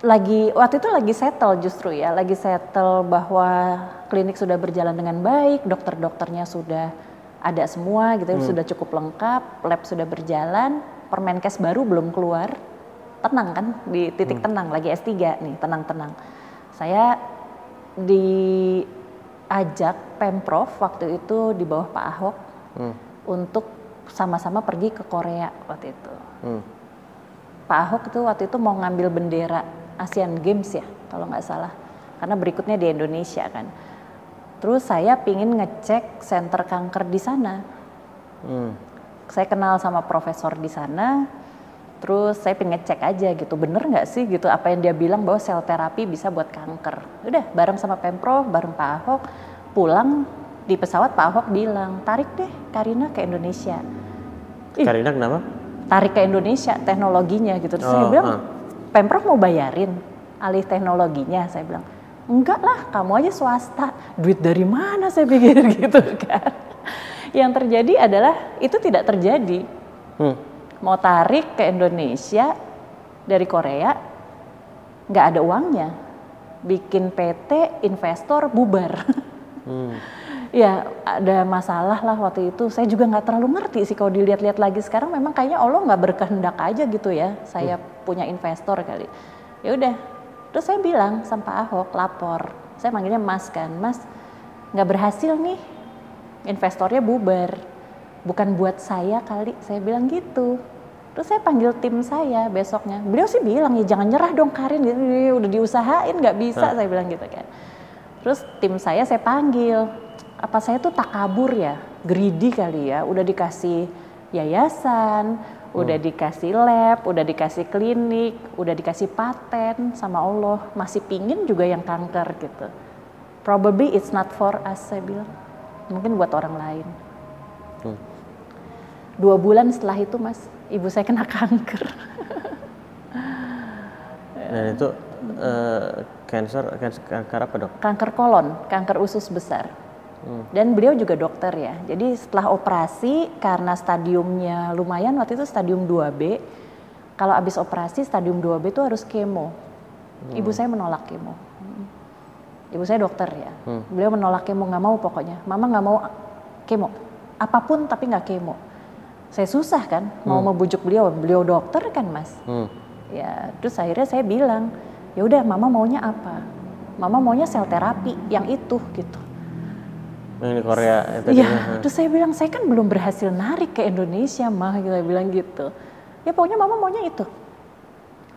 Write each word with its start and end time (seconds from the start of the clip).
lagi 0.02 0.50
waktu 0.56 0.80
itu 0.82 0.90
lagi 0.90 1.14
settle 1.14 1.60
justru 1.62 1.94
ya, 1.94 2.10
lagi 2.10 2.34
settle 2.34 3.06
bahwa 3.06 3.78
klinik 4.10 4.40
sudah 4.40 4.58
berjalan 4.58 4.96
dengan 4.98 5.22
baik, 5.22 5.68
dokter-dokternya 5.70 6.50
sudah 6.50 6.90
ada 7.40 7.64
semua 7.70 8.18
gitu, 8.18 8.36
sudah 8.42 8.64
cukup 8.66 8.90
lengkap, 9.00 9.64
lab 9.64 9.82
sudah 9.86 10.04
berjalan, 10.04 10.82
Permenkes 11.10 11.58
baru 11.58 11.82
belum 11.86 12.14
keluar. 12.14 12.54
Tenang 13.20 13.50
kan 13.52 13.66
di 13.90 14.14
titik 14.16 14.40
tenang 14.40 14.72
lagi 14.72 14.88
S3 14.94 15.42
nih, 15.44 15.56
tenang-tenang. 15.60 16.16
Saya 16.78 17.20
diajak 18.08 19.96
Pemprov 20.20 20.70
waktu 20.80 21.20
itu 21.20 21.54
di 21.56 21.64
bawah 21.66 21.88
Pak 21.90 22.06
Ahok 22.16 22.36
Hmm. 22.70 22.94
untuk 23.26 23.66
sama-sama 24.08 24.62
pergi 24.62 24.94
ke 24.94 25.02
Korea 25.06 25.50
waktu 25.66 25.90
itu. 25.90 26.14
Hmm. 26.46 26.62
Pak 27.66 27.80
Ahok 27.86 28.04
itu 28.14 28.20
waktu 28.26 28.44
itu 28.46 28.58
mau 28.62 28.78
ngambil 28.78 29.10
bendera 29.10 29.62
Asian 29.98 30.38
Games 30.40 30.74
ya, 30.74 30.86
kalau 31.10 31.26
nggak 31.30 31.46
salah. 31.46 31.74
Karena 32.22 32.36
berikutnya 32.38 32.78
di 32.78 32.88
Indonesia 32.90 33.48
kan. 33.50 33.66
Terus 34.60 34.84
saya 34.84 35.16
pingin 35.16 35.56
ngecek 35.56 36.20
center 36.20 36.68
kanker 36.68 37.08
di 37.08 37.20
sana. 37.20 37.64
Hmm. 38.44 38.76
Saya 39.30 39.46
kenal 39.48 39.80
sama 39.80 40.04
profesor 40.04 40.58
di 40.58 40.68
sana. 40.68 41.26
Terus 42.00 42.40
saya 42.40 42.56
pengen 42.56 42.80
ngecek 42.80 43.00
aja 43.04 43.30
gitu, 43.36 43.54
bener 43.60 43.84
nggak 43.84 44.08
sih 44.08 44.24
gitu 44.24 44.48
apa 44.48 44.72
yang 44.72 44.80
dia 44.80 44.94
bilang 44.96 45.28
bahwa 45.28 45.40
sel 45.40 45.60
terapi 45.64 46.08
bisa 46.08 46.32
buat 46.32 46.48
kanker. 46.48 47.28
Udah 47.28 47.44
bareng 47.52 47.76
sama 47.76 48.00
Pemprov, 48.00 48.48
bareng 48.48 48.72
Pak 48.72 48.90
Ahok, 49.04 49.22
pulang 49.76 50.24
di 50.64 50.80
pesawat 50.80 51.12
Pak 51.12 51.26
Ahok 51.28 51.48
bilang, 51.52 52.00
tarik 52.08 52.32
deh 52.40 52.48
Karina 52.72 53.12
ke 53.12 53.28
Indonesia. 53.28 53.84
Ih. 54.80 54.88
Karina 54.88 55.12
kenapa? 55.12 55.60
tarik 55.90 56.14
ke 56.14 56.22
Indonesia 56.22 56.78
teknologinya 56.78 57.58
gitu. 57.58 57.76
Terus 57.76 57.90
saya 57.90 58.06
Oh, 58.06 58.14
bilang, 58.14 58.28
ah. 58.30 58.40
Pemprov 58.94 59.26
mau 59.26 59.36
bayarin 59.42 59.90
alih 60.38 60.64
teknologinya. 60.64 61.50
Saya 61.50 61.66
bilang, 61.66 61.84
enggak 62.30 62.62
lah, 62.62 62.94
kamu 62.94 63.26
aja 63.26 63.32
swasta. 63.34 63.92
Duit 64.16 64.38
dari 64.38 64.64
mana 64.64 65.10
saya 65.10 65.26
pikir 65.26 65.58
gitu 65.82 66.00
kan. 66.30 66.54
Yang 67.34 67.52
terjadi 67.62 67.94
adalah 68.06 68.34
itu 68.62 68.78
tidak 68.78 69.04
terjadi. 69.10 69.66
Hmm. 70.22 70.38
Mau 70.80 70.96
tarik 70.96 71.60
ke 71.60 71.68
Indonesia 71.68 72.56
dari 73.28 73.44
Korea, 73.44 73.92
nggak 75.12 75.26
ada 75.36 75.40
uangnya. 75.44 75.90
Bikin 76.64 77.12
PT, 77.12 77.84
investor, 77.88 78.48
bubar. 78.52 78.94
Hmm. 79.68 79.96
Ya 80.50 80.82
ada 81.06 81.46
masalah 81.46 82.02
lah 82.02 82.18
waktu 82.18 82.50
itu. 82.50 82.74
Saya 82.74 82.90
juga 82.90 83.06
nggak 83.06 83.22
terlalu 83.22 83.62
ngerti 83.62 83.86
sih 83.86 83.94
kalau 83.94 84.10
dilihat-lihat 84.10 84.58
lagi 84.58 84.82
sekarang. 84.82 85.14
Memang 85.14 85.30
kayaknya 85.30 85.62
Allah 85.62 85.86
nggak 85.86 86.02
berkehendak 86.10 86.58
aja 86.58 86.90
gitu 86.90 87.14
ya. 87.14 87.38
Saya 87.46 87.78
punya 88.02 88.26
investor 88.26 88.82
kali. 88.82 89.06
Ya 89.62 89.78
udah. 89.78 89.94
Terus 90.50 90.66
saya 90.66 90.82
bilang 90.82 91.22
sama 91.22 91.46
Pak 91.46 91.56
Ahok 91.70 91.90
lapor. 91.94 92.42
Saya 92.82 92.90
manggilnya 92.90 93.22
Mas 93.22 93.46
kan, 93.54 93.70
Mas 93.78 94.02
nggak 94.74 94.90
berhasil 94.90 95.38
nih. 95.38 95.62
Investornya 96.50 96.98
bubar. 97.06 97.54
Bukan 98.28 98.60
buat 98.60 98.80
saya 98.82 99.24
kali. 99.24 99.56
Saya 99.64 99.80
bilang 99.80 100.08
gitu. 100.12 100.60
Terus 101.16 101.26
saya 101.36 101.42
panggil 101.44 101.76
tim 101.84 102.00
saya 102.00 102.48
besoknya. 102.48 103.04
Beliau 103.04 103.28
sih 103.28 103.44
bilang 103.44 103.76
ya 103.76 103.84
jangan 103.84 104.08
nyerah 104.08 104.32
dong 104.32 104.52
Karin. 104.56 104.84
Gitu, 104.84 105.36
udah 105.36 105.50
diusahain 105.50 106.16
nggak 106.16 106.38
bisa. 106.40 106.72
Saya 106.72 106.88
bilang 106.88 107.08
gitu 107.12 107.26
kan. 107.28 107.46
Terus 108.20 108.44
tim 108.60 108.76
saya 108.76 109.08
saya 109.08 109.20
panggil, 109.20 109.88
apa 110.40 110.60
saya 110.60 110.80
tuh 110.80 110.92
takabur 110.92 111.56
ya, 111.56 111.80
greedy 112.04 112.52
kali 112.52 112.92
ya, 112.92 113.08
udah 113.08 113.24
dikasih 113.24 113.88
yayasan, 114.36 115.40
udah 115.72 115.98
dikasih 115.98 116.52
lab, 116.52 117.08
udah 117.08 117.24
dikasih 117.24 117.72
klinik, 117.72 118.36
udah 118.60 118.76
dikasih 118.76 119.08
paten 119.16 119.96
sama 119.96 120.20
Allah, 120.20 120.60
masih 120.76 121.00
pingin 121.08 121.48
juga 121.48 121.64
yang 121.64 121.80
kanker 121.80 122.28
gitu. 122.44 122.68
Probably 123.48 123.96
it's 123.96 124.12
not 124.12 124.30
for 124.36 124.60
us, 124.68 124.92
saya 124.92 125.00
bilang. 125.00 125.30
Mungkin 125.88 126.20
buat 126.20 126.36
orang 126.36 126.56
lain. 126.60 126.88
Hmm. 127.88 128.09
Dua 129.20 129.36
bulan 129.36 129.68
setelah 129.68 130.00
itu 130.00 130.16
mas, 130.16 130.48
ibu 130.72 130.88
saya 130.88 131.04
kena 131.04 131.28
kanker. 131.28 131.84
Dan 134.50 134.64
itu 134.74 134.88
eh, 135.44 135.90
cancer, 136.26 136.64
cancer, 136.80 137.02
kanker 137.04 137.40
apa 137.44 137.56
dok? 137.68 137.72
kanker 137.84 138.10
kolon, 138.16 138.48
kanker 138.72 138.98
usus 139.04 139.28
besar. 139.28 139.68
Dan 140.52 140.76
beliau 140.76 140.92
juga 141.00 141.16
dokter 141.16 141.54
ya. 141.56 141.76
Jadi 141.88 142.12
setelah 142.20 142.52
operasi 142.52 143.32
karena 143.40 143.72
stadiumnya 143.72 144.76
lumayan 144.76 145.16
waktu 145.16 145.40
itu 145.40 145.48
stadium 145.48 145.88
2B. 145.88 146.44
Kalau 147.16 147.36
habis 147.36 147.56
operasi 147.56 148.04
stadium 148.04 148.44
2B 148.44 148.76
itu 148.76 148.84
harus 148.84 149.08
kemo. 149.08 149.56
Ibu 150.36 150.52
saya 150.52 150.68
menolak 150.68 151.08
kemo. 151.08 151.32
Ibu 152.76 152.84
saya 152.84 153.00
dokter 153.00 153.32
ya. 153.32 153.52
Beliau 153.88 154.12
menolak 154.12 154.44
kemo 154.44 154.68
nggak 154.68 154.84
mau 154.84 155.00
pokoknya. 155.00 155.40
Mama 155.48 155.72
nggak 155.72 155.86
mau 155.88 155.98
kemo. 156.68 156.92
Apa 157.40 157.64
pun 157.64 157.88
tapi 157.88 158.12
nggak 158.12 158.28
kemo. 158.28 158.56
Saya 159.30 159.46
susah 159.46 159.86
kan 159.86 160.10
mau 160.26 160.42
membujuk 160.42 160.82
beliau. 160.82 161.14
Beliau 161.14 161.46
dokter 161.46 161.86
kan 161.94 162.06
mas. 162.10 162.34
Hmm. 162.50 162.66
Ya, 163.10 163.54
terus 163.62 163.78
akhirnya 163.78 164.06
saya 164.06 164.22
bilang, 164.22 164.70
ya 165.18 165.26
udah 165.26 165.42
mama 165.42 165.66
maunya 165.66 166.02
apa? 166.02 166.46
Mama 167.02 167.18
maunya 167.18 167.50
sel 167.50 167.66
terapi 167.66 168.14
yang 168.30 168.46
itu 168.46 168.78
gitu. 168.94 169.20
Yang 170.40 170.62
di 170.62 170.64
Korea 170.64 170.98
ya, 171.04 171.20
tadi. 171.26 171.36
Iya, 171.42 171.50
terus 171.84 171.94
saya 171.94 172.08
bilang 172.08 172.32
saya 172.32 172.50
kan 172.54 172.64
belum 172.64 172.88
berhasil 172.88 173.28
narik 173.34 173.76
ke 173.76 173.84
Indonesia 173.84 174.48
mah, 174.48 174.78
gitu 174.80 174.94
saya 174.94 175.06
bilang 175.06 175.28
gitu. 175.34 175.66
Ya 176.24 176.32
pokoknya 176.36 176.58
mama 176.60 176.78
maunya 176.78 177.02
itu. 177.08 177.26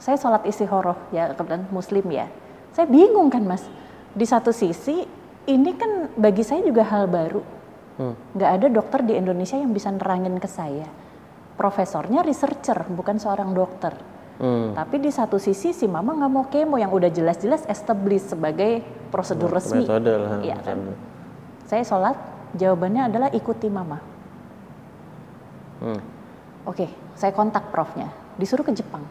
Saya 0.03 0.19
sholat 0.19 0.43
istihoroh 0.49 0.99
ya 1.15 1.31
kebetulan 1.31 1.69
muslim 1.71 2.05
ya. 2.11 2.27
Saya 2.75 2.91
bingung 2.91 3.31
kan 3.31 3.45
mas. 3.47 3.63
Di 4.13 4.27
satu 4.27 4.51
sisi 4.51 5.07
ini 5.47 5.71
kan 5.79 6.11
bagi 6.19 6.43
saya 6.43 6.65
juga 6.65 6.83
hal 6.83 7.07
baru. 7.07 7.62
Hmm. 8.01 8.15
Nggak 8.37 8.51
ada 8.61 8.67
dokter 8.73 9.01
di 9.05 9.15
Indonesia 9.17 9.57
yang 9.57 9.73
bisa 9.75 9.93
nerangin 9.93 10.37
ke 10.41 10.49
saya. 10.49 10.89
Profesornya 11.57 12.25
researcher, 12.25 12.89
bukan 12.89 13.21
seorang 13.21 13.53
dokter. 13.53 13.93
Hmm. 14.41 14.73
Tapi 14.73 14.97
di 14.99 15.13
satu 15.13 15.37
sisi 15.37 15.77
si 15.77 15.85
mama 15.85 16.17
nggak 16.17 16.33
mau 16.33 16.45
kemo 16.49 16.81
yang 16.81 16.91
udah 16.91 17.13
jelas-jelas 17.13 17.69
established 17.69 18.33
sebagai 18.33 18.81
prosedur 19.13 19.53
resmi. 19.53 19.85
Metode 19.85 20.13
lah. 20.17 20.41
Iya 20.41 20.57
kan. 20.65 20.79
Saya 21.69 21.85
sholat, 21.85 22.17
jawabannya 22.57 23.13
adalah 23.13 23.29
ikuti 23.31 23.69
mama. 23.69 24.01
Hmm. 25.83 26.01
Oke, 26.63 26.87
saya 27.19 27.35
kontak 27.35 27.75
profnya, 27.75 28.09
disuruh 28.39 28.63
ke 28.63 28.73
Jepang. 28.73 29.03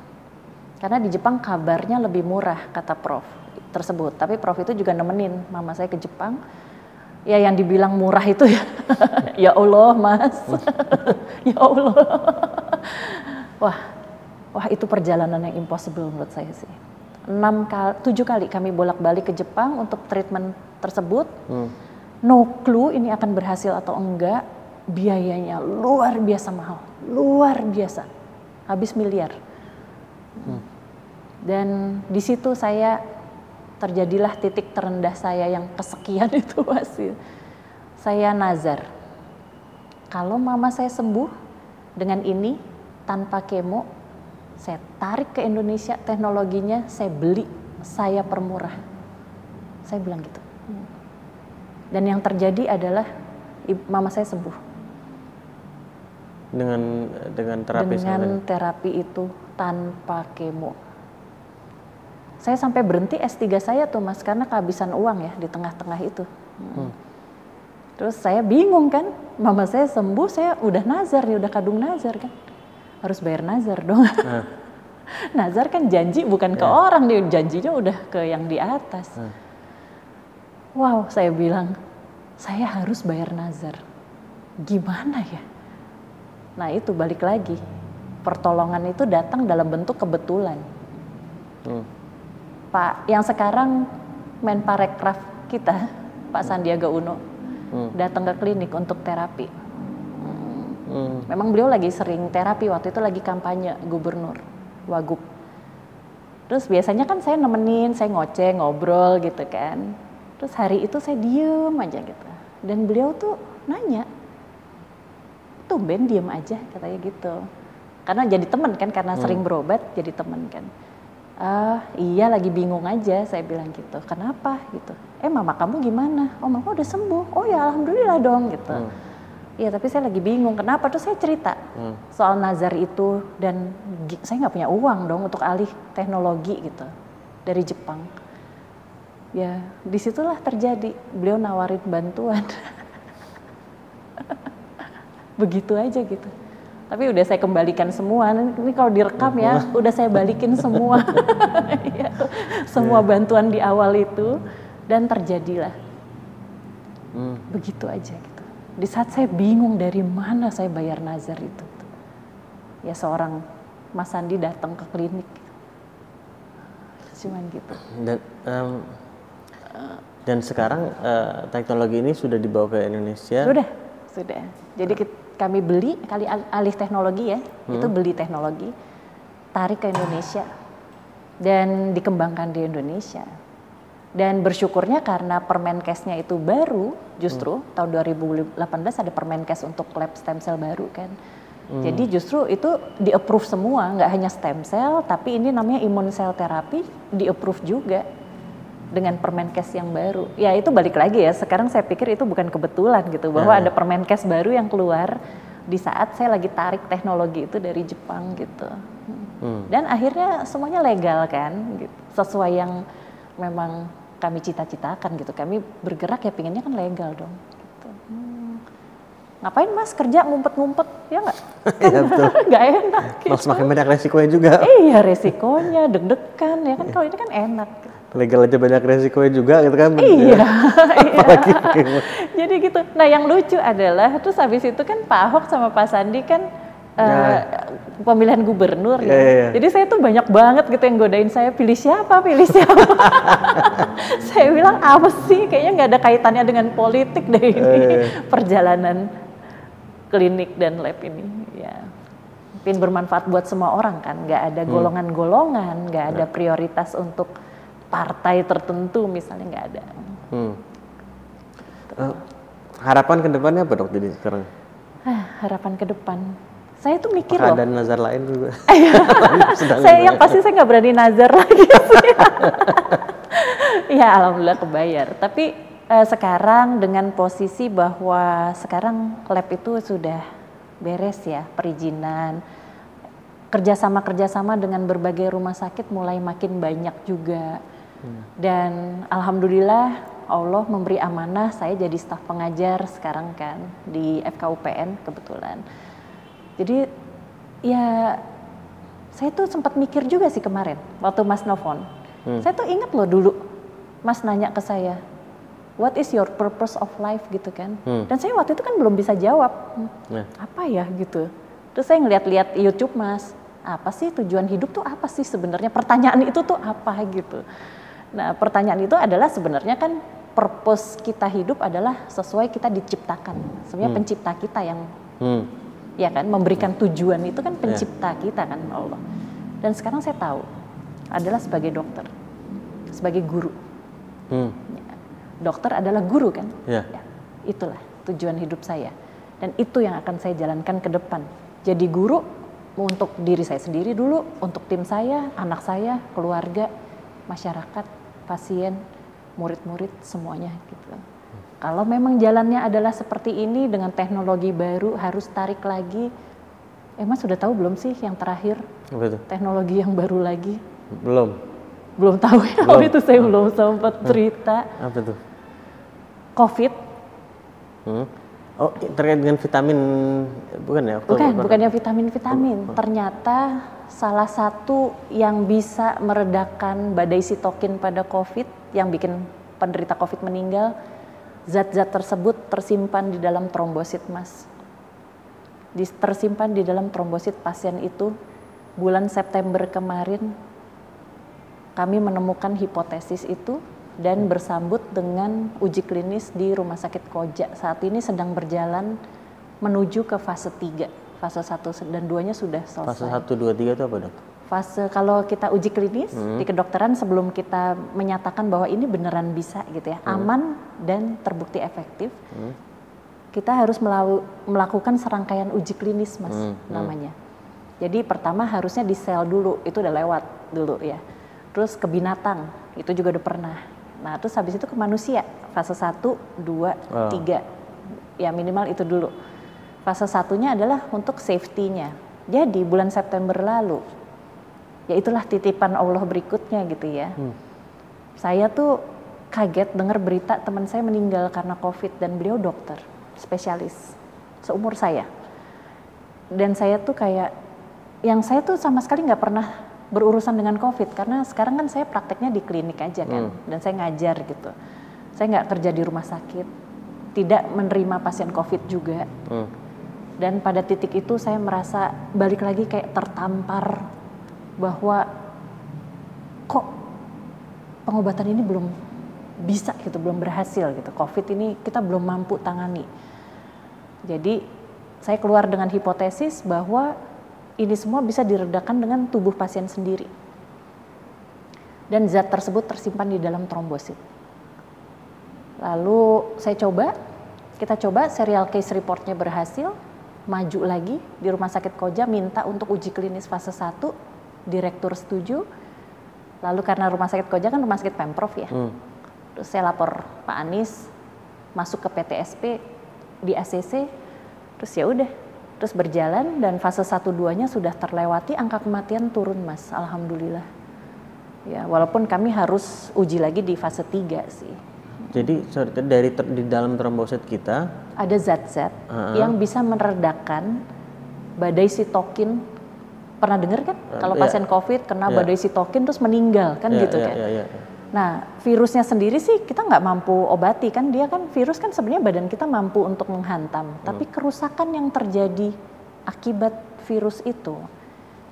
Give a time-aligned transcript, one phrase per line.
[0.81, 3.23] Karena di Jepang kabarnya lebih murah, kata prof
[3.69, 4.17] tersebut.
[4.17, 6.41] Tapi prof itu juga nemenin mama saya ke Jepang.
[7.21, 8.65] Ya yang dibilang murah itu ya,
[9.49, 10.41] ya Allah mas,
[11.53, 11.93] ya Allah.
[13.61, 13.77] wah,
[14.57, 16.69] wah itu perjalanan yang impossible menurut saya sih.
[17.29, 21.29] Enam kali, tujuh kali kami bolak-balik ke Jepang untuk treatment tersebut.
[21.45, 21.69] Hmm.
[22.25, 24.41] No clue ini akan berhasil atau enggak.
[24.89, 28.01] Biayanya luar biasa mahal, luar biasa,
[28.65, 29.29] habis miliar.
[31.41, 33.01] Dan di situ saya
[33.81, 37.17] terjadilah titik terendah saya yang kesekian itu masih.
[37.97, 38.85] Saya nazar.
[40.13, 41.29] Kalau mama saya sembuh
[41.97, 42.61] dengan ini
[43.09, 43.89] tanpa kemo,
[44.61, 47.47] saya tarik ke Indonesia teknologinya, saya beli,
[47.81, 48.75] saya permurah.
[49.89, 50.41] Saya bilang gitu.
[51.91, 53.03] Dan yang terjadi adalah
[53.91, 54.55] mama saya sembuh
[56.51, 56.81] Dengan
[57.31, 59.23] dengan terapi dengan terapi itu
[59.55, 60.90] tanpa kemo.
[62.41, 66.25] Saya sampai berhenti S3 saya tuh mas karena kehabisan uang ya di tengah-tengah itu.
[66.57, 66.89] Hmm.
[68.01, 72.33] Terus saya bingung kan, mama saya sembuh, saya udah nazar nih, udah kadung nazar kan.
[73.05, 74.09] Harus bayar nazar dong.
[74.09, 74.49] Nah,
[75.37, 79.21] nazar kan janji bukan ke orang nih, janjinya udah ke yang di atas.
[79.21, 79.29] Hmm.
[80.73, 81.77] Wow, saya bilang,
[82.41, 83.77] saya harus bayar nazar.
[84.57, 85.45] Gimana ya?
[86.57, 87.53] Nah itu balik lagi,
[88.25, 90.57] pertolongan itu datang dalam bentuk kebetulan.
[91.69, 92.00] hmm.
[92.71, 93.85] Pak, yang sekarang
[94.41, 95.21] Menparekraf
[95.53, 95.85] kita,
[96.33, 97.13] Pak Sandiaga Uno,
[97.71, 97.93] Hmm.
[97.93, 99.47] datang ke klinik untuk terapi.
[100.91, 101.23] Hmm.
[101.29, 104.35] Memang beliau lagi sering terapi waktu itu lagi kampanye gubernur,
[104.91, 105.21] wagub.
[106.51, 109.95] Terus biasanya kan saya nemenin, saya ngoceh, ngobrol gitu kan.
[110.35, 112.27] Terus hari itu saya diem aja gitu.
[112.59, 113.39] Dan beliau tuh
[113.71, 114.03] nanya,
[115.71, 117.35] tumben diem aja katanya gitu.
[118.03, 120.67] Karena jadi teman kan, karena sering berobat jadi teman kan.
[121.41, 123.97] Ah iya lagi bingung aja saya bilang gitu.
[124.05, 124.93] Kenapa gitu?
[125.25, 126.37] Eh mama kamu gimana?
[126.37, 127.33] Oh mama udah sembuh.
[127.33, 128.93] Oh ya alhamdulillah dong gitu.
[129.57, 131.97] Iya tapi saya lagi bingung kenapa terus saya cerita Hmm.
[132.13, 133.73] soal nazar itu dan
[134.21, 136.85] saya nggak punya uang dong untuk alih teknologi gitu
[137.41, 138.05] dari Jepang.
[139.33, 142.45] Ya di situlah terjadi beliau nawarin bantuan.
[145.41, 146.29] Begitu aja gitu.
[146.91, 148.35] Tapi udah saya kembalikan semua.
[148.35, 150.99] Ini kalau direkam ya, udah saya balikin semua.
[151.81, 152.11] Iya,
[152.67, 154.37] semua bantuan di awal itu
[154.85, 155.71] dan terjadilah
[157.11, 157.35] Hmm.
[157.51, 158.43] begitu aja gitu.
[158.75, 161.65] Di saat saya bingung dari mana saya bayar nazar itu,
[162.83, 163.43] ya seorang
[163.91, 165.27] Mas Sandi datang ke klinik,
[167.19, 167.75] cuman gitu.
[168.03, 168.17] Dan
[168.47, 168.69] em,
[170.23, 173.43] dan sekarang eh, teknologi ini sudah dibawa ke Indonesia.
[173.43, 173.67] Sudah,
[174.07, 174.43] sudah.
[174.79, 178.69] Jadi kit- kami beli kali al- alih teknologi ya, itu beli teknologi,
[179.51, 180.43] tarik ke Indonesia.
[181.41, 183.25] Dan dikembangkan di Indonesia.
[184.13, 190.61] Dan bersyukurnya karena Permenkesnya itu baru, justru tahun 2018 ada Permenkes untuk lab stem cell
[190.61, 191.09] baru kan.
[191.71, 192.67] Jadi justru itu
[192.99, 196.83] di approve semua, nggak hanya stem cell, tapi ini namanya imun cell terapi
[197.15, 198.03] di approve juga
[198.91, 200.27] dengan Permenkes yang baru.
[200.35, 201.31] Ya itu balik lagi ya.
[201.31, 205.17] Sekarang saya pikir itu bukan kebetulan gitu bahwa ada Permenkes baru yang keluar
[205.65, 208.69] di saat saya lagi tarik teknologi itu dari Jepang gitu.
[209.41, 209.65] Hmm.
[209.71, 211.95] Dan akhirnya semuanya legal kan, gitu.
[212.13, 212.85] sesuai yang
[213.39, 213.89] memang
[214.21, 215.31] kami cita-citakan gitu.
[215.33, 217.33] Kami bergerak ya pinginnya kan legal dong.
[217.57, 217.89] Gitu.
[218.11, 218.53] Hmm.
[219.41, 221.39] Ngapain mas kerja ngumpet-ngumpet ya nggak?
[221.81, 222.29] Iya betul.
[222.49, 223.05] Nggak enak.
[223.21, 223.31] gitu.
[223.33, 224.53] Malah semakin banyak resikonya juga.
[224.61, 227.69] Iya resikonya deg-degan ya kan kalau ini kan enak.
[228.11, 229.95] Legal aja banyak resikonya juga gitu kan.
[229.95, 230.43] Iya.
[231.15, 231.51] Apalagi
[232.43, 232.79] Jadi gitu.
[232.91, 236.43] Nah yang lucu adalah terus habis itu kan Pak Ahok sama Pak Sandi kan
[236.99, 237.39] eh,
[238.03, 239.15] pemilihan gubernur ya.
[239.15, 239.47] Iya, iya.
[239.55, 242.83] Jadi saya tuh banyak banget gitu yang godain saya pilih siapa, pilih siapa.
[244.27, 245.47] saya bilang apa sih?
[245.47, 249.07] Kayaknya nggak ada kaitannya dengan politik deh ini Iya, perjalanan
[250.11, 251.23] klinik dan lab ini.
[251.55, 251.87] Ya.
[252.59, 254.27] Mungkin bermanfaat buat semua orang kan.
[254.27, 254.71] Nggak ada Hmm.
[254.75, 257.31] golongan-golongan, nggak ada prioritas untuk
[257.91, 259.83] partai tertentu misalnya nggak ada.
[260.31, 260.53] Hmm.
[261.99, 262.13] Eh,
[262.79, 264.47] harapan ke depannya apa dok jadi sekarang?
[265.03, 266.19] Ah, harapan ke depan.
[266.81, 267.53] Saya tuh mikir loh.
[267.53, 268.49] Keadaan nazar lain juga.
[269.59, 272.09] Sedang saya yang pasti saya nggak berani nazar lagi sih.
[273.99, 275.07] ya alhamdulillah kebayar.
[275.19, 275.53] Tapi
[275.91, 280.23] eh, sekarang dengan posisi bahwa sekarang lab itu sudah
[280.81, 282.41] beres ya perizinan,
[283.53, 287.61] kerjasama kerjasama dengan berbagai rumah sakit mulai makin banyak juga.
[288.37, 289.87] Dan alhamdulillah
[290.31, 295.59] Allah memberi amanah saya jadi staf pengajar sekarang kan di FKUPN kebetulan.
[296.55, 296.87] Jadi
[297.61, 298.17] ya
[299.11, 301.83] saya tuh sempat mikir juga sih kemarin waktu Mas Novon.
[302.23, 302.39] Hmm.
[302.39, 303.31] Saya tuh ingat loh dulu
[304.01, 304.97] Mas nanya ke saya,
[305.77, 307.77] what is your purpose of life gitu kan?
[307.85, 308.07] Hmm.
[308.09, 311.29] Dan saya waktu itu kan belum bisa jawab, hmm, apa ya gitu.
[311.75, 315.69] Terus saya ngeliat-liat YouTube Mas, apa sih tujuan hidup tuh apa sih sebenarnya?
[315.69, 317.45] Pertanyaan itu tuh apa gitu.
[318.11, 319.99] Nah pertanyaan itu adalah sebenarnya kan
[320.31, 323.67] purpose kita hidup adalah sesuai kita diciptakan.
[323.67, 323.97] Sebenarnya hmm.
[323.99, 324.79] pencipta kita yang
[325.19, 325.43] hmm.
[325.99, 328.21] ya kan memberikan tujuan itu kan pencipta yeah.
[328.23, 328.99] kita kan Allah.
[329.61, 330.41] Dan sekarang saya tahu
[331.11, 332.07] adalah sebagai dokter,
[332.89, 333.51] sebagai guru.
[334.31, 334.49] Hmm.
[334.75, 334.95] Ya.
[335.43, 336.47] Dokter adalah guru kan?
[336.65, 336.87] Yeah.
[336.87, 337.01] Ya,
[337.45, 338.89] itulah tujuan hidup saya.
[339.41, 341.21] Dan itu yang akan saya jalankan ke depan.
[341.61, 342.21] Jadi guru
[342.79, 346.71] untuk diri saya sendiri dulu, untuk tim saya, anak saya, keluarga,
[347.27, 347.85] masyarakat,
[348.25, 348.77] pasien,
[349.35, 350.93] murid-murid semuanya gitu.
[351.61, 356.09] Kalau memang jalannya adalah seperti ini dengan teknologi baru harus tarik lagi.
[356.97, 358.57] Eh Mas sudah tahu belum sih yang terakhir?
[358.89, 359.17] Itu?
[359.29, 360.57] Teknologi yang baru lagi?
[361.05, 361.37] Belum.
[361.95, 362.65] Belum tahu ya.
[362.65, 362.77] Belum.
[362.77, 364.65] Oh itu saya belum sempat cerita.
[364.81, 365.13] Apa itu?
[366.33, 366.73] Covid.
[367.85, 368.21] Hmm
[368.61, 369.77] Oh, terkait dengan vitamin
[370.69, 370.97] bukan ya?
[371.01, 372.57] Bukan, bukan yang vitamin-vitamin.
[372.69, 372.77] Oh.
[372.77, 373.37] Ternyata
[373.91, 379.19] salah satu yang bisa meredakan badai sitokin pada COVID yang bikin
[379.59, 380.73] penderita COVID meninggal,
[381.45, 384.47] zat-zat tersebut tersimpan di dalam trombosit, Mas.
[385.75, 388.15] Tersimpan di dalam trombosit pasien itu
[388.79, 390.31] bulan September kemarin
[391.75, 393.63] kami menemukan hipotesis itu
[393.99, 397.47] dan bersambut dengan uji klinis di Rumah Sakit Koja.
[397.55, 398.95] Saat ini sedang berjalan
[399.63, 401.00] menuju ke fase 3.
[401.21, 402.97] Fase 1 dan 2-nya sudah selesai.
[402.97, 404.13] Fase 1, 2, 3 itu apa dok?
[404.49, 406.41] Fase kalau kita uji klinis hmm.
[406.41, 410.11] di kedokteran sebelum kita menyatakan bahwa ini beneran bisa gitu ya, hmm.
[410.17, 410.41] aman
[410.81, 412.09] dan terbukti efektif.
[412.33, 412.57] Hmm.
[413.31, 413.79] Kita harus
[414.49, 416.57] melakukan serangkaian uji klinis Mas hmm.
[416.57, 416.73] hmm.
[416.73, 417.11] namanya.
[417.77, 420.97] Jadi pertama harusnya di sel dulu, itu udah lewat dulu ya.
[421.53, 423.57] Terus ke binatang, itu juga udah pernah
[424.01, 425.21] Nah, terus habis itu ke manusia,
[425.53, 427.09] fase 1, 2, oh.
[427.13, 427.37] 3.
[428.17, 429.13] Ya minimal itu dulu.
[429.81, 431.89] Fase satunya adalah untuk safety-nya.
[432.29, 433.81] Jadi bulan September lalu,
[434.85, 437.09] ya itulah titipan Allah berikutnya gitu ya.
[437.17, 437.33] Hmm.
[438.13, 438.77] Saya tuh
[439.33, 442.77] kaget dengar berita teman saya meninggal karena COVID dan beliau dokter,
[443.17, 443.97] spesialis,
[444.45, 445.09] seumur saya.
[446.29, 447.33] Dan saya tuh kayak,
[448.05, 449.47] yang saya tuh sama sekali nggak pernah
[449.91, 453.49] berurusan dengan COVID karena sekarang kan saya prakteknya di klinik aja kan hmm.
[453.49, 454.51] dan saya ngajar gitu.
[455.17, 456.47] Saya nggak kerja di rumah sakit,
[457.11, 459.03] tidak menerima pasien COVID juga.
[459.27, 459.60] Hmm.
[460.21, 463.81] Dan pada titik itu saya merasa balik lagi kayak tertampar
[464.61, 465.09] bahwa
[466.45, 466.65] kok
[467.89, 468.69] pengobatan ini belum
[469.41, 470.93] bisa gitu, belum berhasil gitu.
[470.93, 472.85] COVID ini kita belum mampu tangani.
[474.05, 474.45] Jadi
[475.01, 476.93] saya keluar dengan hipotesis bahwa
[477.57, 480.05] ini semua bisa diredakan dengan tubuh pasien sendiri.
[481.89, 483.97] Dan zat tersebut tersimpan di dalam trombosit.
[485.65, 486.93] Lalu saya coba,
[487.57, 489.73] kita coba serial case reportnya berhasil,
[490.29, 493.81] maju lagi di rumah sakit Koja minta untuk uji klinis fase 1,
[494.45, 495.45] direktur setuju.
[496.41, 498.49] Lalu karena rumah sakit Koja kan rumah sakit Pemprov ya.
[498.49, 498.73] Hmm.
[499.37, 500.89] Terus saya lapor Pak Anies
[501.57, 502.43] masuk ke PTSP
[503.21, 503.89] di ACC.
[504.61, 505.09] Terus ya udah
[505.61, 510.45] terus berjalan dan fase 1 2-nya sudah terlewati angka kematian turun Mas alhamdulillah.
[511.41, 514.70] Ya, walaupun kami harus uji lagi di fase 3 sih.
[515.11, 517.67] Jadi sorry, dari ter, di dalam trombosit kita
[517.99, 519.15] ada zat-zat uh -huh.
[519.19, 520.63] yang bisa meredakan
[521.35, 522.39] badai sitokin.
[523.21, 523.77] Pernah dengar kan?
[523.77, 524.23] Uh, Kalau yeah.
[524.25, 525.17] pasien COVID kena yeah.
[525.21, 527.15] badai sitokin terus meninggal kan yeah, gitu yeah, kan.
[527.15, 527.69] Yeah, yeah, yeah.
[527.91, 528.09] Nah,
[528.39, 532.47] virusnya sendiri sih kita nggak mampu obati kan dia kan virus kan sebenarnya badan kita
[532.47, 533.83] mampu untuk menghantam, hmm.
[533.83, 535.51] tapi kerusakan yang terjadi
[536.07, 536.55] akibat
[536.87, 537.59] virus itu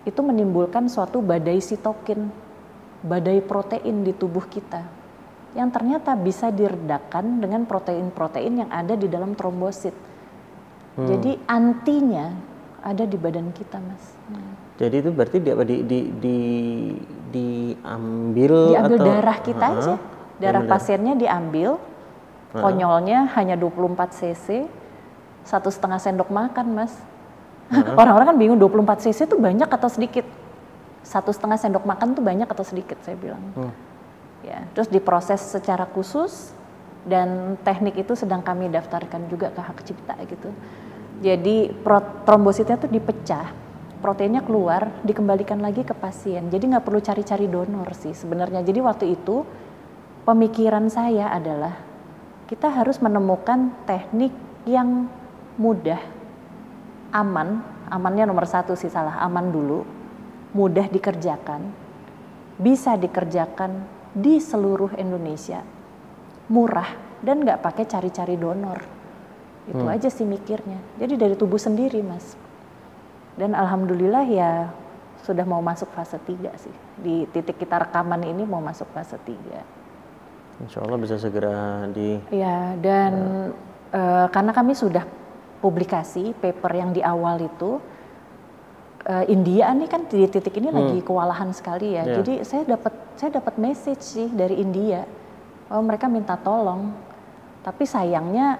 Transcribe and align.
itu 0.07 0.21
menimbulkan 0.23 0.87
suatu 0.87 1.19
badai 1.19 1.59
sitokin, 1.59 2.31
badai 3.03 3.43
protein 3.43 4.01
di 4.07 4.15
tubuh 4.15 4.47
kita 4.47 4.98
yang 5.57 5.73
ternyata 5.73 6.13
bisa 6.13 6.53
diredakan 6.53 7.41
dengan 7.41 7.65
protein-protein 7.65 8.65
yang 8.65 8.69
ada 8.69 8.93
di 8.93 9.09
dalam 9.09 9.33
trombosit. 9.33 9.95
Hmm. 10.93 11.07
Jadi 11.09 11.41
antinya 11.49 12.29
ada 12.85 13.03
di 13.03 13.17
badan 13.17 13.49
kita, 13.49 13.81
Mas. 13.81 14.05
Hmm. 14.29 14.53
Jadi 14.79 14.95
itu 15.01 15.09
berarti 15.11 15.37
di 15.41 15.51
di 15.51 15.77
di, 15.83 15.99
di 16.21 16.37
diambil 17.29 18.71
diambil 18.71 18.97
atau, 18.97 19.07
darah 19.09 19.37
kita 19.41 19.65
uh, 19.65 19.73
aja. 19.75 19.95
Darah 20.39 20.63
pasiennya 20.69 21.13
diambil. 21.17 21.81
Uh, 22.49 22.61
konyolnya 22.65 23.29
hanya 23.37 23.57
24 23.57 24.15
cc. 24.15 24.69
Satu 25.43 25.73
setengah 25.73 25.97
sendok 25.97 26.29
makan, 26.29 26.65
Mas. 26.77 26.93
Orang-orang 27.73 28.25
uh, 28.25 28.29
kan 28.33 28.37
bingung 28.37 28.59
24 28.61 29.05
cc 29.09 29.19
itu 29.29 29.37
banyak 29.37 29.69
atau 29.69 29.89
sedikit? 29.89 30.25
Satu 31.01 31.33
setengah 31.33 31.57
sendok 31.57 31.83
makan 31.89 32.13
tuh 32.13 32.21
banyak 32.21 32.45
atau 32.45 32.61
sedikit, 32.61 33.01
saya 33.01 33.17
bilang. 33.17 33.41
Uh. 33.57 33.88
Ya, 34.49 34.65
terus 34.73 34.89
diproses 34.89 35.37
secara 35.45 35.85
khusus 35.85 36.57
dan 37.05 37.53
teknik 37.61 38.01
itu 38.01 38.17
sedang 38.17 38.41
kami 38.41 38.65
daftarkan 38.73 39.29
juga 39.29 39.53
ke 39.53 39.61
hak 39.61 39.77
cipta 39.85 40.17
gitu. 40.25 40.49
Jadi 41.21 41.69
trombositnya 42.25 42.81
tuh 42.81 42.89
dipecah 42.89 43.53
proteinnya 43.99 44.41
keluar 44.41 44.89
dikembalikan 45.05 45.59
lagi 45.59 45.85
ke 45.85 45.93
pasien. 45.93 46.49
Jadi 46.49 46.71
nggak 46.71 46.81
perlu 46.81 46.97
cari-cari 47.03 47.45
donor 47.45 47.93
sih 47.93 48.15
sebenarnya. 48.15 48.65
Jadi 48.65 48.79
waktu 48.81 49.05
itu 49.13 49.45
pemikiran 50.23 50.89
saya 50.89 51.29
adalah 51.29 51.75
kita 52.49 52.73
harus 52.73 52.97
menemukan 53.03 53.69
teknik 53.85 54.33
yang 54.65 55.05
mudah, 55.59 56.01
aman, 57.13 57.61
amannya 57.91 58.25
nomor 58.25 58.49
satu 58.49 58.73
sih 58.73 58.89
salah, 58.89 59.21
aman 59.21 59.51
dulu, 59.53 59.85
mudah 60.55 60.89
dikerjakan, 60.89 61.69
bisa 62.57 62.95
dikerjakan 62.97 63.98
di 64.19 64.37
seluruh 64.43 64.99
Indonesia, 64.99 65.63
murah 66.51 66.91
dan 67.23 67.43
nggak 67.43 67.63
pakai 67.63 67.87
cari-cari 67.87 68.35
donor. 68.35 68.79
Itu 69.69 69.85
Hmm. 69.85 69.95
aja 69.95 70.09
sih 70.11 70.25
mikirnya. 70.27 70.79
Jadi 70.99 71.13
dari 71.15 71.35
tubuh 71.39 71.59
sendiri, 71.61 72.03
Mas. 72.03 72.35
Dan 73.39 73.55
alhamdulillah 73.55 74.25
ya 74.27 74.51
sudah 75.23 75.45
mau 75.47 75.63
masuk 75.63 75.87
fase 75.95 76.19
3 76.19 76.51
sih. 76.59 76.73
Di 76.99 77.23
titik 77.31 77.59
kita 77.59 77.87
rekaman 77.87 78.23
ini 78.27 78.43
mau 78.43 78.59
masuk 78.59 78.89
fase 78.91 79.15
3. 79.23 79.63
Insya 80.59 80.83
Allah 80.83 80.99
bisa 80.99 81.15
segera 81.15 81.87
di 81.87 82.19
Ya, 82.35 82.75
dan 82.83 83.13
eh, 83.95 84.27
karena 84.33 84.51
kami 84.51 84.75
sudah 84.75 85.07
publikasi 85.63 86.35
paper 86.35 86.71
yang 86.75 86.91
di 86.91 86.99
awal 87.03 87.39
itu 87.39 87.79
eh, 89.05 89.25
India 89.31 89.71
nih 89.71 89.87
kan 89.87 90.07
di 90.09 90.25
titik 90.27 90.57
ini 90.59 90.73
lagi 90.73 90.99
kewalahan 91.03 91.53
sekali 91.55 91.95
ya. 91.95 92.03
Iya. 92.03 92.15
Jadi 92.21 92.33
saya 92.43 92.63
dapat 92.65 92.93
saya 93.15 93.29
dapat 93.39 93.55
message 93.61 94.03
sih 94.03 94.27
dari 94.31 94.59
India. 94.59 95.05
Oh, 95.69 95.83
mereka 95.85 96.09
minta 96.09 96.35
tolong. 96.35 96.91
Tapi 97.61 97.83
sayangnya 97.85 98.57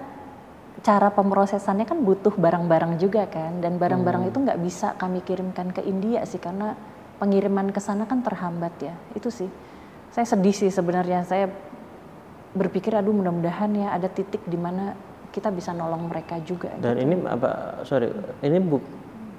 cara 0.80 1.12
pemrosesannya 1.12 1.84
kan 1.84 2.00
butuh 2.00 2.32
barang-barang 2.32 2.96
juga 2.96 3.28
kan 3.28 3.60
dan 3.60 3.76
barang-barang 3.76 4.32
itu 4.32 4.38
nggak 4.40 4.60
bisa 4.64 4.96
kami 4.96 5.20
kirimkan 5.20 5.76
ke 5.76 5.84
India 5.84 6.24
sih 6.24 6.40
karena 6.40 6.72
pengiriman 7.20 7.68
ke 7.68 7.80
sana 7.82 8.06
kan 8.06 8.24
terhambat 8.24 8.72
ya. 8.80 8.94
Itu 9.12 9.28
sih. 9.28 9.50
Saya 10.14 10.26
sedih 10.26 10.54
sih 10.56 10.70
sebenarnya. 10.70 11.26
Saya 11.26 11.50
berpikir 12.50 12.90
aduh 12.94 13.14
mudah-mudahan 13.14 13.70
ya 13.78 13.88
ada 13.94 14.10
titik 14.10 14.42
di 14.46 14.58
mana 14.58 14.94
kita 15.30 15.54
bisa 15.54 15.70
nolong 15.70 16.10
mereka 16.10 16.42
juga. 16.42 16.74
dan 16.82 16.98
gitu. 16.98 17.06
ini 17.06 17.14
apa 17.30 17.82
sorry 17.86 18.10
ini 18.42 18.58
bu 18.58 18.82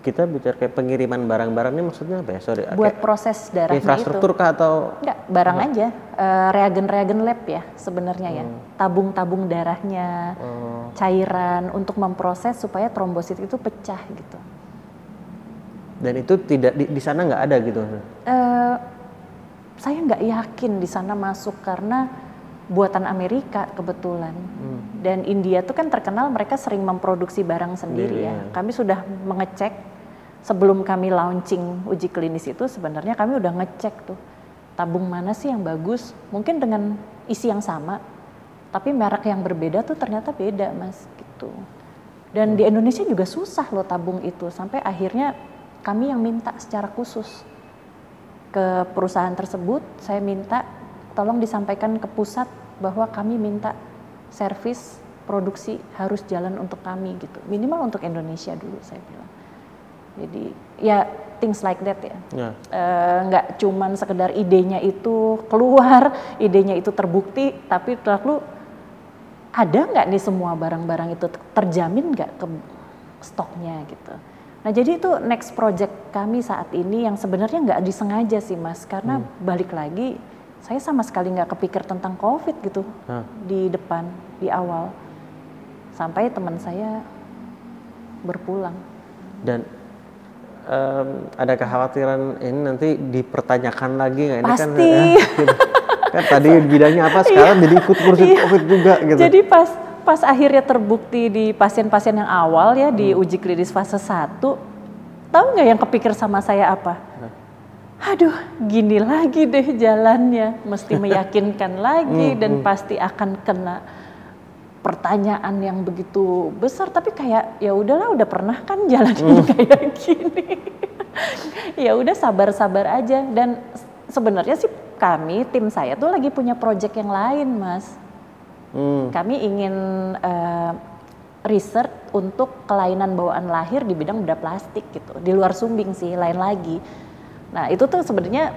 kita 0.01 0.25
bicara 0.25 0.57
kayak 0.57 0.73
pengiriman 0.73 1.29
barang-barang 1.29 1.73
ini 1.77 1.83
maksudnya 1.85 2.25
apa 2.25 2.33
ya 2.33 2.39
sorry 2.41 2.65
buat 2.73 2.97
kayak 2.97 3.05
proses 3.05 3.37
darahnya 3.53 3.77
infrastruktur 3.77 4.33
itu. 4.33 4.39
kah 4.41 4.49
atau 4.49 4.73
Enggak, 4.99 5.17
barang 5.29 5.57
aja. 5.61 5.87
Eh, 6.17 6.49
reagen-reagen 6.51 7.19
lab 7.21 7.41
ya 7.45 7.61
sebenarnya 7.77 8.29
ya. 8.33 8.43
Hmm. 8.45 8.57
Tabung-tabung 8.77 9.45
darahnya, 9.45 10.33
Oh, 10.41 10.89
cairan 10.93 11.69
untuk 11.71 11.95
memproses 11.95 12.57
supaya 12.57 12.89
trombosit 12.89 13.37
itu 13.37 13.55
pecah 13.55 14.01
gitu. 14.09 14.37
dan 16.01 16.13
itu 16.17 16.33
tidak 16.49 16.73
di, 16.73 16.89
di 16.89 16.97
sana 16.97 17.21
nggak 17.29 17.41
ada 17.45 17.55
gitu 17.61 17.79
Eh, 18.25 18.75
saya 19.77 19.97
nggak 20.01 20.21
yakin 20.21 20.71
di 20.77 20.89
sana 20.89 21.13
masuk 21.13 21.61
karena 21.61 22.09
buatan 22.71 23.03
Amerika 23.03 23.67
kebetulan. 23.75 24.31
Hmm. 24.31 24.79
Dan 25.03 25.27
India 25.27 25.59
tuh 25.59 25.75
kan 25.75 25.91
terkenal 25.91 26.31
mereka 26.31 26.55
sering 26.55 26.87
memproduksi 26.87 27.43
barang 27.43 27.75
sendiri 27.75 28.23
ya. 28.23 28.31
Sendiri, 28.31 28.47
ya. 28.47 28.55
Kami 28.55 28.71
sudah 28.71 28.99
mengecek 29.03 29.73
sebelum 30.41 30.87
kami 30.87 31.11
launching 31.11 31.83
uji 31.85 32.07
klinis 32.07 32.47
itu 32.47 32.65
sebenarnya 32.71 33.13
kami 33.19 33.37
udah 33.37 33.51
ngecek 33.59 33.95
tuh 34.07 34.17
tabung 34.79 35.05
mana 35.11 35.35
sih 35.35 35.51
yang 35.51 35.61
bagus. 35.61 36.15
Mungkin 36.31 36.63
dengan 36.63 36.95
isi 37.27 37.51
yang 37.51 37.59
sama, 37.59 37.99
tapi 38.71 38.95
merek 38.95 39.27
yang 39.27 39.43
berbeda 39.43 39.83
tuh 39.83 39.99
ternyata 39.99 40.31
beda 40.31 40.71
mas 40.71 41.03
gitu. 41.19 41.51
Dan 42.31 42.55
di 42.55 42.63
Indonesia 42.63 43.03
juga 43.03 43.27
susah 43.27 43.67
loh 43.75 43.83
tabung 43.83 44.23
itu 44.23 44.47
sampai 44.47 44.79
akhirnya 44.79 45.35
kami 45.83 46.07
yang 46.07 46.23
minta 46.23 46.55
secara 46.55 46.87
khusus 46.87 47.43
ke 48.55 48.87
perusahaan 48.95 49.35
tersebut, 49.35 49.83
saya 49.99 50.23
minta 50.23 50.63
tolong 51.11 51.39
disampaikan 51.39 51.99
ke 51.99 52.07
pusat 52.07 52.47
bahwa 52.81 53.05
kami 53.07 53.37
minta 53.37 53.77
servis 54.33 54.97
produksi 55.29 55.77
harus 55.95 56.25
jalan 56.25 56.57
untuk 56.57 56.81
kami 56.81 57.15
gitu. 57.21 57.37
Minimal 57.45 57.93
untuk 57.93 58.01
Indonesia 58.01 58.57
dulu 58.57 58.81
saya 58.81 58.99
bilang. 59.05 59.29
Jadi 60.19 60.43
ya 60.83 61.07
things 61.39 61.63
like 61.63 61.79
that 61.87 62.01
ya. 62.03 62.17
ya 62.35 62.49
Eh, 62.73 63.19
nggak 63.31 63.45
cuman 63.61 63.95
sekedar 63.95 64.33
idenya 64.35 64.81
itu 64.83 65.39
keluar, 65.47 66.11
idenya 66.41 66.75
itu 66.75 66.91
terbukti, 66.91 67.55
tapi 67.69 67.95
lalu 68.01 68.43
ada 69.51 69.79
nggak 69.87 70.05
nih 70.11 70.21
semua 70.21 70.55
barang-barang 70.55 71.15
itu 71.15 71.27
terjamin 71.55 72.11
nggak 72.15 72.31
ke 72.39 72.45
stoknya 73.23 73.83
gitu. 73.87 74.13
Nah 74.61 74.71
jadi 74.71 75.01
itu 75.01 75.09
next 75.25 75.57
project 75.57 75.91
kami 76.13 76.45
saat 76.45 76.69
ini 76.71 77.09
yang 77.09 77.17
sebenarnya 77.17 77.59
nggak 77.59 77.81
disengaja 77.83 78.39
sih 78.39 78.55
mas, 78.59 78.85
karena 78.85 79.19
balik 79.41 79.73
lagi 79.73 80.15
saya 80.61 80.77
sama 80.77 81.01
sekali 81.01 81.29
nggak 81.29 81.49
kepikir 81.51 81.81
tentang 81.81 82.13
covid 82.15 82.53
gitu 82.61 82.85
Hah. 83.05 83.25
di 83.43 83.67
depan 83.67 84.05
di 84.37 84.47
awal 84.47 84.93
sampai 85.91 86.29
teman 86.29 86.55
saya 86.57 87.01
berpulang. 88.21 88.73
dan 89.41 89.65
em, 90.63 91.07
ada 91.33 91.53
kekhawatiran 91.57 92.37
ini 92.39 92.59
nanti 92.61 92.87
dipertanyakan 92.93 93.97
lagi 93.97 94.21
nggak 94.23 94.39
ini 94.39 94.45
kan 94.47 94.69
Pasti. 94.69 94.85
ya, 94.85 95.03
gitu. 95.17 95.43
kan 96.13 96.23
tadi 96.29 96.49
bidangnya 96.71 97.03
apa 97.09 97.19
sekarang 97.25 97.57
jadi 97.59 97.75
ikut 97.75 97.97
Iya. 97.97 98.37
covid 98.39 98.63
juga 98.65 98.93
gitu 99.01 99.17
Jadi 99.19 99.39
pas 99.43 99.69
pas 100.01 100.21
akhirnya 100.21 100.61
terbukti 100.61 101.29
di 101.29 101.45
pasien-pasien 101.53 102.17
yang 102.17 102.29
awal 102.29 102.73
ya 102.73 102.89
Hmm. 102.89 102.97
di 102.97 103.13
uji 103.13 103.37
klinis 103.37 103.69
fase 103.69 103.97
1, 103.97 104.37
tahu 105.29 105.45
nggak 105.53 105.67
yang 105.67 105.79
kepikir 105.79 106.13
sama 106.13 106.37
saya 106.39 106.69
apa? 106.69 106.97
Aduh, 108.01 108.33
gini 108.65 108.97
lagi 108.97 109.45
deh 109.45 109.77
jalannya, 109.77 110.65
mesti 110.65 110.97
meyakinkan 110.97 111.77
Hmm, 111.77 111.85
lagi 111.85 112.27
dan 112.33 112.65
pasti 112.65 112.97
akan 112.97 113.45
kena 113.45 113.85
pertanyaan 114.81 115.61
yang 115.61 115.85
begitu 115.85 116.49
besar. 116.57 116.89
Tapi 116.89 117.13
kayak 117.13 117.61
ya 117.61 117.77
udahlah, 117.77 118.09
udah 118.17 118.25
pernah 118.25 118.57
kan 118.65 118.89
jalanin 118.89 119.21
Hmm. 119.21 119.45
kayak 119.53 119.93
gini. 120.01 120.57
ya 121.77 121.93
udah 121.93 122.15
sabar-sabar 122.17 123.03
aja 123.03 123.21
dan 123.35 123.61
sebenarnya 124.09 124.55
sih 124.57 124.71
kami 124.97 125.45
tim 125.51 125.69
saya 125.69 125.93
tuh 125.93 126.09
lagi 126.09 126.33
punya 126.33 126.57
project 126.57 126.97
yang 126.97 127.11
lain, 127.13 127.47
Mas. 127.61 127.85
Hmm, 128.71 129.11
Kami 129.13 129.35
ingin 129.45 129.75
eh, 130.17 130.73
research 131.45 131.91
untuk 132.17 132.65
kelainan 132.65 133.13
bawaan 133.13 133.45
lahir 133.45 133.85
di 133.85 133.93
bidang 133.93 134.25
bedah 134.25 134.39
plastik 134.39 134.87
gitu. 134.89 135.21
Di 135.21 135.35
luar 135.35 135.53
sumbing 135.53 135.93
sih, 135.93 136.17
lain 136.17 136.39
lagi. 136.39 136.81
Nah, 137.51 137.67
itu 137.67 137.83
tuh 137.83 138.01
sebenarnya 138.01 138.55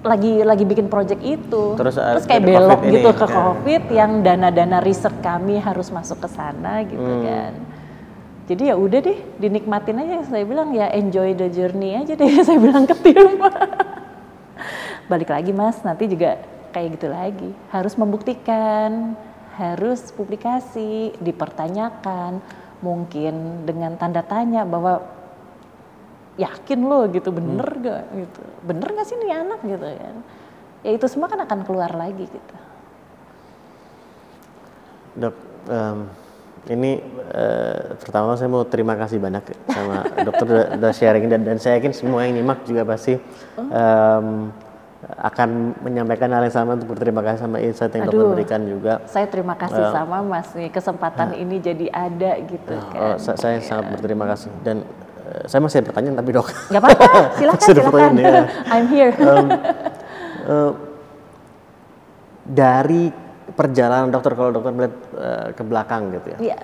lagi 0.00 0.40
lagi 0.40 0.64
bikin 0.64 0.88
project 0.88 1.20
itu. 1.20 1.76
Terus, 1.76 2.00
eh, 2.00 2.24
kayak 2.24 2.40
ada 2.40 2.48
belok 2.48 2.70
COVID 2.72 2.88
ini, 2.88 2.94
gitu 2.96 3.10
ke 3.12 3.26
ya. 3.26 3.34
Covid 3.36 3.82
yang 3.92 4.10
dana-dana 4.24 4.78
riset 4.80 5.12
kami 5.20 5.60
harus 5.60 5.92
masuk 5.92 6.24
ke 6.24 6.28
sana 6.32 6.80
gitu 6.88 7.04
Hmm. 7.04 7.24
kan. 7.24 7.52
Jadi 8.48 8.62
ya 8.66 8.74
udah 8.74 8.98
deh, 8.98 9.18
dinikmatin 9.38 10.00
aja. 10.00 10.26
Saya 10.26 10.42
bilang 10.42 10.74
ya 10.74 10.90
enjoy 10.90 11.36
the 11.36 11.46
journey 11.46 11.94
aja 11.94 12.16
deh. 12.16 12.26
Saya 12.48 12.58
bilang 12.58 12.88
ke 12.88 12.96
tim. 12.98 13.38
Balik 15.10 15.30
lagi 15.30 15.52
mas, 15.52 15.78
nanti 15.84 16.08
juga 16.08 16.40
kayak 16.72 16.88
gitu 16.98 17.06
lagi. 17.10 17.50
Harus 17.70 17.94
membuktikan, 17.94 19.14
harus 19.54 20.10
publikasi, 20.10 21.12
dipertanyakan, 21.20 22.40
mungkin 22.80 23.66
dengan 23.68 23.94
tanda 24.00 24.24
tanya 24.24 24.64
bahwa 24.64 25.04
yakin 26.36 26.80
lo 26.82 27.08
gitu 27.08 27.30
bener 27.30 27.66
gak 27.80 28.02
gitu, 28.12 28.40
bener 28.62 28.88
gak 28.92 29.06
sih 29.06 29.16
nih 29.16 29.34
anak 29.34 29.60
gitu 29.62 29.86
kan? 29.86 30.16
Ya 30.80 30.90
itu 30.94 31.06
semua 31.06 31.26
kan 31.26 31.40
akan 31.40 31.60
keluar 31.64 31.92
lagi 31.92 32.24
gitu. 32.24 32.56
dok 35.10 35.34
em, 35.66 35.98
ini 36.70 37.02
eh, 37.34 37.98
pertama 37.98 38.38
saya 38.38 38.46
mau 38.46 38.62
terima 38.62 38.94
kasih 38.94 39.18
banyak 39.18 39.42
sama 39.66 40.06
dokter 40.26 40.46
udah, 40.46 40.66
udah 40.78 40.92
sharing 40.94 41.26
dan, 41.26 41.42
dan 41.42 41.58
saya 41.58 41.76
yakin 41.76 41.90
semua 41.90 42.22
yang 42.22 42.38
nyimak 42.38 42.62
juga 42.62 42.86
pasti 42.86 43.18
em, 43.58 44.26
akan 45.00 45.48
menyampaikan 45.80 46.28
hal 46.28 46.44
yang 46.44 46.52
sama 46.54 46.76
untuk 46.76 46.92
berterima 46.92 47.24
kasih 47.24 47.40
sama 47.42 47.56
insight 47.58 47.90
yang 47.90 48.04
dokter 48.06 48.20
Aduh. 48.20 48.32
berikan 48.36 48.60
juga. 48.62 49.00
Saya 49.08 49.26
terima 49.26 49.56
kasih 49.56 49.80
sama 49.88 50.20
mas 50.20 50.52
nih 50.52 50.68
kesempatan 50.68 51.32
ini 51.34 51.56
jadi 51.58 51.86
ada 51.88 52.36
gitu 52.38 52.76
Oh, 52.94 53.16
kan. 53.16 53.18
sa- 53.18 53.34
saya 53.34 53.58
sangat 53.58 53.96
berterima 53.96 54.28
kasih 54.28 54.52
dan 54.60 54.84
saya 55.46 55.60
masih 55.62 55.78
ada 55.80 55.86
pertanyaan 55.90 56.16
tapi 56.18 56.30
dok. 56.32 56.48
Gak 56.68 56.80
apa-apa, 56.82 57.08
silakan 57.38 57.60
silakan. 57.62 58.12
ya. 58.18 58.42
I'm 58.74 58.86
here. 58.88 59.12
Eh, 59.14 60.72
dari 62.44 63.02
perjalanan 63.50 64.10
dokter 64.10 64.32
kalau 64.34 64.50
dokter 64.50 64.72
melihat 64.72 64.96
eh, 65.14 65.48
ke 65.54 65.62
belakang 65.62 66.10
gitu 66.14 66.28
ya. 66.34 66.38
Iya. 66.40 66.58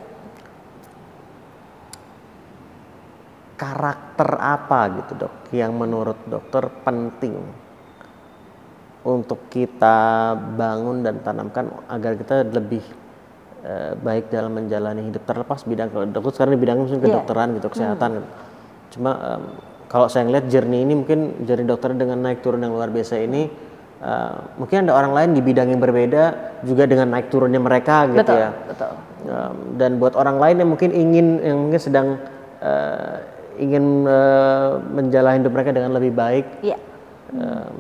Karakter 3.57 4.31
apa 4.37 4.81
gitu 5.01 5.13
dok 5.17 5.35
yang 5.49 5.73
menurut 5.73 6.21
dokter 6.29 6.69
penting 6.85 7.41
untuk 9.01 9.49
kita 9.49 10.35
bangun 10.37 11.01
dan 11.01 11.25
tanamkan 11.25 11.73
agar 11.89 12.21
kita 12.21 12.45
lebih 12.45 12.85
eh, 13.65 13.97
baik 13.97 14.29
dalam 14.29 14.53
menjalani 14.53 15.09
hidup 15.09 15.25
terlepas 15.25 15.65
bidang 15.65 15.89
kalau 15.89 16.05
dokter 16.05 16.37
sekarang 16.37 16.53
di 16.53 16.61
bidang 16.61 16.79
mungkin 16.85 16.99
Iya. 17.01 17.05
kedokteran 17.09 17.49
gitu 17.57 17.69
kesehatan 17.73 18.11
gitu. 18.21 18.29
Cuma 18.91 19.13
em, 19.19 19.43
kalau 19.87 20.07
saya 20.11 20.27
ngeliat 20.27 20.51
journey 20.51 20.83
ini 20.83 20.95
mungkin 20.99 21.47
journey 21.47 21.67
dokter 21.67 21.95
dengan 21.95 22.19
naik 22.21 22.43
turun 22.43 22.63
yang 22.63 22.75
luar 22.75 22.91
biasa 22.91 23.23
ini 23.23 23.47
uh, 24.03 24.59
mungkin 24.59 24.87
ada 24.87 24.93
orang 24.99 25.13
lain 25.15 25.31
di 25.39 25.43
bidang 25.43 25.71
yang 25.71 25.81
berbeda 25.81 26.25
juga 26.67 26.85
dengan 26.91 27.15
naik 27.15 27.31
turunnya 27.31 27.63
mereka 27.63 28.11
gitu 28.11 28.21
betul, 28.21 28.39
ya. 28.39 28.51
Betul. 28.67 28.93
Um, 29.27 29.57
dan 29.79 29.91
buat 29.99 30.15
orang 30.15 30.37
lain 30.39 30.57
yang 30.63 30.71
mungkin 30.71 30.91
ingin 30.95 31.27
yang 31.43 31.59
mungkin 31.59 31.81
sedang 31.81 32.19
uh, 32.63 33.17
ingin 33.57 34.05
uh, 34.07 34.79
menjalani 34.93 35.43
hidup 35.43 35.53
mereka 35.55 35.71
dengan 35.73 35.91
lebih 35.97 36.13
baik. 36.13 36.47
Iya. 36.63 36.79
Um, 37.35 37.77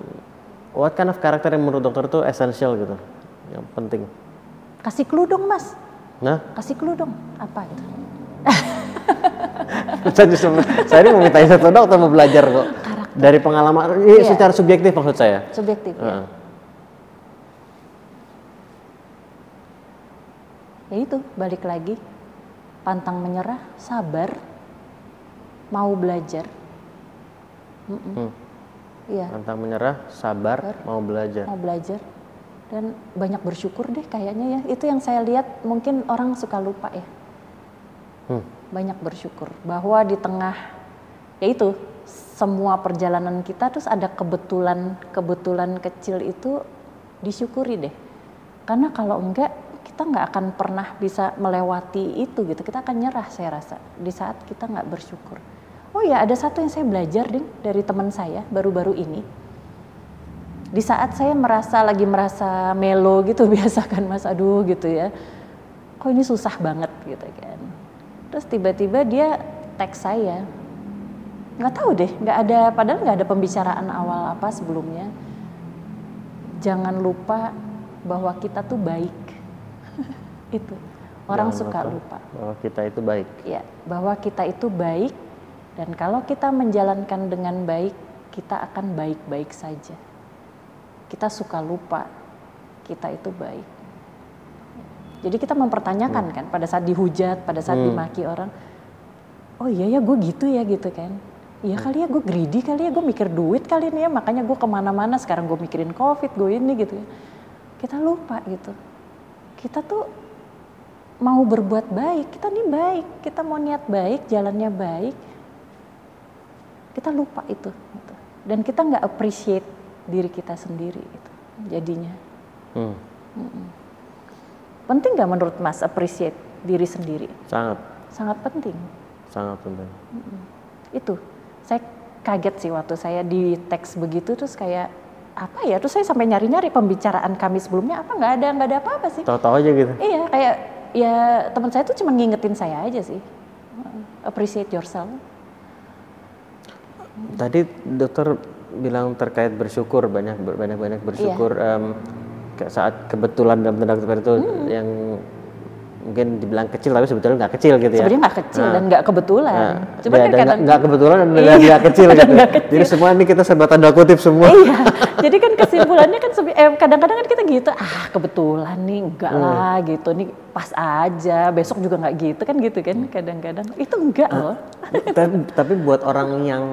what 0.75 0.97
kind 0.99 1.13
of 1.13 1.19
karakter 1.23 1.55
yang 1.55 1.63
menurut 1.63 1.85
dokter 1.85 2.09
itu 2.11 2.21
essential 2.27 2.75
gitu, 2.75 2.97
yang 3.55 3.65
penting. 3.77 4.09
Kasih 4.83 5.07
clue 5.07 5.29
dong 5.29 5.47
mas. 5.47 5.75
Nah, 6.19 6.43
Kasih 6.57 6.75
clue 6.75 6.97
dong. 6.99 7.13
Apa 7.39 7.69
gitu? 7.69 7.83
saya 10.13 10.27
justru 10.29 10.49
saya 10.85 11.01
ini 11.03 11.11
mau 11.11 11.23
minta 11.23 11.39
satu 11.41 11.71
dokter 11.71 11.97
mau 11.97 12.11
belajar 12.11 12.45
kok 12.45 12.67
dari 13.17 13.39
pengalaman 13.41 14.05
ini 14.05 14.21
Iya. 14.21 14.29
secara 14.29 14.53
subjektif 14.53 14.93
maksud 14.93 15.17
saya. 15.17 15.49
Subjektif 15.51 15.97
ya. 15.97 16.05
Heeh. 16.05 16.25
Ya 20.87 20.97
itu 21.03 21.19
balik 21.35 21.67
lagi. 21.67 21.99
Pantang 22.87 23.19
menyerah, 23.19 23.59
sabar, 23.75 24.31
mau 25.75 25.91
belajar. 25.99 26.47
Hmm. 27.91 28.31
Iya, 29.11 29.27
Pantang 29.27 29.59
menyerah, 29.59 30.07
sabar, 30.11 30.79
mau 30.87 31.03
belajar. 31.03 31.47
mau 31.51 31.59
belajar 31.59 31.99
dan 32.67 32.95
banyak 33.15 33.39
bersyukur 33.43 33.87
deh 33.91 34.07
kayaknya 34.07 34.47
ya. 34.47 34.61
Itu 34.71 34.87
yang 34.87 35.03
saya 35.03 35.23
lihat 35.23 35.67
mungkin 35.67 36.07
orang 36.07 36.39
suka 36.39 36.59
lupa 36.63 36.91
ya. 36.95 37.03
Hmm. 38.27 38.45
Banyak 38.75 38.99
bersyukur 38.99 39.51
bahwa 39.63 40.03
di 40.03 40.19
tengah 40.19 40.57
ya 41.39 41.49
itu 41.51 41.75
semua 42.37 42.79
perjalanan 42.83 43.41
kita 43.41 43.73
terus 43.73 43.89
ada 43.89 44.11
kebetulan 44.11 44.99
kebetulan 45.15 45.79
kecil 45.79 46.21
itu 46.23 46.63
disyukuri 47.23 47.89
deh. 47.89 47.95
Karena 48.67 48.91
kalau 48.91 49.23
enggak 49.23 49.55
kita 49.87 50.03
nggak 50.03 50.27
akan 50.35 50.45
pernah 50.59 50.89
bisa 50.99 51.33
melewati 51.39 52.21
itu 52.21 52.43
gitu. 52.45 52.61
Kita 52.61 52.83
akan 52.83 52.97
nyerah 52.99 53.27
saya 53.31 53.57
rasa 53.57 53.79
di 53.97 54.11
saat 54.11 54.43
kita 54.45 54.67
nggak 54.67 54.89
bersyukur. 54.91 55.39
Oh 55.95 56.03
ya 56.03 56.21
ada 56.21 56.35
satu 56.35 56.61
yang 56.61 56.69
saya 56.69 56.85
belajar 56.85 57.25
ding 57.31 57.47
dari 57.63 57.81
teman 57.81 58.13
saya 58.13 58.45
baru-baru 58.53 58.93
ini 58.93 59.47
di 60.67 60.83
saat 60.83 61.15
saya 61.15 61.33
merasa 61.33 61.83
lagi 61.87 62.03
merasa 62.03 62.75
melo 62.75 63.23
gitu 63.23 63.47
biasa 63.55 63.87
kan 63.87 64.03
mas 64.07 64.27
aduh 64.27 64.67
gitu 64.67 64.91
ya 64.91 65.15
kok 65.97 66.11
ini 66.11 66.23
susah 66.27 66.55
banget 66.59 66.91
gitu 67.07 67.27
kan 67.39 67.56
terus 68.37 68.53
tiba-tiba 68.53 69.01
dia 69.09 69.41
teks 69.81 70.05
saya. 70.05 70.45
Nggak 71.57 71.73
tahu 71.73 71.97
deh 71.97 72.13
nggak 72.21 72.39
ada 72.45 72.69
padahal 72.69 73.01
nggak 73.01 73.17
ada 73.17 73.25
pembicaraan 73.25 73.89
awal 73.89 74.37
apa 74.37 74.53
sebelumnya. 74.53 75.09
Jangan 76.61 77.01
lupa 77.01 77.57
bahwa 78.05 78.37
kita 78.37 78.61
tuh 78.61 78.77
baik. 78.77 79.17
Itu. 80.61 80.77
Orang 81.25 81.49
Jangan 81.49 81.61
suka 81.65 81.81
lupa 81.89 82.19
bahwa 82.37 82.55
kita 82.61 82.81
itu 82.87 83.01
baik. 83.01 83.29
ya 83.43 83.65
bahwa 83.83 84.15
kita 84.15 84.47
itu 84.47 84.71
baik 84.71 85.11
dan 85.75 85.91
kalau 85.99 86.23
kita 86.23 86.55
menjalankan 86.55 87.27
dengan 87.27 87.67
baik 87.67 87.97
kita 88.37 88.63
akan 88.69 88.95
baik-baik 88.95 89.49
saja. 89.51 89.97
Kita 91.09 91.27
suka 91.27 91.59
lupa 91.59 92.07
kita 92.87 93.11
itu 93.11 93.35
baik 93.35 93.76
jadi 95.27 95.37
kita 95.43 95.59
mempertanyakan 95.59 96.25
kan 96.31 96.45
pada 96.47 96.71
saat 96.71 96.87
dihujat 96.87 97.43
pada 97.43 97.59
saat 97.59 97.83
dimaki 97.83 98.23
orang 98.23 98.49
oh 99.59 99.67
iya 99.67 99.91
ya 99.91 100.01
gue 100.01 100.17
gitu 100.23 100.47
ya 100.47 100.63
gitu 100.63 100.91
kan 100.95 101.11
Iya 101.65 101.81
kali 101.81 102.05
ya 102.05 102.07
gue 102.07 102.21
greedy 102.21 102.61
kali 102.61 102.85
ya 102.85 102.93
gue 102.93 103.01
mikir 103.01 103.33
duit 103.33 103.65
kali 103.65 103.89
ini 103.89 104.07
ya 104.07 104.11
makanya 104.13 104.45
gue 104.45 104.55
ke 104.55 104.69
mana-mana 104.69 105.17
sekarang 105.17 105.49
gue 105.49 105.57
mikirin 105.57 105.91
covid 105.97 106.31
gue 106.37 106.51
ini 106.53 106.77
gitu 106.79 106.95
ya 107.01 107.07
kita 107.81 107.97
lupa 107.97 108.45
gitu 108.45 108.77
kita 109.57 109.81
tuh 109.81 110.05
mau 111.17 111.41
berbuat 111.49 111.89
baik, 111.89 112.37
kita 112.37 112.53
nih 112.53 112.67
baik, 112.69 113.07
kita 113.25 113.41
mau 113.41 113.57
niat 113.57 113.89
baik, 113.89 114.29
jalannya 114.29 114.69
baik, 114.69 115.17
kita 116.93 117.09
lupa 117.09 117.41
itu, 117.49 117.73
gitu. 117.73 118.15
dan 118.45 118.61
kita 118.61 118.81
nggak 118.85 119.05
appreciate 119.05 119.65
diri 120.05 120.29
kita 120.29 120.55
sendiri, 120.61 121.01
gitu. 121.01 121.31
jadinya. 121.73 122.13
Hmm. 122.77 122.97
Penting 124.87 125.19
nggak 125.19 125.27
menurut 125.29 125.57
Mas 125.59 125.83
appreciate 125.83 126.35
diri 126.63 126.87
sendiri? 126.87 127.27
Sangat, 127.47 127.79
Sangat 128.09 128.39
penting. 128.41 128.75
sangat 129.27 129.59
penting. 129.61 129.89
Itu, 130.91 131.19
saya 131.61 131.83
kaget 132.23 132.55
sih 132.59 132.71
waktu 132.71 132.95
saya 132.95 133.21
di 133.21 133.59
teks 133.61 133.95
begitu 133.95 134.33
terus 134.33 134.55
kayak 134.55 134.89
apa 135.35 135.67
ya? 135.67 135.77
Terus 135.77 135.93
saya 135.93 136.07
sampai 136.07 136.25
nyari-nyari 136.25 136.71
pembicaraan 136.71 137.35
kami 137.35 137.59
sebelumnya 137.59 138.01
apa 138.01 138.15
nggak 138.15 138.33
ada 138.41 138.49
nggak 138.55 138.69
ada 138.71 138.79
apa-apa 138.81 139.09
sih. 139.11 139.23
Tahu-tahu 139.23 139.55
aja 139.59 139.71
gitu. 139.71 139.93
Iya, 139.99 140.23
kayak 140.27 140.55
ya 140.95 141.15
teman 141.51 141.69
saya 141.69 141.85
tuh 141.85 141.93
cuma 141.95 142.11
ngingetin 142.11 142.55
saya 142.55 142.87
aja 142.87 143.03
sih. 143.03 143.21
Appreciate 144.23 144.71
yourself. 144.71 145.11
Tadi 147.37 147.65
dokter 147.85 148.37
bilang 148.73 149.13
terkait 149.13 149.53
bersyukur 149.53 150.07
banyak 150.07 150.37
banyak 150.39 150.79
banyak 150.79 151.01
bersyukur 151.01 151.53
Iya. 151.53 151.77
ke- 151.77 151.97
saat 152.67 152.95
kebetulan 153.07 153.61
dalam 153.61 153.77
tanda 153.77 153.95
kutip 153.95 154.17
itu 154.17 154.33
Hmm. 154.35 154.67
yang 154.67 154.89
mungkin 156.01 156.39
dibilang 156.39 156.71
kecil 156.71 156.95
tapi 156.95 157.03
sebetulnya 157.05 157.37
nggak 157.37 157.55
kecil 157.59 157.75
gitu 157.77 157.91
ya. 157.91 157.99
Sebenarnya 158.01 158.21
nggak 158.23 158.37
kecil 158.39 158.63
Nah. 158.63 158.73
dan 158.73 158.83
nggak 158.87 159.03
kebetulan. 159.03 159.55
Nah, 159.59 159.75
Cuma 159.99 160.15
dan- 160.15 160.23
kan 160.23 160.31
dan 160.31 160.39
kadang 160.39 160.59
nggak- 160.63 160.81
kebetulan 160.81 161.17
dan 161.19 161.29
Iya, 161.35 161.55
nggak 161.59 161.83
kecil 161.83 162.07
dan 162.07 162.17
gitu. 162.23 162.33
nggak 162.33 162.51
kecil. 162.53 162.71
Jadi 162.73 162.85
semua 162.87 163.09
ini 163.11 163.25
kita 163.27 163.43
serba 163.43 163.67
tanda 163.67 163.89
kutip 163.91 164.19
semua. 164.19 164.49
iya. 164.55 164.79
Jadi 165.17 165.37
kan 165.37 165.53
kesimpulannya 165.57 166.19
kan 166.21 166.31
eh, 166.47 166.69
kadang-kadang 166.77 167.17
kan 167.17 167.27
kita 167.27 167.43
gitu, 167.43 167.71
ah 167.73 168.05
kebetulan 168.09 168.79
nih 168.79 168.99
enggak 169.03 169.33
Hmm. 169.33 169.43
lah 169.43 169.75
gitu, 169.83 170.09
nih 170.13 170.27
pas 170.53 170.71
aja, 170.71 171.39
besok 171.51 171.77
juga 171.81 171.97
nggak 171.99 172.15
gitu 172.15 172.43
kan 172.45 172.57
gitu 172.57 172.79
kan 172.81 172.99
kadang-kadang. 173.11 173.67
Itu 173.75 173.95
enggak 173.99 174.31
Ah. 174.31 174.39
loh. 174.39 174.57
tapi, 175.11 175.35
tapi 175.51 175.73
buat 175.75 176.07
orang 176.07 176.29
yang 176.45 176.65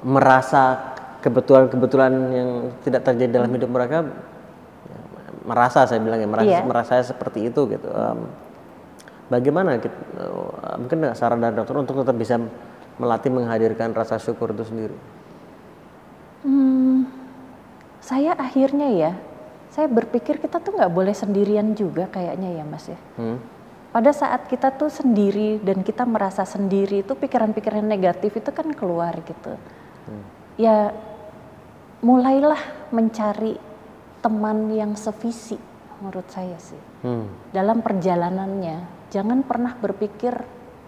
merasa 0.00 0.92
kebetulan-kebetulan 1.20 2.12
yang 2.30 2.50
tidak 2.80 3.00
terjadi 3.02 3.30
dalam 3.34 3.50
hidup 3.50 3.68
mereka 3.68 3.96
ya, 3.96 4.04
merasa 5.50 5.82
saya 5.82 5.98
bilang 5.98 6.16
ya 6.16 6.28
merasa 6.28 6.46
Iya. 6.46 6.62
merasa 6.62 6.92
seperti 7.02 7.50
itu 7.50 7.66
gitu 7.66 7.90
Em, 7.90 8.20
bagaimana 9.28 9.76
kita, 9.76 9.90
eh, 10.16 10.32
mungkin 10.78 10.98
saran 11.12 11.38
dari 11.38 11.52
dokter 11.52 11.74
untuk 11.74 11.98
tetap 11.98 12.14
bisa 12.14 12.38
melatih 12.96 13.28
menghadirkan 13.28 13.90
rasa 13.90 14.16
syukur 14.16 14.50
itu 14.50 14.62
sendiri 14.62 14.96
Hmm, 16.40 17.04
saya 18.00 18.32
akhirnya 18.32 18.88
ya, 18.88 19.12
saya 19.68 19.86
berpikir 19.86 20.40
kita 20.40 20.56
tuh 20.56 20.72
nggak 20.72 20.88
boleh 20.88 21.12
sendirian 21.12 21.74
juga 21.74 22.08
kayaknya 22.08 22.56
ya 22.56 22.64
mas 22.64 22.88
ya. 22.88 22.96
Hmm. 23.16 23.36
pada 23.90 24.14
saat 24.14 24.46
kita 24.46 24.70
tuh 24.70 24.86
sendiri 24.86 25.58
dan 25.60 25.82
kita 25.82 26.06
merasa 26.06 26.46
sendiri 26.46 27.02
itu 27.02 27.10
pikiran-pikiran 27.10 27.82
negatif 27.82 28.38
itu 28.38 28.50
kan 28.54 28.70
keluar 28.70 29.18
gitu. 29.20 29.58
Ya 30.54 30.94
mulailah 31.98 32.62
mencari 32.88 33.58
teman 34.20 34.72
yang 34.72 34.96
sevisi 34.96 35.56
menurut 36.00 36.24
saya 36.32 36.56
sih. 36.56 36.80
Hmm. 37.04 37.28
Dalam 37.52 37.84
perjalanannya 37.84 39.08
jangan 39.12 39.44
pernah 39.44 39.76
berpikir 39.76 40.32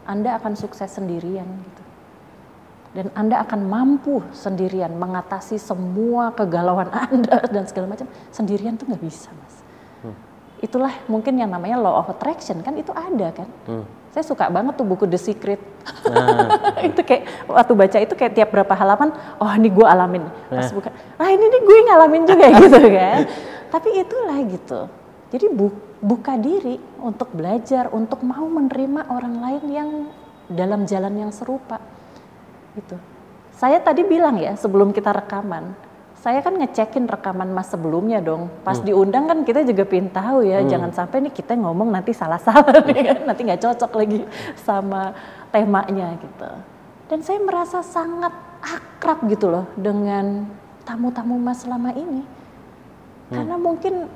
Anda 0.08 0.40
akan 0.40 0.56
sukses 0.56 0.88
sendirian 0.88 1.44
gitu. 1.44 1.82
Dan 2.92 3.06
Anda 3.16 3.40
akan 3.44 3.60
mampu 3.68 4.20
sendirian 4.36 4.92
mengatasi 4.96 5.56
semua 5.56 6.32
kegalauan 6.32 6.88
Anda 7.08 7.44
dan 7.48 7.64
segala 7.68 7.92
macam 7.92 8.08
sendirian 8.32 8.76
tuh 8.76 8.88
nggak 8.88 9.04
bisa, 9.04 9.28
Mas 9.32 9.51
itulah 10.62 10.94
mungkin 11.10 11.34
yang 11.34 11.50
namanya 11.50 11.76
law 11.76 11.98
of 11.98 12.08
attraction 12.14 12.62
kan 12.62 12.78
itu 12.78 12.94
ada 12.94 13.34
kan. 13.34 13.48
Hmm. 13.66 13.84
Saya 14.14 14.22
suka 14.22 14.46
banget 14.46 14.78
tuh 14.78 14.86
buku 14.86 15.10
The 15.10 15.18
Secret. 15.18 15.58
itu 16.88 17.00
kayak 17.02 17.48
waktu 17.50 17.72
baca 17.74 17.98
itu 17.98 18.14
kayak 18.14 18.32
tiap 18.38 18.48
berapa 18.54 18.70
halaman, 18.70 19.10
oh 19.42 19.50
ini 19.58 19.68
gue 19.72 19.82
alamin. 19.82 20.24
Pas 20.52 20.70
buka, 20.70 20.94
ah 21.18 21.28
ini 21.32 21.44
nih 21.50 21.60
gue 21.66 21.78
ngalamin 21.90 22.22
juga 22.28 22.46
gitu 22.62 22.80
kan. 22.92 23.18
Tapi 23.72 23.88
itulah 23.98 24.38
gitu. 24.46 24.80
Jadi 25.32 25.46
bu- 25.48 25.80
buka 25.98 26.36
diri 26.36 26.76
untuk 27.00 27.32
belajar, 27.32 27.88
untuk 27.90 28.20
mau 28.20 28.44
menerima 28.46 29.08
orang 29.08 29.34
lain 29.40 29.64
yang 29.72 29.90
dalam 30.46 30.84
jalan 30.84 31.26
yang 31.26 31.32
serupa. 31.32 31.80
Gitu. 32.76 33.00
Saya 33.56 33.80
tadi 33.80 34.04
bilang 34.04 34.36
ya 34.36 34.52
sebelum 34.60 34.92
kita 34.92 35.08
rekaman, 35.08 35.72
saya 36.22 36.38
kan 36.38 36.54
ngecekin 36.54 37.10
rekaman 37.10 37.50
mas 37.50 37.66
sebelumnya 37.74 38.22
dong. 38.22 38.46
Pas 38.62 38.78
diundang 38.78 39.26
kan 39.26 39.42
kita 39.42 39.66
juga 39.66 39.82
pengen 39.82 40.06
tahu 40.14 40.46
ya, 40.46 40.62
jangan 40.62 40.94
sampai 40.94 41.18
nih 41.26 41.34
kita 41.34 41.58
ngomong 41.58 41.90
nanti 41.90 42.14
salah-salah 42.14 42.78
nih 42.88 43.10
kan, 43.10 43.18
nanti 43.26 43.42
nggak 43.42 43.58
cocok 43.58 43.90
lagi 43.98 44.22
sama 44.62 45.18
temanya 45.50 46.14
gitu. 46.22 46.50
Dan 47.10 47.26
saya 47.26 47.42
merasa 47.42 47.82
sangat 47.82 48.30
akrab 48.62 49.26
gitu 49.26 49.50
loh 49.50 49.66
dengan 49.74 50.46
tamu-tamu 50.86 51.42
mas 51.42 51.66
selama 51.66 51.90
ini. 51.90 52.22
Karena 53.32 53.58
mungkin 53.58 54.06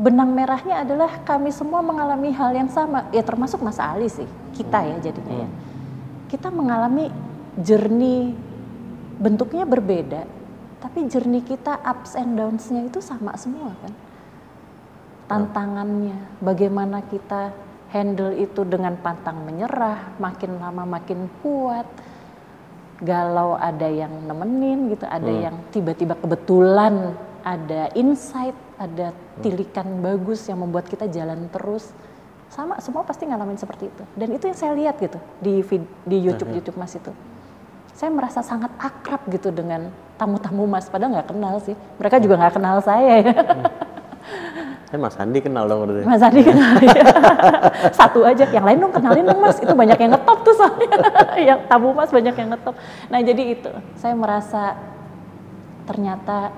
benang 0.00 0.32
merahnya 0.32 0.88
adalah 0.88 1.20
kami 1.20 1.52
semua 1.52 1.84
mengalami 1.84 2.32
hal 2.32 2.56
yang 2.56 2.70
sama, 2.72 3.10
ya 3.12 3.20
termasuk 3.20 3.58
Mas 3.58 3.82
Ali 3.82 4.06
sih, 4.06 4.28
kita 4.54 4.86
ya 4.86 4.96
jadinya 5.02 5.44
ya. 5.44 5.48
Kita 6.30 6.48
mengalami 6.54 7.10
journey 7.58 8.38
bentuknya 9.18 9.66
berbeda, 9.66 10.22
tapi 10.80 11.08
journey 11.08 11.40
kita 11.40 11.80
ups 11.80 12.14
and 12.16 12.36
downs-nya 12.36 12.86
itu 12.86 13.00
sama 13.00 13.32
semua 13.40 13.72
kan. 13.80 13.92
Tantangannya, 15.26 16.38
bagaimana 16.38 17.02
kita 17.02 17.50
handle 17.90 18.34
itu 18.36 18.62
dengan 18.62 18.94
pantang 19.00 19.42
menyerah, 19.42 20.14
makin 20.22 20.60
lama 20.62 20.86
makin 20.86 21.26
kuat. 21.42 21.86
Galau 22.96 23.60
ada 23.60 23.84
yang 23.90 24.24
nemenin 24.24 24.88
gitu, 24.88 25.04
ada 25.04 25.28
Hmm. 25.28 25.42
yang 25.50 25.56
tiba-tiba 25.68 26.16
kebetulan 26.16 27.12
ada 27.44 27.92
insight, 27.92 28.56
ada 28.80 29.12
tilikan 29.44 30.00
bagus 30.00 30.48
yang 30.48 30.64
membuat 30.64 30.88
kita 30.88 31.04
jalan 31.06 31.46
terus. 31.52 31.92
Sama 32.48 32.80
semua 32.80 33.04
pasti 33.04 33.28
ngalamin 33.28 33.58
seperti 33.60 33.90
itu. 33.90 34.02
Dan 34.16 34.32
itu 34.32 34.48
yang 34.48 34.56
saya 34.56 34.72
lihat 34.72 34.96
gitu 34.96 35.18
di 35.42 35.60
di 36.08 36.16
YouTube 36.24 36.56
YouTube 36.56 36.78
Mas 36.80 36.96
itu. 36.96 37.12
Saya 37.96 38.12
merasa 38.12 38.44
sangat 38.44 38.68
akrab 38.76 39.24
gitu 39.32 39.48
dengan 39.48 39.88
tamu-tamu 40.20 40.68
Mas, 40.68 40.84
padahal 40.92 41.16
nggak 41.16 41.32
kenal 41.32 41.56
sih. 41.64 41.72
Mereka 41.96 42.20
juga 42.20 42.36
nggak 42.36 42.54
kenal 42.60 42.76
saya 42.84 43.24
ya. 43.24 43.32
Saya 44.86 44.98
Mas 45.00 45.16
Andi 45.16 45.40
kenal 45.40 45.64
dong 45.64 45.88
berarti. 45.88 46.04
Mas 46.04 46.20
Andi 46.20 46.44
kenal 46.44 46.76
ya. 46.84 47.02
Satu 47.98 48.20
aja, 48.22 48.44
yang 48.52 48.68
lain 48.68 48.84
dong 48.84 48.92
kenalin 48.92 49.24
dong 49.24 49.40
Mas. 49.40 49.56
Itu 49.58 49.72
banyak 49.72 49.96
yang 49.96 50.12
ngetop 50.12 50.38
tuh 50.44 50.54
soalnya. 50.60 50.88
yang 51.56 51.58
tamu 51.72 51.96
Mas 51.96 52.12
banyak 52.12 52.36
yang 52.36 52.48
ngetop. 52.52 52.76
Nah 53.08 53.20
jadi 53.24 53.42
itu, 53.56 53.72
saya 53.96 54.12
merasa 54.12 54.76
ternyata 55.88 56.52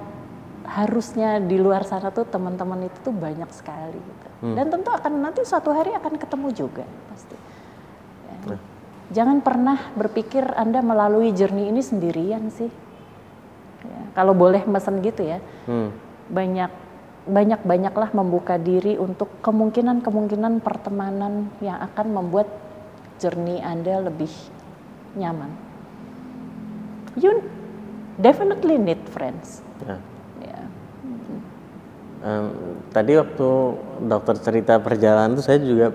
harusnya 0.69 1.41
di 1.41 1.57
luar 1.57 1.87
sana 1.87 2.13
tuh 2.13 2.29
teman-teman 2.29 2.85
itu 2.85 2.99
tuh 3.01 3.15
banyak 3.15 3.49
sekali 3.55 3.97
gitu. 3.97 4.27
Dan 4.59 4.75
tentu 4.75 4.91
akan 4.91 5.23
nanti 5.23 5.47
suatu 5.47 5.71
hari 5.71 5.95
akan 5.95 6.19
ketemu 6.19 6.49
juga 6.51 6.85
pasti. 7.15 7.37
Ya. 8.51 8.59
Jangan 9.09 9.41
pernah 9.41 9.79
berpikir 9.97 10.45
Anda 10.53 10.85
melalui 10.85 11.33
journey 11.33 11.73
ini 11.73 11.81
sendirian 11.81 12.53
sih. 12.53 12.69
Ya, 13.89 14.03
kalau 14.13 14.35
boleh 14.35 14.67
mesen 14.67 15.01
gitu 15.07 15.23
ya 15.23 15.39
Hmm. 15.65 15.95
banyak 16.29 16.69
banyak 17.29 17.61
banyaklah 17.63 18.11
membuka 18.11 18.59
diri 18.59 18.99
untuk 18.99 19.29
kemungkinan-kemungkinan 19.45 20.65
pertemanan 20.65 21.53
yang 21.63 21.79
akan 21.79 22.07
membuat 22.11 22.49
journey 23.21 23.61
Anda 23.63 24.03
lebih 24.03 24.33
nyaman. 25.15 25.53
You 27.21 27.45
definitely 28.19 28.81
need 28.81 29.01
friends. 29.13 29.61
Ya. 29.85 29.97
Ya. 30.43 30.61
Em, 32.19 32.47
tadi 32.91 33.13
waktu 33.15 33.49
dokter 34.09 34.37
cerita 34.43 34.75
perjalanan 34.83 35.39
itu 35.39 35.43
saya 35.45 35.63
juga 35.63 35.95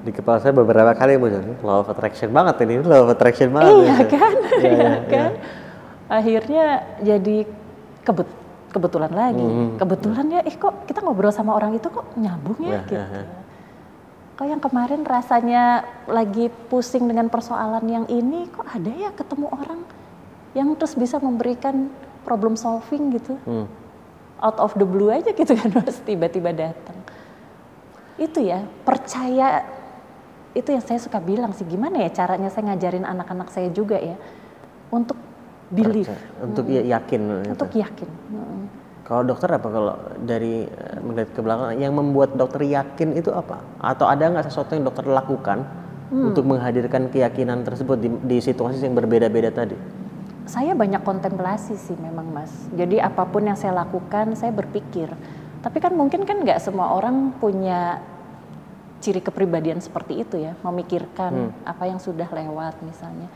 di 0.00 0.10
kepala 0.10 0.40
saya 0.40 0.56
beberapa 0.56 0.92
kali 0.92 1.20
muncul 1.20 1.44
law 1.60 1.84
of 1.84 1.88
attraction 1.88 2.32
banget 2.32 2.56
ini 2.64 2.80
law 2.80 3.04
of 3.04 3.12
attraction 3.12 3.52
banget 3.52 3.72
Iya 3.74 3.84
ini. 3.84 4.04
kan, 4.08 4.34
Iya, 4.34 4.56
iya 4.64 4.72
iya, 4.72 4.92
kan. 5.06 5.30
Akhirnya 6.10 6.64
jadi 7.04 7.36
kebet 8.02 8.28
kebetulan 8.70 9.12
lagi. 9.12 9.42
Hmm. 9.44 9.76
Kebetulan 9.76 10.26
ya, 10.30 10.40
eh 10.42 10.54
kok 10.54 10.86
kita 10.86 11.02
ngobrol 11.02 11.30
sama 11.30 11.52
orang 11.52 11.74
itu 11.74 11.86
kok 11.86 12.06
nyambung 12.14 12.58
ya 12.62 12.66
Iya, 12.66 12.80
gitu. 12.82 12.94
iya, 12.96 13.04
iya. 13.12 13.24
Kok 14.34 14.46
yang 14.48 14.62
kemarin 14.62 15.00
rasanya 15.04 15.62
lagi 16.08 16.48
pusing 16.72 17.04
dengan 17.04 17.28
persoalan 17.28 17.84
yang 17.84 18.06
ini, 18.08 18.48
kok 18.48 18.64
ada 18.64 18.88
ya 18.88 19.10
ketemu 19.12 19.52
orang 19.52 19.80
yang 20.56 20.72
terus 20.74 20.96
bisa 20.96 21.20
memberikan 21.20 21.92
problem 22.24 22.56
solving 22.56 23.12
gitu. 23.12 23.36
Hmm. 23.44 23.68
Out 24.40 24.56
of 24.56 24.72
the 24.74 24.86
blue 24.88 25.12
aja 25.12 25.28
gitu 25.30 25.52
kan, 25.52 25.68
terus 25.76 26.00
tiba-tiba 26.00 26.50
datang. 26.50 26.96
Itu 28.16 28.40
ya, 28.40 28.64
percaya 28.82 29.66
itu 30.50 30.68
yang 30.74 30.82
saya 30.82 30.98
suka 30.98 31.22
bilang 31.22 31.54
sih, 31.54 31.62
gimana 31.64 32.02
ya 32.02 32.10
caranya 32.10 32.50
saya 32.50 32.74
ngajarin 32.74 33.06
anak-anak 33.06 33.48
saya 33.54 33.70
juga 33.70 33.96
ya 33.96 34.18
untuk 34.90 35.14
believe, 35.70 36.10
untuk 36.42 36.66
ya- 36.66 36.98
yakin 36.98 37.20
gitu. 37.46 37.50
untuk 37.54 37.70
yakin. 37.70 38.08
Mm. 38.34 38.62
Kalau 39.06 39.22
dokter 39.26 39.50
apa 39.50 39.68
kalau 39.70 39.94
dari 40.22 40.66
eh, 40.66 40.98
melihat 41.02 41.30
ke 41.34 41.40
belakang 41.42 41.78
yang 41.78 41.94
membuat 41.94 42.34
dokter 42.34 42.62
yakin 42.62 43.14
itu 43.14 43.30
apa? 43.34 43.58
Atau 43.78 44.06
ada 44.06 44.22
nggak 44.22 44.46
sesuatu 44.50 44.74
yang 44.74 44.86
dokter 44.86 45.06
lakukan 45.06 45.66
Hmm. 46.10 46.34
untuk 46.34 46.42
menghadirkan 46.42 47.06
keyakinan 47.06 47.62
tersebut 47.62 47.94
di, 48.02 48.10
di 48.26 48.38
situasi 48.42 48.82
yang 48.82 48.98
berbeda-beda 48.98 49.54
tadi? 49.54 49.78
Saya 50.42 50.74
banyak 50.74 51.06
kontemplasi 51.06 51.78
sih 51.78 51.94
memang 51.94 52.26
mas. 52.34 52.50
Jadi 52.74 52.98
apa 52.98 53.22
pun 53.30 53.46
yang 53.46 53.54
saya 53.54 53.78
lakukan 53.78 54.34
saya 54.34 54.50
berpikir. 54.50 55.06
Tapi 55.62 55.78
kan 55.78 55.94
mungkin 55.94 56.26
kan 56.26 56.42
nggak 56.42 56.58
semua 56.58 56.90
orang 56.90 57.30
punya 57.38 58.02
ciri 59.00 59.18
kepribadian 59.18 59.80
seperti 59.80 60.20
itu 60.20 60.36
ya, 60.36 60.52
memikirkan 60.60 61.32
apa 61.64 61.88
yang 61.88 61.96
sudah 61.96 62.28
lewat 62.28 62.78
misalnya. 62.84 63.26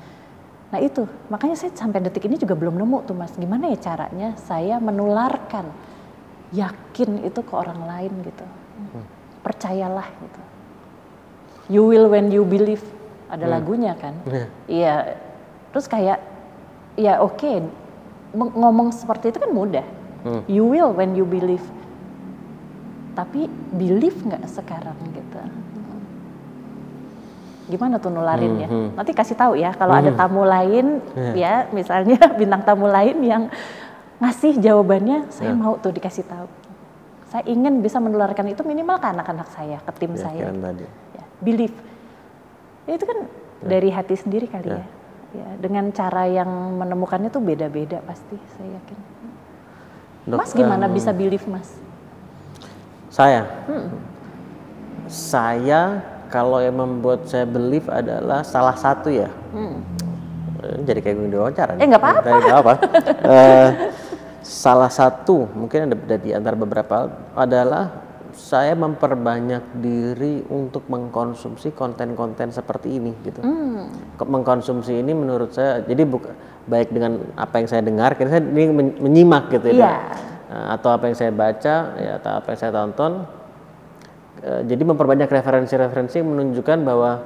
Nah 0.69 0.79
itu, 0.79 1.07
makanya 1.29 1.55
saya 1.55 1.73
sampai 1.73 2.03
detik 2.03 2.25
ini 2.25 2.37
juga 2.37 2.53
belum 2.53 2.75
nemu 2.75 2.99
tuh 3.05 3.15
mas, 3.15 3.33
gimana 3.35 3.71
ya 3.71 3.79
caranya 3.79 4.35
saya 4.37 4.77
menularkan 4.77 5.71
yakin 6.51 7.25
itu 7.25 7.41
ke 7.41 7.53
orang 7.55 7.81
lain 7.85 8.13
gitu. 8.23 8.45
Percayalah 9.41 10.09
gitu. 10.21 10.41
You 11.69 11.83
will 11.85 12.09
when 12.09 12.29
you 12.29 12.45
believe. 12.45 12.85
Ada 13.33 13.49
lagunya 13.49 13.97
kan? 13.97 14.15
Iya. 14.29 14.47
Iya. 14.69 14.95
Terus 15.73 15.87
kayak 15.89 16.19
ya 16.95 17.19
oke 17.19 17.51
meng- 18.31 18.55
ngomong 18.55 18.93
seperti 18.93 19.33
itu 19.33 19.41
kan 19.41 19.51
mudah. 19.51 19.87
You 20.47 20.65
will 20.65 20.93
when 20.93 21.13
you 21.13 21.25
believe. 21.25 21.65
Tapi 23.15 23.47
believe 23.71 24.17
nggak 24.19 24.43
sekarang 24.49 24.97
gitu. 25.15 25.41
Gimana 27.65 27.97
tuh 27.97 28.13
nularinnya? 28.13 28.69
Nanti 28.93 29.13
kasih 29.13 29.35
tahu 29.35 29.57
ya 29.57 29.73
kalau 29.73 29.97
ada 29.97 30.13
tamu 30.13 30.45
lain 30.45 31.01
ya 31.33 31.65
misalnya 31.71 32.21
bintang 32.41 32.61
tamu 32.61 32.85
lain 32.87 33.17
yang 33.21 33.43
ngasih 34.21 34.57
jawabannya 34.57 35.29
saya 35.29 35.53
mau 35.53 35.77
tuh 35.77 35.91
dikasih 35.91 36.25
tahu. 36.25 36.47
Saya 37.29 37.51
ingin 37.51 37.83
bisa 37.83 37.99
menularkan 37.99 38.47
itu 38.47 38.63
minimal 38.63 39.03
ke 39.03 39.11
anak-anak 39.11 39.49
saya, 39.51 39.83
ke 39.83 39.91
tim 39.99 40.15
saya 40.15 40.47
Keyakinan 40.47 40.63
tadi. 40.63 40.87
ya, 41.19 41.25
believe. 41.43 41.77
Ya, 42.87 42.95
itu 42.95 43.05
kan 43.05 43.19
dari 43.59 43.91
hati 43.91 44.15
sendiri 44.15 44.47
kali 44.47 44.71
ya. 44.71 44.87
ya. 45.35 45.49
Dengan 45.59 45.91
cara 45.91 46.31
yang 46.31 46.47
menemukannya 46.79 47.35
tuh 47.35 47.43
beda-beda 47.43 47.99
pasti, 48.07 48.39
saya 48.55 48.79
yakin. 48.79 48.99
Dok, 50.31 50.39
mas 50.39 50.55
gimana 50.55 50.87
em, 50.87 50.95
bisa 50.95 51.11
believe 51.11 51.43
mas? 51.51 51.75
Saya, 53.11 53.51
Hmm. 53.67 53.91
saya 55.11 56.01
kalau 56.35 56.59
yang 56.59 56.75
membuat 56.75 57.31
saya 57.31 57.47
believe 57.47 57.87
adalah 57.87 58.43
salah 58.43 58.75
satu 58.75 59.07
ya. 59.07 59.31
Hmm. 59.55 59.79
Eh, 60.67 60.83
Jadi 60.83 60.99
kayak 60.99 61.15
gue 61.23 61.29
diwawancara. 61.31 61.79
Eh, 61.79 61.87
nggak 61.87 62.03
apa-apa. 62.03 62.29
Nggak 62.43 62.59
apa. 62.59 62.75
Eh, 63.23 63.69
salah 64.43 64.91
satu 64.91 65.47
mungkin 65.55 65.87
ada 65.87 65.95
ada 65.95 66.17
di 66.19 66.35
antara 66.35 66.59
beberapa 66.59 67.07
adalah 67.39 68.03
saya 68.35 68.75
memperbanyak 68.75 69.79
diri 69.79 70.43
untuk 70.51 70.91
mengkonsumsi 70.91 71.71
konten-konten 71.71 72.51
seperti 72.51 72.99
ini 72.99 73.15
gitu. 73.23 73.39
Hmm. 73.39 73.95
Mengkonsumsi 74.19 75.07
ini 75.07 75.15
menurut 75.15 75.55
saya 75.55 75.87
jadi 75.87 76.03
buka, 76.03 76.35
baik 76.67 76.91
dengan 76.91 77.23
apa 77.39 77.63
yang 77.63 77.69
saya 77.71 77.87
dengar, 77.87 78.19
saya 78.19 78.43
ini 78.43 78.75
men- 78.75 78.99
menyimak 78.99 79.55
gitu 79.55 79.71
ya. 79.71 79.79
Iya. 79.79 79.95
Nah, 80.51 80.67
atau 80.75 80.91
apa 80.91 81.07
yang 81.07 81.17
saya 81.17 81.31
baca 81.31 81.77
ya 81.95 82.19
atau 82.19 82.31
apa 82.43 82.47
yang 82.51 82.59
saya 82.59 82.73
tonton. 82.75 83.13
Eh, 84.45 84.61
jadi 84.69 84.83
memperbanyak 84.85 85.33
referensi-referensi 85.33 86.21
yang 86.21 86.29
menunjukkan 86.37 86.79
bahwa 86.85 87.25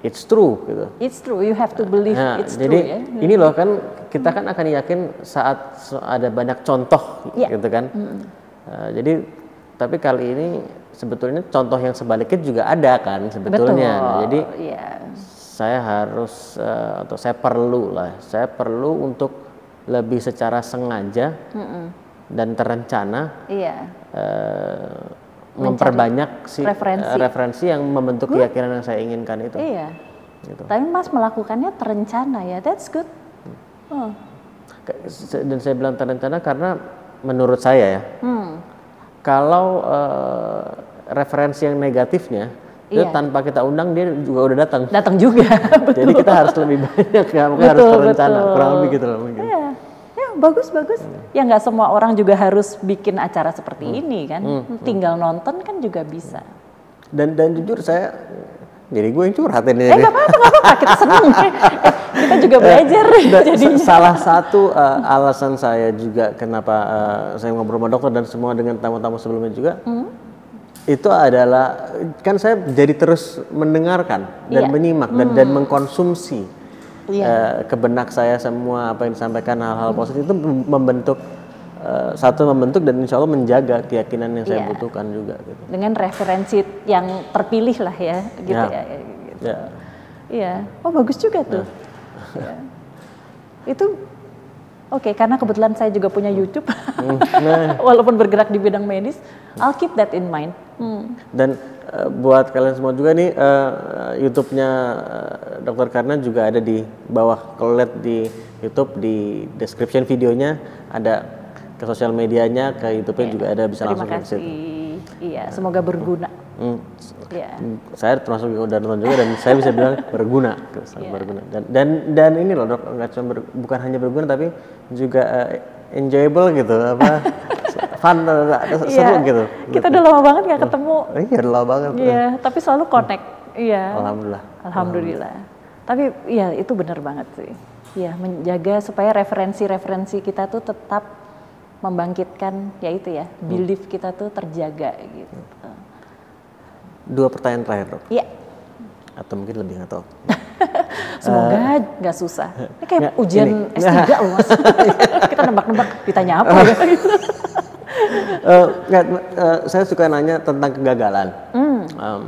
it's 0.00 0.24
true 0.24 0.56
gitu. 0.64 0.88
It's 0.96 1.20
true, 1.20 1.44
you 1.44 1.52
have 1.52 1.76
to 1.76 1.84
believe 1.84 2.16
Nah, 2.16 2.40
it's 2.40 2.56
jadi 2.56 2.78
true 2.80 2.92
ya. 2.96 2.98
ini 3.20 3.34
loh 3.36 3.52
kan 3.52 3.76
kita 4.08 4.32
kan 4.32 4.48
akan 4.48 4.64
yakin 4.72 4.98
saat 5.20 5.76
ada 6.00 6.32
banyak 6.32 6.64
contoh 6.64 7.28
Iya. 7.36 7.52
gitu 7.52 7.68
kan. 7.68 7.92
Eh, 8.72 8.88
jadi 8.96 9.12
tapi 9.76 10.00
kali 10.00 10.24
ini 10.32 10.46
sebetulnya 10.96 11.44
contoh 11.52 11.76
yang 11.76 11.92
sebaliknya 11.92 12.40
juga 12.40 12.62
ada 12.64 12.96
kan 13.04 13.28
sebetulnya. 13.28 13.92
Nah, 13.92 14.00
Betul. 14.00 14.20
jadi 14.24 14.40
Iya. 14.56 14.84
saya 15.60 15.78
harus 15.84 16.56
eh, 16.56 16.92
atau 17.04 17.16
saya 17.20 17.36
perlu 17.36 17.92
lah, 17.92 18.16
saya 18.24 18.48
perlu 18.48 19.04
untuk 19.04 19.44
lebih 19.92 20.18
secara 20.18 20.64
sengaja 20.64 21.36
dan 22.26 22.48
terencana 22.56 23.44
Iya. 23.46 23.76
eh, 24.16 25.25
memperbanyak 25.58 26.44
si 26.44 26.60
referensi. 26.60 27.06
eh, 27.06 27.16
referensi 27.16 27.64
yang 27.64 27.82
membentuk 27.82 28.28
keyakinan 28.30 28.70
yang 28.72 28.84
saya 28.84 28.98
inginkan 28.98 29.40
itu. 29.42 29.56
Iya. 29.56 29.88
Gitu. 30.42 30.62
Tapi 30.62 30.84
Mas 30.86 31.08
melakukannya 31.08 31.72
terencana 31.74 32.40
ya, 32.42 32.58
that's 32.60 32.86
good. 32.86 33.08
Oh. 33.88 34.12
Se- 35.06 35.42
Dan 35.42 35.58
saya 35.58 35.74
bilang 35.74 35.94
terencana 35.94 36.38
karena 36.38 36.78
menurut 37.20 37.58
saya 37.58 37.98
ya, 37.98 38.00
Hmm. 38.20 38.60
kalau 39.20 39.82
eh, 39.82 40.64
referensi 41.08 41.62
yang 41.62 41.76
negatifnya 41.76 42.50
itu 42.86 43.02
Iya. 43.02 43.10
tanpa 43.10 43.42
kita 43.42 43.62
undang 43.62 43.90
dia 43.90 44.06
juga 44.16 44.40
udah 44.44 44.56
datang. 44.60 44.82
Datang 44.86 45.16
juga. 45.16 45.42
Jadi 45.98 46.12
kita 46.14 46.32
harus 46.36 46.54
lebih 46.54 46.78
banyak 46.80 47.26
ya, 47.26 47.42
harus 47.42 47.58
Betul, 47.58 47.90
terencana. 48.04 48.36
betul. 48.36 48.52
Kurang 48.52 48.70
lebih 48.72 48.88
gitu 48.92 49.06
loh 49.06 49.18
mungkin. 49.20 49.42
Iya, 49.42 49.50
ya 49.50 49.55
bagus 50.36 50.68
bagus. 50.68 51.00
Ya 51.30 51.42
nggak 51.42 51.60
semua 51.60 51.88
orang 51.88 52.12
juga 52.12 52.32
harus 52.32 52.76
bikin 52.78 53.16
acara 53.16 53.50
seperti 53.50 53.84
Hmm. 53.84 53.98
ini 53.98 54.20
kan. 54.24 54.42
Tinggal 54.80 55.14
nonton 55.14 55.60
kan 55.60 55.76
juga 55.78 56.00
bisa. 56.02 56.40
Dan 57.06 57.32
dan 57.32 57.52
jujur 57.52 57.78
saya 57.78 58.12
jadi 58.86 59.08
gue 59.08 59.22
yang 59.22 59.34
curhat 59.34 59.64
ini. 59.66 59.84
Eh 59.84 59.94
nggak 59.94 60.08
apa-apa, 60.08 60.30
nggak 60.32 60.52
apa-apa. 60.52 60.72
Kita 60.76 60.94
seneng. 60.96 61.24
kita 62.16 62.34
juga 62.40 62.56
belajar 62.58 63.04
Da- 63.28 63.44
jadinya. 63.44 63.76
sa- 63.76 63.86
Salah 63.88 64.16
satu 64.16 64.60
uh, 64.70 64.98
alasan 65.04 65.52
saya 65.54 65.90
juga 65.90 66.32
kenapa 66.32 66.74
uh, 66.74 67.22
saya 67.36 67.50
ngobrol 67.50 67.76
sama 67.76 67.88
dokter 67.88 68.10
dan 68.10 68.24
semua 68.24 68.50
dengan 68.52 68.74
tamu-tamu 68.74 69.16
sebelumnya 69.16 69.50
juga, 69.50 69.72
Hmm? 69.82 70.08
itu 70.84 71.08
adalah 71.08 71.92
kan 72.20 72.36
saya 72.36 72.56
jadi 72.64 72.94
terus 72.94 73.42
mendengarkan 73.50 74.22
dan 74.46 74.62
Iya. 74.62 74.70
menyimak 74.70 75.10
dan 75.10 75.28
dan 75.34 75.48
mengkonsumsi 75.50 76.46
Iya. 77.06 77.24
uh, 77.24 77.54
ke 77.64 77.74
benak 77.74 78.10
saya 78.10 78.34
semua 78.36 78.90
apa 78.90 79.06
yang 79.06 79.14
disampaikan 79.14 79.56
hal-hal 79.56 79.90
positif 79.92 80.22
itu 80.22 80.34
mem- 80.34 80.66
membentuk 80.66 81.18
uh, 81.78 82.10
satu 82.12 82.46
membentuk 82.46 82.82
dan 82.82 82.98
insya 82.98 83.16
Allah 83.16 83.30
menjaga 83.30 83.82
keyakinan 83.82 84.34
yang 84.34 84.44
saya 84.44 84.60
Iya. 84.60 84.68
butuhkan 84.70 85.06
juga 85.08 85.34
gitu. 85.38 85.62
Dengan 85.68 85.92
referensi 85.92 86.58
yang 86.84 87.06
terpilih 87.30 87.76
lah 87.80 87.96
ya, 87.96 88.18
gitu 88.36 88.50
Ya. 88.50 88.64
ya. 88.66 88.82
ya, 88.82 88.98
gitu. 88.98 89.42
Ya. 89.42 89.56
Iya. 90.26 90.52
Oh 90.82 90.90
bagus 90.90 91.16
juga 91.16 91.40
tuh. 91.42 91.64
Iya. 92.34 92.52
Itu 93.66 93.84
oke 94.88 95.10
karena 95.12 95.34
kebetulan 95.34 95.72
saya 95.74 95.90
juga 95.90 96.06
punya 96.06 96.30
YouTube. 96.30 96.66
Nah, 97.38 97.78
Walaupun 97.86 98.14
bergerak 98.16 98.48
di 98.48 98.58
bidang 98.58 98.82
medis, 98.82 99.18
I'll 99.56 99.74
keep 99.74 99.94
that 99.94 100.10
in 100.10 100.26
mind. 100.26 100.50
Hmm. 100.76 101.14
Dan 101.30 101.54
eh, 101.54 101.58
buat 102.12 102.50
kalian 102.50 102.74
semua 102.74 102.90
juga 102.90 103.10
nih 103.12 103.30
eh, 103.30 103.70
YouTube-nya 104.20 104.68
eh, 104.96 105.34
Dokter 105.62 105.88
Karna 105.88 106.18
juga 106.18 106.46
ada 106.46 106.58
di 106.58 106.80
bawah. 107.06 107.54
Kalau 107.54 107.74
lihat 107.74 108.00
di 108.00 108.26
YouTube 108.58 108.96
di 108.96 109.16
description 109.54 110.02
videonya 110.02 110.58
ada 110.88 111.22
ke 111.76 111.84
sosial 111.84 112.10
medianya, 112.10 112.72
ke 112.72 112.90
YouTube-nya 112.96 113.28
juga 113.28 113.46
ada 113.52 113.64
bisa 113.66 113.84
Terima 113.84 114.02
langsung 114.02 114.10
ke 114.10 114.26
situ. 114.26 114.40
kasih. 114.40 114.54
Iya, 115.22 115.44
semoga 115.50 115.80
berguna. 115.80 116.28
Hmm, 116.56 116.80
Iya. 117.28 117.52
saya 117.92 118.16
termasuk 118.16 118.48
yang 118.48 118.64
udah 118.64 118.78
nonton 118.80 119.04
juga 119.04 119.14
dan 119.20 119.28
saya 119.36 119.54
bisa 119.60 119.70
bilang 119.70 120.00
berguna, 120.14 120.56
sangat 120.88 121.12
berguna. 121.12 121.40
Dan 121.52 121.62
dan 121.68 121.86
dan 122.16 122.32
ini 122.34 122.56
loh 122.56 122.64
dok, 122.64 122.80
nggak 122.96 123.08
cuma 123.12 123.24
ber- 123.28 123.48
bukan 123.52 123.78
hanya 123.78 123.98
berguna 124.00 124.24
tapi 124.24 124.48
juga 124.88 125.20
eh, 125.52 125.60
enjoyable 125.92 126.48
gitu, 126.54 126.74
apa 126.74 127.22
fun, 128.02 128.16
eh, 128.24 128.88
seru 128.90 129.14
Iya. 129.18 129.26
gitu. 129.26 129.42
Kita 129.72 129.86
udah 129.88 130.02
lama 130.02 130.20
banget 130.22 130.42
nggak 130.46 130.60
ketemu. 130.68 130.96
Iya, 131.14 131.36
udah 131.38 131.52
lama 131.52 131.66
banget. 131.66 131.90
Iya, 131.96 132.24
tapi 132.40 132.58
selalu 132.60 132.84
connect. 132.86 133.24
Iya. 133.56 133.84
Alhamdulillah. 133.96 134.42
Alhamdulillah. 134.66 135.34
Tapi 135.86 136.02
iya 136.26 136.46
itu 136.52 136.72
benar 136.74 136.98
banget 136.98 137.28
sih. 137.38 137.50
Iya, 137.96 138.12
menjaga 138.18 138.84
supaya 138.84 139.14
referensi-referensi 139.14 140.20
kita 140.20 140.50
tuh 140.50 140.60
tetap 140.60 141.06
membangkitkan 141.80 142.76
ya 142.80 142.90
itu 142.90 143.08
ya, 143.12 143.24
belief 143.40 143.86
kita 143.86 144.12
tuh 144.12 144.28
terjaga 144.28 144.96
gitu. 145.00 145.36
Dua 147.06 147.30
pertanyaan 147.30 147.62
terakhir 147.62 147.86
dok, 147.96 148.02
Iya. 148.10 148.24
atau 149.14 149.34
mungkin 149.38 149.56
lebih 149.62 149.74
nggak 149.78 149.90
tahu. 149.92 150.04
Semoga 151.20 151.58
nggak 152.00 152.16
susah. 152.16 152.50
Ini 152.56 152.84
kayak 152.86 153.00
nggak, 153.02 153.14
ujian 153.20 153.46
ini. 153.48 153.64
S3 153.76 154.10
loh 154.20 154.30
mas. 154.36 154.48
Kita 155.32 155.42
nebak-nebak 155.48 155.88
ditanya 156.08 156.34
apa 156.42 156.50
ya. 156.62 156.74
Eh, 158.46 158.66
nggak, 158.92 159.04
eh, 159.34 159.58
saya 159.66 159.82
suka 159.88 160.06
nanya 160.06 160.38
tentang 160.38 160.70
kegagalan. 160.70 161.32
Em, 161.96 162.22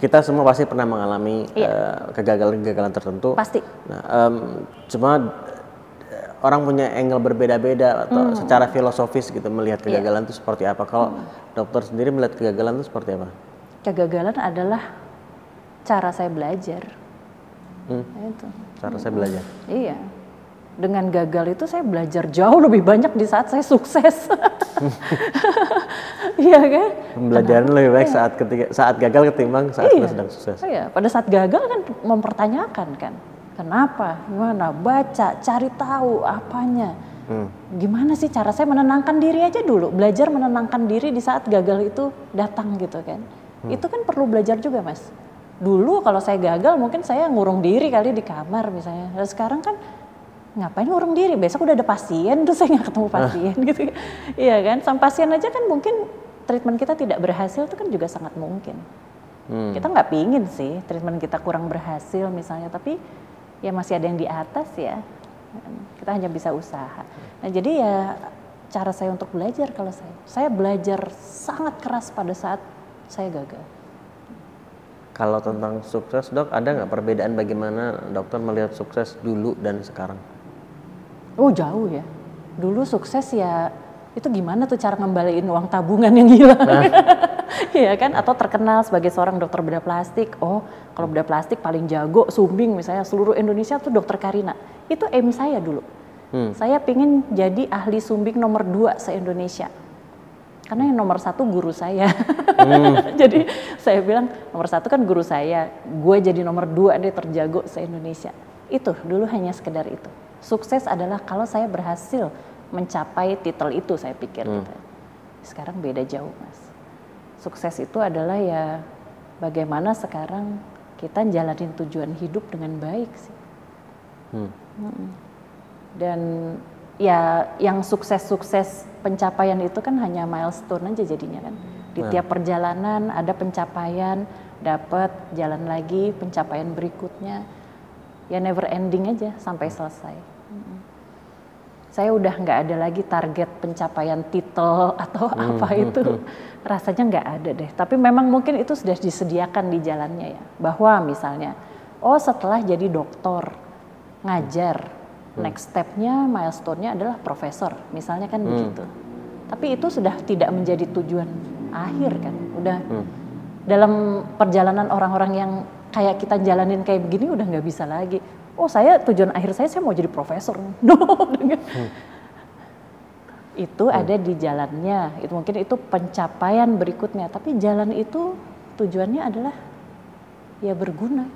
kita 0.00 0.24
semua 0.24 0.46
pasti 0.46 0.64
pernah 0.64 0.88
mengalami 0.88 1.44
eh, 1.52 1.96
kegagalan-kegagalan 2.16 2.92
tertentu. 2.94 3.36
Pasti. 3.36 3.60
Nah, 3.90 4.00
em, 4.06 4.34
cuma 4.88 5.36
eh, 6.08 6.28
orang 6.40 6.64
punya 6.64 6.86
angle 6.96 7.20
berbeda-beda 7.20 8.08
atau 8.08 8.32
secara 8.38 8.70
filosofis 8.72 9.28
gitu 9.28 9.44
melihat 9.52 9.84
kegagalan 9.84 10.24
itu 10.24 10.38
seperti 10.38 10.64
apa. 10.64 10.88
Kalau 10.88 11.18
dokter 11.52 11.82
sendiri 11.84 12.08
melihat 12.14 12.38
kegagalan 12.38 12.80
itu 12.80 12.88
seperti 12.88 13.20
apa? 13.20 13.28
Kegagalan 13.84 14.36
adalah 14.38 14.82
cara 15.84 16.10
saya 16.14 16.32
belajar. 16.32 17.05
Hmm. 17.86 18.02
Nah, 18.02 18.24
Itu. 18.30 18.46
Cara 18.82 18.96
saya 18.98 19.12
belajar. 19.14 19.42
Iya. 19.70 19.96
Dengan 20.76 21.08
gagal 21.08 21.56
itu 21.56 21.64
saya 21.64 21.80
belajar 21.80 22.28
jauh 22.28 22.60
lebih 22.60 22.84
banyak 22.84 23.16
di 23.16 23.24
saat 23.24 23.48
saya 23.48 23.64
sukses. 23.64 24.28
Iya 26.36 26.60
kan? 26.68 26.88
Pembelajaran 27.16 27.70
lebih 27.72 27.90
baik 27.96 28.08
saat 28.12 28.32
ketika 28.36 28.64
saat 28.68 29.00
gagal 29.00 29.32
ketimbang 29.32 29.72
saat 29.72 29.88
kita 29.88 30.08
sedang 30.12 30.28
sukses. 30.28 30.60
Iya, 30.60 30.92
pada 30.92 31.08
saat 31.08 31.26
gagal 31.32 31.64
kan 31.64 31.80
mempertanyakan 32.04 32.88
kan. 33.00 33.12
Kenapa? 33.56 34.20
Gimana? 34.28 34.68
Baca, 34.68 35.40
cari 35.40 35.72
tahu 35.80 36.28
apanya. 36.28 36.92
Hmm. 37.26 37.48
Gimana 37.80 38.12
sih 38.14 38.28
cara 38.28 38.52
saya 38.52 38.68
menenangkan 38.68 39.16
diri 39.16 39.40
aja 39.40 39.64
dulu. 39.64 39.88
Belajar 39.88 40.28
menenangkan 40.28 40.84
diri 40.84 41.08
di 41.08 41.24
saat 41.24 41.48
gagal 41.48 41.88
itu 41.88 42.12
datang 42.36 42.76
gitu 42.76 43.00
kan. 43.00 43.24
Hmm. 43.64 43.72
Itu 43.72 43.88
kan 43.88 44.04
perlu 44.04 44.28
belajar 44.28 44.60
juga 44.60 44.84
mas. 44.84 45.00
Dulu 45.56 46.04
kalau 46.04 46.20
saya 46.20 46.36
gagal 46.36 46.76
mungkin 46.76 47.00
saya 47.00 47.32
ngurung 47.32 47.64
diri 47.64 47.88
kali 47.88 48.12
di 48.12 48.20
kamar 48.20 48.68
misalnya. 48.68 49.08
Dan 49.16 49.26
sekarang 49.26 49.60
kan 49.64 49.74
ngapain 50.56 50.84
ngurung 50.84 51.16
diri? 51.16 51.32
Besok 51.36 51.64
udah 51.64 51.74
ada 51.76 51.86
pasien 51.86 52.36
terus 52.44 52.60
saya 52.60 52.76
nggak 52.76 52.86
ketemu 52.92 53.08
pasien 53.08 53.54
gitu 53.64 53.80
iya 54.36 54.56
kan? 54.60 54.84
Sama 54.84 54.98
pasien 55.00 55.28
aja 55.32 55.48
kan 55.48 55.64
mungkin 55.64 55.94
treatment 56.44 56.76
kita 56.76 56.92
tidak 56.92 57.18
berhasil 57.18 57.64
itu 57.64 57.76
kan 57.76 57.88
juga 57.88 58.06
sangat 58.08 58.36
mungkin. 58.36 58.76
Hmm. 59.46 59.70
kita 59.70 59.86
nggak 59.86 60.10
pingin 60.10 60.42
sih 60.50 60.82
treatment 60.90 61.22
kita 61.22 61.38
kurang 61.38 61.70
berhasil 61.70 62.26
misalnya 62.34 62.66
tapi 62.66 62.98
ya 63.62 63.70
masih 63.70 63.94
ada 63.94 64.10
yang 64.10 64.18
di 64.18 64.26
atas 64.26 64.68
ya. 64.74 65.00
Kita 66.02 66.10
hanya 66.12 66.26
bisa 66.26 66.50
usaha. 66.50 67.06
Nah 67.40 67.48
jadi 67.48 67.70
ya 67.78 67.96
cara 68.68 68.90
saya 68.90 69.14
untuk 69.14 69.30
belajar 69.30 69.70
kalau 69.70 69.94
saya 69.94 70.12
saya 70.26 70.48
belajar 70.50 71.08
sangat 71.14 71.78
keras 71.78 72.10
pada 72.10 72.34
saat 72.34 72.58
saya 73.06 73.30
gagal 73.30 73.75
Kalau 75.16 75.40
tentang 75.40 75.80
sukses 75.80 76.28
dok, 76.28 76.52
ada 76.52 76.76
nggak 76.76 76.92
perbedaan 76.92 77.32
bagaimana 77.32 78.12
dokter 78.12 78.36
melihat 78.36 78.76
sukses 78.76 79.16
dulu 79.24 79.56
dan 79.56 79.80
sekarang? 79.80 80.20
oh 81.40 81.52
jauh 81.52 81.88
ya. 81.88 82.04
Dulu 82.56 82.84
sukses 82.84 83.24
ya 83.32 83.72
itu 84.16 84.28
gimana 84.32 84.64
tuh 84.64 84.80
cara 84.80 84.96
ngembaliin 84.96 85.44
uang 85.44 85.68
tabungan 85.72 86.12
yang 86.12 86.28
hilang? 86.28 86.60
Iya 87.72 87.92
kan? 87.96 88.12
Atau 88.16 88.32
terkenal 88.36 88.84
sebagai 88.84 89.12
seorang 89.12 89.36
dokter 89.36 89.60
bedah 89.60 89.84
plastik. 89.84 90.32
Oh 90.40 90.64
kalau 90.96 91.08
bedah 91.12 91.24
plastik 91.24 91.60
paling 91.60 91.88
jago 91.88 92.28
sumbing 92.28 92.72
misalnya 92.72 93.04
seluruh 93.04 93.36
Indonesia 93.36 93.76
tuh 93.76 93.92
dokter 93.92 94.16
Karina. 94.16 94.56
Itu 94.88 95.08
aim 95.08 95.28
saya 95.32 95.60
dulu. 95.60 95.84
Saya 96.56 96.80
pingin 96.80 97.24
jadi 97.32 97.68
ahli 97.68 98.00
sumbing 98.00 98.36
nomor 98.36 98.64
dua 98.64 99.00
se 99.00 99.16
Indonesia 99.16 99.72
karena 100.66 100.90
yang 100.90 100.98
nomor 100.98 101.22
satu 101.22 101.46
guru 101.46 101.70
saya. 101.70 102.10
Jadi 103.20 103.46
saya 103.78 104.02
bilang 104.02 104.26
nomor 104.50 104.66
satu 104.66 104.90
kan 104.90 105.00
guru 105.06 105.22
saya. 105.22 105.70
Gue 105.86 106.18
jadi 106.18 106.42
nomor 106.42 106.66
dua 106.66 106.98
deh 106.98 107.14
terjago 107.14 107.62
se 107.70 107.86
Indonesia 107.86 108.34
itu 108.66 108.92
dulu 109.06 109.24
hanya 109.30 109.54
sekedar 109.54 109.86
itu. 109.86 110.10
Sukses 110.42 110.90
adalah 110.90 111.22
kalau 111.22 111.46
saya 111.46 111.70
berhasil 111.70 112.30
mencapai 112.74 113.38
titel 113.38 113.70
itu 113.78 113.94
saya 113.94 114.12
pikir 114.18 114.42
gitu. 114.42 114.74
sekarang 115.46 115.78
beda 115.78 116.02
jauh 116.02 116.34
mas. 116.42 116.58
Sukses 117.38 117.78
itu 117.78 118.02
adalah 118.02 118.34
ya 118.42 118.82
bagaimana 119.38 119.94
sekarang 119.94 120.58
kita 120.98 121.22
jalanin 121.30 121.70
tujuan 121.78 122.10
hidup 122.18 122.42
dengan 122.50 122.74
baik 122.82 123.10
sih. 123.14 123.36
Hmm. 124.26 124.50
dan 125.96 126.20
ya 126.96 127.52
yang 127.60 127.84
sukses-sukses 127.84 128.88
pencapaian 129.04 129.60
itu 129.60 129.78
kan 129.84 130.00
hanya 130.00 130.24
milestone 130.24 130.92
aja 130.92 131.04
jadinya 131.04 131.40
kan. 131.44 131.54
Di 131.96 132.04
tiap 132.12 132.28
perjalanan 132.28 133.08
ada 133.08 133.32
pencapaian 133.32 134.28
dapat 134.60 135.08
jalan 135.32 135.64
lagi 135.64 136.12
pencapaian 136.12 136.72
berikutnya. 136.76 137.44
Ya 138.26 138.42
never 138.42 138.66
ending 138.66 139.06
aja 139.06 139.32
sampai 139.38 139.70
selesai. 139.70 140.16
Saya 141.94 142.12
udah 142.12 142.34
nggak 142.36 142.58
ada 142.68 142.76
lagi 142.76 143.00
target 143.00 143.48
pencapaian 143.62 144.20
titel 144.28 144.92
atau 145.04 145.32
apa 145.32 145.68
itu. 145.72 146.20
rasanya 146.66 147.06
nggak 147.06 147.26
ada 147.40 147.50
deh. 147.54 147.70
Tapi 147.78 147.94
memang 147.94 148.26
mungkin 148.26 148.58
itu 148.58 148.74
sudah 148.74 148.98
disediakan 148.98 149.70
di 149.70 149.78
jalannya 149.80 150.34
ya. 150.34 150.42
Bahwa 150.58 150.98
misalnya 151.00 151.54
oh 152.02 152.18
setelah 152.18 152.60
jadi 152.60 152.90
dokter 152.90 153.54
ngajar 154.26 155.05
next 155.36 155.68
stepnya 155.70 156.24
milestone-nya 156.24 156.96
adalah 156.96 157.16
profesor. 157.20 157.76
Misalnya 157.92 158.26
kan 158.26 158.40
begitu. 158.40 158.82
Tapi 159.46 159.78
itu 159.78 159.86
sudah 159.86 160.16
tidak 160.24 160.50
menjadi 160.50 160.84
tujuan 160.90 161.28
akhir 161.70 162.12
kan. 162.18 162.34
Udah 162.56 162.78
dalam 163.66 163.92
perjalanan 164.34 164.88
orang-orang 164.90 165.32
yang 165.34 165.50
kayak 165.92 166.18
kita 166.18 166.40
jalanin 166.40 166.82
kayak 166.82 167.04
begini 167.06 167.30
udah 167.30 167.46
nggak 167.46 167.66
bisa 167.66 167.84
lagi. 167.84 168.18
Oh 168.56 168.66
saya 168.66 168.96
tujuan 168.98 169.36
akhir 169.36 169.52
saya 169.52 169.68
saya 169.68 169.84
mau 169.84 169.92
jadi 169.92 170.08
profesor. 170.08 170.56
No 170.86 170.96
dengan- 171.30 171.62
itu 173.56 173.88
ada 173.88 174.14
di 174.20 174.36
jalannya. 174.36 175.24
Itu 175.24 175.32
mungkin 175.32 175.56
itu 175.56 175.74
pencapaian 175.76 176.76
berikutnya. 176.76 177.32
Tapi 177.32 177.56
jalan 177.56 177.92
itu 177.92 178.36
tujuannya 178.76 179.22
adalah 179.24 179.54
ya 180.60 180.72
berguna 180.76 181.28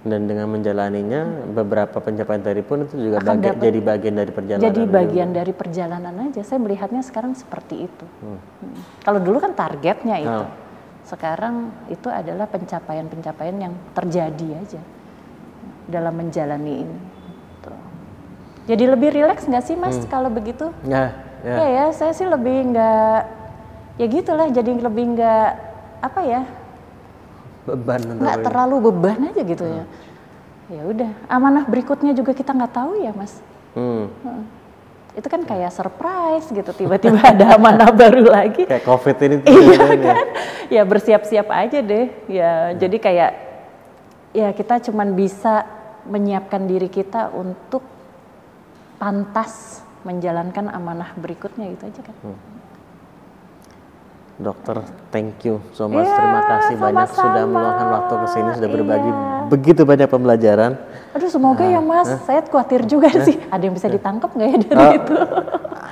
Dan 0.00 0.24
dengan 0.24 0.48
menjalaninya 0.48 1.52
beberapa 1.52 2.00
pencapaian 2.00 2.40
tadi 2.40 2.64
pun 2.64 2.88
itu 2.88 2.96
juga 2.96 3.20
Akan 3.20 3.36
bagian- 3.36 3.52
dapat- 3.52 3.64
jadi 3.68 3.80
bagian 3.82 4.14
dari 4.16 4.32
perjalanan. 4.32 4.64
jadi 4.64 4.82
bagian 4.88 5.30
dari 5.30 5.52
perjalanan 5.52 6.14
aja 6.22 6.40
saya 6.40 6.56
melihatnya 6.56 7.02
sekarang 7.02 7.36
seperti 7.36 7.84
itu 7.84 8.06
Hmm. 8.18 8.40
kalau 9.04 9.20
dulu 9.20 9.36
kan 9.38 9.52
targetnya 9.52 10.16
itu 10.18 10.40
Oh. 10.40 10.48
sekarang 11.04 11.68
itu 11.86 12.08
adalah 12.08 12.48
pencapaian-pencapaian 12.48 13.56
yang 13.60 13.74
terjadi 13.92 14.48
aja 14.56 14.80
dalam 15.84 16.16
menjalani 16.16 16.80
ini. 16.80 16.98
Tuh. 17.60 17.76
Jadi 18.66 18.84
lebih 18.86 19.12
rileks 19.12 19.44
nggak 19.44 19.64
sih 19.64 19.76
mas 19.76 20.00
kalau 20.06 20.32
begitu? 20.32 20.72
Ya, 20.82 21.12
ya. 21.42 21.54
Ya 21.58 21.66
ya, 21.68 21.84
saya 21.90 22.16
sih 22.16 22.24
lebih 22.24 22.72
nggak 22.72 23.20
ya 23.98 24.06
gitulah. 24.06 24.48
Jadi 24.48 24.80
lebih 24.80 25.12
nggak 25.12 25.48
apa 26.00 26.20
ya? 26.22 26.40
Beban 27.74 28.00
Nggak 28.18 28.38
terlalu 28.44 28.76
beban 28.90 29.18
aja 29.30 29.42
gitu 29.42 29.64
ya. 29.64 29.84
Ya 30.70 30.82
udah, 30.86 31.10
amanah 31.26 31.66
berikutnya 31.66 32.14
juga 32.14 32.30
kita 32.30 32.54
nggak 32.54 32.74
tahu 32.74 33.02
ya 33.02 33.10
mas. 33.10 33.42
Hmm. 33.74 34.06
Heeh. 34.22 34.44
Itu 35.18 35.26
kan 35.26 35.42
kayak 35.42 35.74
surprise 35.74 36.46
gitu, 36.54 36.70
tiba-tiba 36.70 37.18
ada 37.34 37.58
amanah 37.58 37.90
baru 37.90 38.30
lagi. 38.30 38.70
Kayak 38.70 38.86
COVID 38.86 39.16
ini 39.26 39.36
Iya 39.50 39.82
ya. 39.82 39.96
kan? 39.98 40.26
Ya 40.70 40.82
bersiap-siap 40.86 41.50
aja 41.50 41.78
deh. 41.82 42.06
Ya, 42.30 42.52
jadi 42.78 42.96
kayak 43.02 43.30
ya 44.30 44.48
kita 44.54 44.78
cuman 44.90 45.18
bisa 45.18 45.66
menyiapkan 46.06 46.70
diri 46.70 46.86
kita 46.86 47.34
untuk 47.34 47.82
pantas 49.02 49.82
menjalankan 50.06 50.70
amanah 50.70 51.12
berikutnya 51.18 51.66
gitu 51.74 51.90
aja 51.90 52.00
kan. 52.06 52.16
Dokter, 54.40 54.80
thank 55.10 55.36
you 55.44 55.60
so 55.70 55.84
much. 55.84 56.00
Iya, 56.00 56.16
Terima 56.16 56.40
kasih 56.42 56.74
banyak 56.74 57.08
sudah 57.10 57.22
sama-sama. 57.36 57.52
meluangkan 57.52 57.88
waktu 57.92 58.14
ke 58.14 58.26
sini, 58.30 58.48
sudah 58.56 58.70
berbagi 58.70 59.10
Iya. 59.10 59.22
begitu 59.46 59.82
banyak 59.84 60.08
pembelajaran. 60.08 60.72
Aduh 61.10 61.28
semoga 61.28 61.60
ya 61.62 61.76
Mas, 61.78 62.08
saya 62.24 62.40
khawatir 62.42 62.80
juga 62.84 63.12
sih. 63.20 63.36
Ada 63.44 63.62
yang 63.62 63.74
bisa 63.74 63.86
ditangkap 63.86 64.30
nggak 64.30 64.48
ya 64.48 64.56
dari 64.64 64.80
Oh, 64.80 64.92
itu? 64.96 65.14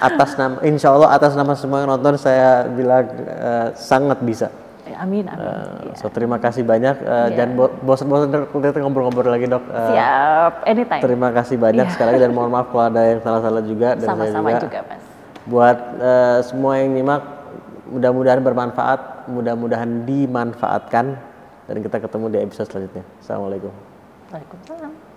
atas 0.00 0.30
nama, 0.34 0.56
insya 0.62 0.88
Allah 0.90 1.10
atas 1.10 1.32
nama 1.34 1.52
semua 1.52 1.82
yang 1.82 1.90
nonton 1.90 2.16
saya 2.16 2.64
bilang 2.66 3.04
eh, 3.20 3.68
sangat 3.74 4.16
bisa. 4.22 4.48
Ya, 4.82 4.96
amin 4.98 5.26
amin. 5.26 5.36
Eh, 5.36 5.68
Iya. 5.84 5.94
So 5.94 6.08
terima 6.08 6.38
kasih 6.38 6.64
banyak. 6.64 6.96
Eh, 6.96 7.04
Iya. 7.04 7.36
Jangan 7.36 7.50
bo- 7.52 7.74
bosan-bosan 7.82 8.28
kita 8.48 8.80
ngobrol-ngobrol 8.80 9.28
lagi 9.28 9.44
dok. 9.44 9.60
Eh, 9.66 9.88
Siap, 9.92 10.52
anytime. 10.64 11.02
Terima 11.02 11.28
kasih 11.30 11.56
banyak 11.58 11.84
Iya. 11.84 11.92
sekali 11.92 12.08
lagi 12.08 12.20
dan 12.22 12.32
mohon 12.32 12.48
maaf 12.48 12.70
kalau 12.70 12.88
ada 12.88 13.02
yang 13.06 13.20
salah-salah 13.20 13.60
juga 13.60 13.88
Sama-sama 14.00 14.48
juga. 14.50 14.60
juga 14.64 14.78
Mas. 14.86 15.02
Buat 15.44 15.78
eh, 15.98 16.38
semua 16.42 16.72
yang 16.76 16.94
nyimak, 16.94 17.22
mudah-mudahan 17.88 18.40
bermanfaat, 18.44 19.28
mudah-mudahan 19.32 20.04
dimanfaatkan 20.04 21.06
dan 21.68 21.76
kita 21.84 21.96
ketemu 22.00 22.26
di 22.32 22.38
episode 22.44 22.68
selanjutnya. 22.68 23.04
Assalamualaikum. 23.20 23.72
Waalaikumsalam. 24.32 25.07